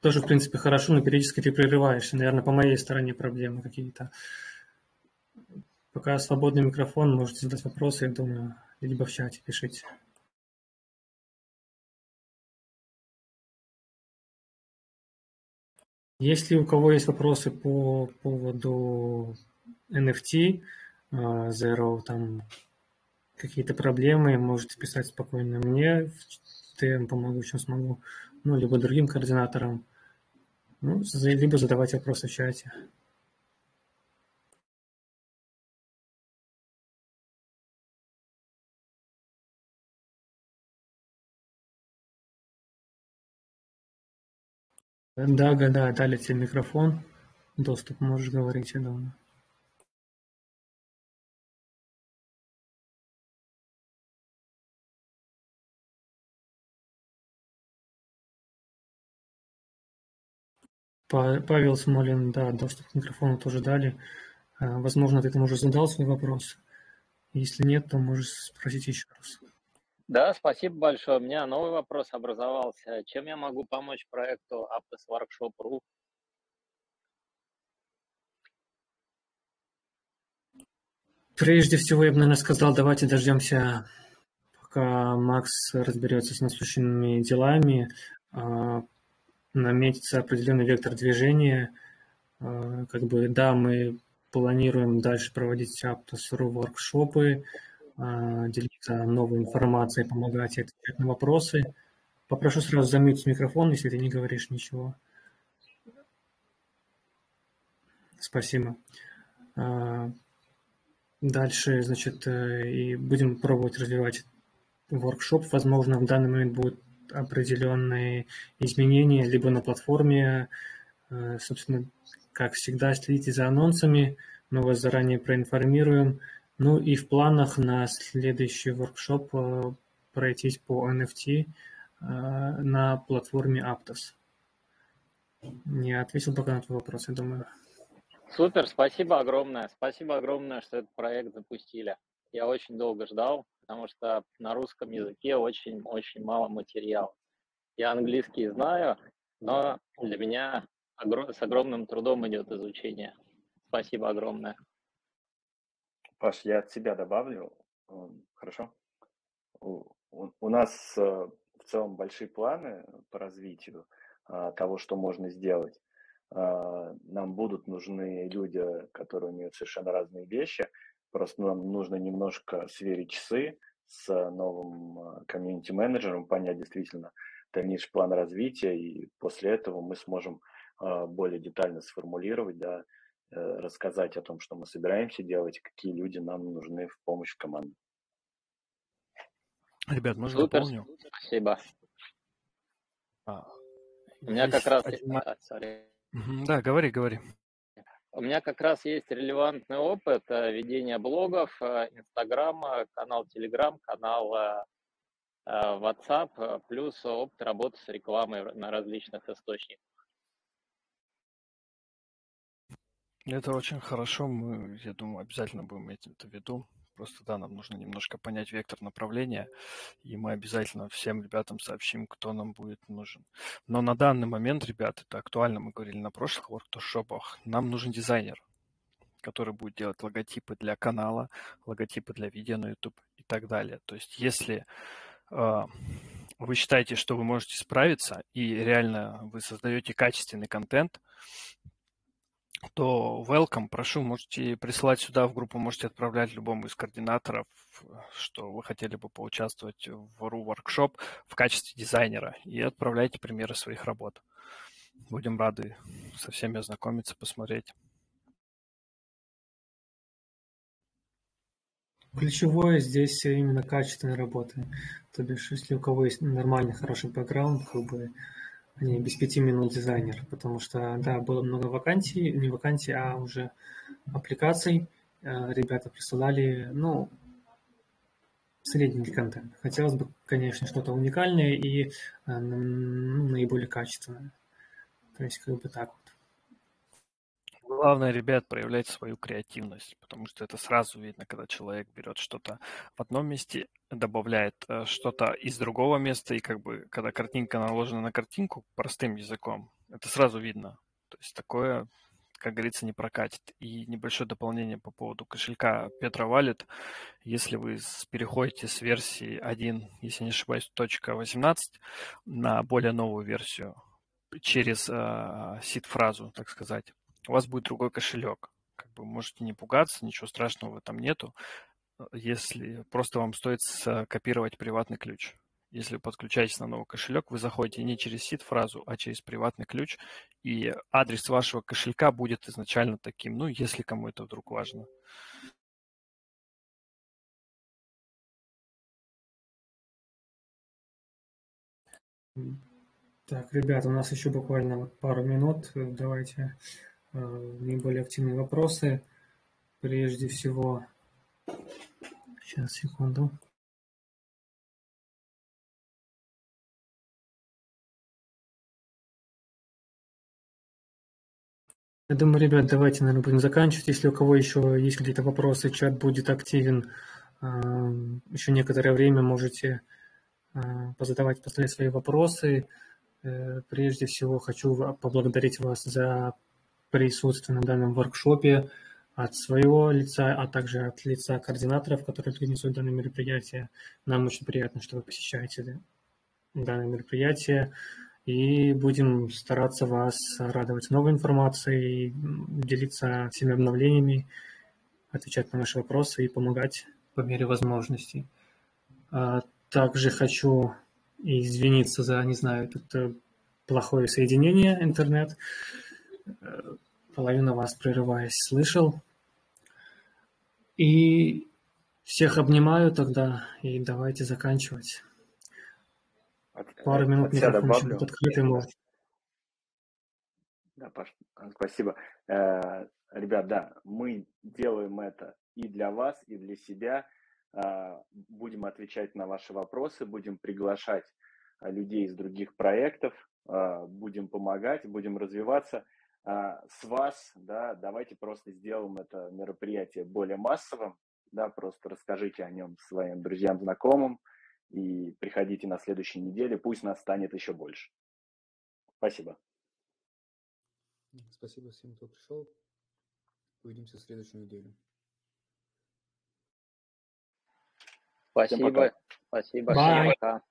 тоже, 0.00 0.20
в 0.20 0.26
принципе, 0.26 0.58
хорошо, 0.58 0.94
но 0.94 1.02
периодически 1.02 1.40
ты 1.40 1.52
прерываешься. 1.52 2.16
Наверное, 2.16 2.42
по 2.42 2.52
моей 2.52 2.76
стороне 2.76 3.14
проблемы 3.14 3.62
какие-то. 3.62 4.10
Пока 5.92 6.18
свободный 6.18 6.62
микрофон, 6.62 7.14
можете 7.14 7.46
задать 7.46 7.64
вопросы, 7.64 8.06
я 8.06 8.12
думаю, 8.12 8.54
либо 8.80 9.04
в 9.04 9.12
чате 9.12 9.42
пишите. 9.44 9.84
Если 16.18 16.54
у 16.54 16.66
кого 16.66 16.92
есть 16.92 17.06
вопросы 17.06 17.50
по 17.50 18.06
поводу 18.22 19.36
NFT, 19.90 20.62
а, 21.12 21.48
Zero, 21.48 22.02
там 22.02 22.42
какие-то 23.36 23.74
проблемы, 23.74 24.36
можете 24.36 24.78
писать 24.78 25.06
спокойно 25.06 25.58
мне, 25.58 26.12
я 26.80 26.98
вам 26.98 27.08
помогу, 27.08 27.42
чем 27.42 27.58
смогу, 27.58 28.00
ну, 28.44 28.56
либо 28.56 28.78
другим 28.78 29.06
координаторам, 29.06 29.84
ну, 30.80 31.02
либо 31.04 31.58
задавать 31.58 31.92
вопросы 31.94 32.28
в 32.28 32.30
чате. 32.30 32.72
Да, 45.16 45.54
да, 45.54 45.92
дали 45.92 46.16
тебе 46.16 46.34
микрофон, 46.40 47.04
доступ, 47.56 48.00
можешь 48.00 48.32
говорить, 48.32 48.72
я 48.74 48.80
думаю. 48.80 49.14
Павел 61.10 61.74
Смолин, 61.74 62.30
да, 62.30 62.52
доступ 62.52 62.86
к 62.86 62.94
микрофону 62.94 63.36
тоже 63.36 63.60
дали. 63.60 63.98
А, 64.60 64.78
возможно, 64.78 65.20
ты 65.20 65.30
там 65.30 65.42
уже 65.42 65.56
задал 65.56 65.88
свой 65.88 66.06
вопрос. 66.06 66.56
Если 67.32 67.66
нет, 67.66 67.88
то 67.90 67.98
можешь 67.98 68.30
спросить 68.30 68.86
еще 68.86 69.08
раз. 69.16 69.40
Да, 70.06 70.32
спасибо 70.34 70.76
большое. 70.76 71.18
У 71.18 71.20
меня 71.20 71.46
новый 71.46 71.72
вопрос 71.72 72.08
образовался. 72.12 73.02
Чем 73.06 73.26
я 73.26 73.36
могу 73.36 73.64
помочь 73.64 74.06
проекту 74.10 74.68
Aptos 74.70 75.06
Workshop.ru? 75.08 75.80
Прежде 81.36 81.76
всего, 81.76 82.04
я 82.04 82.10
бы, 82.10 82.18
наверное, 82.18 82.36
сказал, 82.36 82.74
давайте 82.74 83.06
дождемся, 83.06 83.88
пока 84.60 85.16
Макс 85.16 85.72
разберется 85.72 86.34
с 86.34 86.40
насущными 86.40 87.22
делами, 87.22 87.88
а, 88.30 88.82
наметится 89.54 90.20
определенный 90.20 90.66
вектор 90.66 90.94
движения. 90.94 91.72
А, 92.40 92.86
как 92.86 93.02
бы, 93.04 93.28
да, 93.28 93.54
мы 93.54 93.98
планируем 94.30 95.00
дальше 95.00 95.32
проводить 95.32 95.84
Aptos.ru 95.84 96.48
воркшопы, 96.48 97.44
а, 97.96 98.48
делиться 98.48 99.04
новой 99.04 99.38
информацией, 99.38 100.08
помогать 100.08 100.58
отвечать 100.58 100.98
на 100.98 101.06
вопросы. 101.06 101.74
Попрошу 102.28 102.60
сразу 102.60 102.88
замьютить 102.88 103.26
микрофон, 103.26 103.70
если 103.70 103.88
ты 103.88 103.98
не 103.98 104.08
говоришь 104.08 104.50
ничего. 104.50 104.94
Спасибо. 108.20 108.76
А, 109.56 110.12
дальше, 111.20 111.82
значит, 111.82 112.26
э, 112.26 112.70
и 112.70 112.96
будем 112.96 113.38
пробовать 113.40 113.78
развивать 113.78 114.24
воркшоп. 114.90 115.46
Возможно, 115.52 115.98
в 115.98 116.04
данный 116.04 116.28
момент 116.28 116.54
будут 116.54 116.80
определенные 117.12 118.26
изменения 118.58 119.24
либо 119.28 119.50
на 119.50 119.60
платформе. 119.60 120.48
Э, 121.10 121.38
собственно, 121.38 121.84
как 122.32 122.54
всегда, 122.54 122.94
следите 122.94 123.32
за 123.32 123.46
анонсами. 123.46 124.16
Мы 124.50 124.62
вас 124.62 124.80
заранее 124.80 125.18
проинформируем. 125.18 126.20
Ну 126.58 126.78
и 126.78 126.94
в 126.96 127.08
планах 127.08 127.58
на 127.58 127.86
следующий 127.86 128.70
воркшоп 128.70 129.34
э, 129.34 129.72
пройтись 130.12 130.58
по 130.58 130.90
NFT 130.90 131.46
э, 131.46 132.04
на 132.04 132.96
платформе 132.96 133.62
Aptos. 133.62 134.14
Не 135.64 135.98
ответил 135.98 136.34
пока 136.34 136.54
на 136.54 136.62
твой 136.62 136.78
вопрос, 136.78 137.08
я 137.08 137.14
думаю. 137.14 137.46
Супер, 138.36 138.66
спасибо 138.66 139.18
огромное. 139.18 139.68
Спасибо 139.68 140.16
огромное, 140.16 140.60
что 140.60 140.78
этот 140.78 140.90
проект 140.94 141.34
запустили. 141.34 141.96
Я 142.32 142.46
очень 142.46 142.78
долго 142.78 143.06
ждал, 143.06 143.46
потому 143.70 143.86
что 143.86 144.24
на 144.40 144.52
русском 144.52 144.90
языке 144.90 145.36
очень-очень 145.36 146.24
мало 146.24 146.48
материала. 146.48 147.14
Я 147.76 147.92
английский 147.92 148.48
знаю, 148.48 148.96
но 149.40 149.78
для 150.00 150.18
меня 150.18 150.66
с 150.98 151.40
огромным 151.40 151.86
трудом 151.86 152.26
идет 152.26 152.50
изучение. 152.50 153.14
Спасибо 153.68 154.08
огромное. 154.08 154.56
Паш, 156.18 156.44
я 156.44 156.58
от 156.58 156.72
себя 156.72 156.96
добавлю. 156.96 157.52
Хорошо? 158.34 158.72
У, 159.60 160.48
нас 160.48 160.98
э, 160.98 161.02
в 161.02 161.64
целом 161.64 161.94
большие 161.94 162.26
планы 162.26 162.84
по 163.10 163.20
развитию 163.20 163.86
а, 164.24 164.50
того, 164.50 164.78
что 164.78 164.96
можно 164.96 165.30
сделать. 165.30 165.80
А, 166.34 166.96
нам 167.04 167.34
будут 167.34 167.68
нужны 167.68 168.28
люди, 168.28 168.64
которые 168.90 169.30
умеют 169.30 169.54
совершенно 169.54 169.92
разные 169.92 170.26
вещи. 170.26 170.68
Просто 171.10 171.42
нам 171.42 171.72
нужно 171.72 171.96
немножко 171.96 172.66
сверить 172.68 173.10
часы 173.10 173.58
с 173.86 174.08
новым 174.08 174.98
а, 174.98 175.24
комьюнити-менеджером, 175.26 176.26
понять 176.26 176.58
действительно 176.58 177.10
дальнейший 177.52 177.90
план 177.90 178.12
развития, 178.12 178.78
и 178.78 179.10
после 179.18 179.50
этого 179.50 179.80
мы 179.80 179.96
сможем 179.96 180.40
более 180.78 181.38
детально 181.38 181.82
сформулировать, 181.82 182.56
да, 182.56 182.84
Э, 183.32 183.58
рассказать 183.58 184.16
о 184.16 184.22
том, 184.22 184.40
что 184.40 184.56
мы 184.56 184.66
собираемся 184.66 185.22
делать, 185.22 185.60
какие 185.60 185.92
люди 185.92 186.18
нам 186.18 186.52
нужны 186.52 186.88
в 186.88 186.98
помощь 187.04 187.32
в 187.32 187.36
команде. 187.36 187.74
Ребят, 189.88 190.16
можно 190.16 190.40
Супер. 190.40 190.60
дополню? 190.60 190.86
Спасибо. 190.98 191.60
А, 193.26 193.46
У 194.20 194.30
меня 194.30 194.50
как 194.50 194.66
раз... 194.66 194.84
Один... 194.84 195.16
А, 195.16 195.36
да, 196.44 196.60
говори, 196.60 196.90
говори. 196.90 197.20
У 198.20 198.22
меня 198.22 198.42
как 198.42 198.60
раз 198.60 198.84
есть 198.84 199.10
релевантный 199.10 199.78
опыт 199.78 200.24
э, 200.28 200.52
ведения 200.52 200.98
блогов, 200.98 201.56
э, 201.62 201.88
Инстаграма, 201.92 202.84
канал 202.92 203.24
Телеграм, 203.24 203.78
канал 203.78 204.66
WhatsApp, 205.46 206.62
плюс 206.68 207.02
опыт 207.02 207.40
работы 207.40 207.78
с 207.78 207.88
рекламой 207.88 208.54
на 208.54 208.70
различных 208.70 209.26
источниках. 209.26 210.06
Это 213.24 213.54
очень 213.54 213.80
хорошо. 213.80 214.28
Мы, 214.28 214.78
я 214.84 214.92
думаю, 214.92 215.22
обязательно 215.22 215.62
будем 215.62 215.88
это 215.88 216.10
в 216.28 216.30
виду. 216.30 216.68
Просто, 217.00 217.24
да, 217.24 217.38
нам 217.38 217.54
нужно 217.54 217.76
немножко 217.76 218.18
понять 218.18 218.52
вектор 218.52 218.78
направления, 218.82 219.48
и 220.02 220.18
мы 220.18 220.32
обязательно 220.32 220.90
всем 220.90 221.22
ребятам 221.22 221.58
сообщим, 221.58 222.06
кто 222.06 222.34
нам 222.34 222.52
будет 222.52 222.78
нужен. 222.88 223.24
Но 223.66 223.80
на 223.80 223.94
данный 223.94 224.26
момент, 224.26 224.66
ребят, 224.66 225.00
это 225.00 225.16
актуально, 225.16 225.60
мы 225.60 225.70
говорили 225.70 225.96
на 225.96 226.10
прошлых 226.10 226.50
воркшопах, 226.50 227.38
нам 227.46 227.70
нужен 227.70 227.90
дизайнер, 227.90 228.42
который 229.22 229.54
будет 229.54 229.76
делать 229.76 230.02
логотипы 230.02 230.56
для 230.60 230.76
канала, 230.76 231.30
логотипы 231.64 232.12
для 232.12 232.28
видео 232.28 232.58
на 232.58 232.68
YouTube 232.68 233.00
и 233.16 233.22
так 233.22 233.46
далее. 233.46 233.80
То 233.86 233.94
есть 233.94 234.18
если 234.18 234.66
э, 235.30 235.62
вы 236.38 236.54
считаете, 236.54 236.96
что 236.96 237.16
вы 237.16 237.24
можете 237.24 237.56
справиться, 237.56 238.22
и 238.34 238.56
реально 238.56 239.20
вы 239.32 239.40
создаете 239.40 239.94
качественный 239.94 240.48
контент, 240.48 241.00
то 242.74 243.24
welcome, 243.26 243.68
прошу, 243.68 244.02
можете 244.02 244.56
присылать 244.56 245.00
сюда 245.00 245.26
в 245.26 245.34
группу, 245.34 245.58
можете 245.58 245.86
отправлять 245.86 246.34
любому 246.34 246.66
из 246.66 246.74
координаторов, 246.74 247.46
что 248.12 248.52
вы 248.52 248.62
хотели 248.62 248.96
бы 248.96 249.08
поучаствовать 249.08 249.88
в 249.88 250.24
RU 250.24 250.44
Workshop 250.44 250.96
в 251.26 251.34
качестве 251.34 251.72
дизайнера 251.82 252.36
и 252.44 252.60
отправляйте 252.60 253.18
примеры 253.18 253.54
своих 253.54 253.84
работ. 253.84 254.22
Будем 255.08 255.38
рады 255.38 255.76
со 256.16 256.30
всеми 256.30 256.58
ознакомиться, 256.58 257.16
посмотреть. 257.16 257.72
Ключевое 262.16 262.80
здесь 262.80 263.24
именно 263.24 263.62
качественная 263.62 264.16
работа. 264.16 264.66
То 265.12 265.22
бишь, 265.22 265.50
если 265.52 265.74
у 265.74 265.80
кого 265.80 266.04
есть 266.04 266.20
нормальный, 266.20 266.72
хороший 266.72 267.10
бэкграунд, 267.10 267.68
как 267.68 267.84
бы 267.84 268.10
не 268.80 269.00
без 269.00 269.16
пяти 269.16 269.40
минут 269.40 269.72
дизайнер, 269.72 270.24
потому 270.30 270.58
что, 270.58 270.98
да, 270.98 271.20
было 271.20 271.42
много 271.42 271.66
вакансий, 271.66 272.32
не 272.32 272.48
вакансий, 272.48 272.92
а 272.92 273.16
уже 273.16 273.50
аппликаций. 274.12 274.88
Э, 275.22 275.52
ребята 275.52 275.90
присылали, 275.90 276.70
ну, 276.72 277.10
средний 278.62 279.04
контент. 279.10 279.54
Хотелось 279.62 279.94
бы, 279.94 280.08
конечно, 280.26 280.66
что-то 280.66 280.92
уникальное 280.92 281.54
и 281.54 281.90
э, 281.90 281.90
наиболее 282.26 283.68
качественное. 283.68 284.32
То 285.16 285.24
есть, 285.24 285.38
как 285.38 285.60
бы 285.60 285.68
так. 285.68 285.90
Главное, 287.82 288.10
ребят, 288.10 288.46
проявлять 288.46 288.88
свою 288.88 289.16
креативность, 289.16 289.96
потому 290.02 290.26
что 290.26 290.44
это 290.44 290.58
сразу 290.58 291.00
видно, 291.00 291.24
когда 291.24 291.46
человек 291.46 291.88
берет 291.96 292.18
что-то 292.18 292.58
в 292.94 293.00
одном 293.00 293.26
месте, 293.26 293.68
добавляет 293.90 294.54
э, 294.68 294.84
что-то 294.84 295.32
из 295.32 295.56
другого 295.56 295.96
места, 295.96 296.34
и 296.34 296.40
как 296.40 296.60
бы, 296.60 296.86
когда 296.90 297.10
картинка 297.10 297.58
наложена 297.58 298.02
на 298.02 298.12
картинку 298.12 298.66
простым 298.74 299.16
языком, 299.16 299.70
это 299.88 300.10
сразу 300.10 300.38
видно. 300.38 300.76
То 301.08 301.16
есть 301.22 301.34
такое, 301.34 301.88
как 302.34 302.52
говорится, 302.52 302.84
не 302.84 302.92
прокатит. 302.92 303.40
И 303.60 303.86
небольшое 303.86 304.28
дополнение 304.28 304.76
по 304.76 304.90
поводу 304.90 305.24
кошелька 305.24 305.88
Петра 306.02 306.26
Валет. 306.26 306.66
Если 307.24 307.56
вы 307.56 307.78
переходите 308.10 308.68
с 308.68 308.82
версии 308.82 309.38
1, 309.38 309.88
если 310.02 310.24
не 310.24 310.30
ошибаюсь, 310.30 310.70
точка 310.74 311.14
18 311.14 311.80
на 312.26 312.62
более 312.62 312.92
новую 312.92 313.24
версию 313.24 313.74
через 314.42 314.86
э, 314.90 315.60
сид-фразу, 315.62 316.30
так 316.32 316.50
сказать, 316.50 316.92
у 317.28 317.32
вас 317.32 317.46
будет 317.46 317.64
другой 317.64 317.90
кошелек. 317.90 318.50
Как 318.76 318.90
бы 318.92 319.04
можете 319.04 319.44
не 319.44 319.52
пугаться, 319.52 320.04
ничего 320.04 320.26
страшного 320.26 320.74
в 320.74 320.76
этом 320.78 320.98
нету. 320.98 321.34
Э, 321.98 322.04
если 322.12 322.82
просто 322.90 323.18
вам 323.18 323.34
стоит 323.34 323.60
скопировать 323.60 324.58
приватный 324.58 324.96
ключ. 324.96 325.36
Если 325.70 325.94
вы 325.94 326.00
подключаетесь 326.00 326.58
на 326.58 326.66
новый 326.66 326.86
кошелек, 326.86 327.30
вы 327.30 327.38
заходите 327.38 327.84
не 327.84 327.96
через 327.96 328.24
сид-фразу, 328.24 328.82
а 328.86 328.96
через 328.96 329.20
приватный 329.20 329.66
ключ, 329.66 329.98
и 330.42 330.74
адрес 330.90 331.28
вашего 331.28 331.60
кошелька 331.60 332.10
будет 332.10 332.48
изначально 332.48 332.98
таким, 332.98 333.38
ну, 333.38 333.46
если 333.46 333.82
кому 333.82 334.08
это 334.08 334.24
вдруг 334.24 334.50
важно. 334.50 334.86
Так, 343.26 343.52
ребята, 343.52 343.88
у 343.88 343.92
нас 343.92 344.10
еще 344.10 344.30
буквально 344.30 344.86
пару 344.86 345.22
минут. 345.22 345.70
Давайте 345.74 346.58
наиболее 347.12 348.02
активные 348.02 348.36
вопросы. 348.36 349.02
Прежде 349.80 350.28
всего, 350.28 350.84
сейчас, 352.42 352.72
секунду. 352.72 353.30
Я 362.10 362.16
думаю, 362.16 362.40
ребят, 362.40 362.66
давайте, 362.66 363.04
наверное, 363.04 363.22
будем 363.22 363.38
заканчивать. 363.38 363.86
Если 363.86 364.08
у 364.08 364.12
кого 364.12 364.34
еще 364.34 364.76
есть 364.80 364.96
какие-то 364.96 365.22
вопросы, 365.22 365.70
чат 365.70 365.96
будет 365.96 366.28
активен. 366.28 366.90
Э, 367.40 367.46
еще 368.30 368.50
некоторое 368.50 368.92
время 368.92 369.22
можете 369.22 369.82
э, 370.54 370.60
позадавать, 370.98 371.40
поставить 371.40 371.70
свои 371.70 371.88
вопросы. 371.88 372.66
Прежде 373.22 374.06
всего, 374.06 374.38
хочу 374.38 374.74
поблагодарить 374.94 375.60
вас 375.60 375.84
за 375.84 376.32
присутствие 376.90 377.56
на 377.56 377.62
данном 377.62 377.94
воркшопе 377.94 378.70
от 379.14 379.34
своего 379.34 379.90
лица, 379.90 380.34
а 380.34 380.46
также 380.46 380.80
от 380.86 381.04
лица 381.04 381.38
координаторов, 381.38 382.04
которые 382.04 382.32
организуют 382.32 382.76
данное 382.76 382.92
мероприятие. 382.92 383.68
Нам 384.06 384.26
очень 384.26 384.46
приятно, 384.46 384.80
что 384.80 384.96
вы 384.96 385.02
посещаете 385.02 385.80
данное 386.54 386.86
мероприятие. 386.86 387.72
И 388.26 388.72
будем 388.74 389.30
стараться 389.30 389.86
вас 389.86 390.16
радовать 390.38 390.90
новой 390.90 391.10
информацией, 391.12 392.14
делиться 392.14 393.28
всеми 393.32 393.54
обновлениями, 393.54 394.28
отвечать 395.10 395.52
на 395.52 395.58
ваши 395.58 395.78
вопросы 395.78 396.24
и 396.24 396.28
помогать 396.28 396.86
по 397.14 397.22
мере 397.22 397.46
возможностей. 397.46 398.26
А 399.10 399.42
также 399.70 400.10
хочу 400.10 400.74
извиниться 401.18 402.02
за, 402.02 402.22
не 402.22 402.34
знаю, 402.34 402.70
это 402.72 403.14
плохое 403.66 404.06
соединение 404.06 404.78
интернет. 404.82 405.36
Э, 406.40 406.76
половина 407.14 407.54
вас, 407.54 407.74
прерываясь, 407.74 408.34
слышал. 408.48 409.00
И 410.76 411.48
всех 412.04 412.38
обнимаю 412.38 412.92
тогда, 412.92 413.44
и 413.62 413.78
давайте 413.82 414.24
заканчивать. 414.24 415.02
Пару 416.84 417.06
минут 417.06 417.32
микрофон 417.32 417.70
еще 417.70 417.96
будет. 417.96 418.44
Может. 418.44 418.70
Да, 420.76 420.90
Паш, 420.90 421.14
спасибо. 421.54 421.94
Э, 422.28 422.86
ребят, 423.12 423.46
да, 423.48 423.74
мы 423.84 424.26
делаем 424.42 425.00
это 425.00 425.34
и 425.54 425.68
для 425.68 425.90
вас, 425.90 426.22
и 426.26 426.38
для 426.38 426.56
себя. 426.56 427.06
Э, 427.52 427.98
будем 428.28 428.64
отвечать 428.64 429.14
на 429.14 429.26
ваши 429.26 429.52
вопросы, 429.52 430.06
будем 430.06 430.38
приглашать 430.38 431.04
людей 431.62 432.06
из 432.06 432.14
других 432.14 432.54
проектов, 432.56 433.12
будем 433.44 434.28
помогать, 434.28 434.86
будем 434.86 435.18
развиваться. 435.18 435.84
А, 436.24 436.62
с 436.68 436.84
вас, 436.84 437.32
да, 437.34 437.74
давайте 437.74 438.16
просто 438.16 438.52
сделаем 438.52 438.98
это 438.98 439.30
мероприятие 439.30 440.04
более 440.04 440.36
массовым, 440.36 440.98
да, 441.32 441.48
просто 441.48 441.88
расскажите 441.88 442.44
о 442.44 442.50
нем 442.50 442.76
своим 442.78 443.22
друзьям, 443.22 443.58
знакомым 443.58 444.20
и 444.68 445.12
приходите 445.18 445.66
на 445.66 445.78
следующей 445.78 446.20
неделе, 446.20 446.58
пусть 446.58 446.82
нас 446.82 447.00
станет 447.00 447.32
еще 447.34 447.52
больше. 447.52 447.90
Спасибо. 448.98 449.38
Спасибо 451.30 451.70
всем, 451.70 451.96
кто 451.96 452.06
пришел. 452.06 452.48
Увидимся 453.62 453.96
в 453.96 454.00
следующую 454.00 454.42
неделю. 454.42 454.74
Спасибо. 458.30 458.94
Спасибо. 459.28 459.72
Всем 459.72 460.12
пока. 460.14 460.49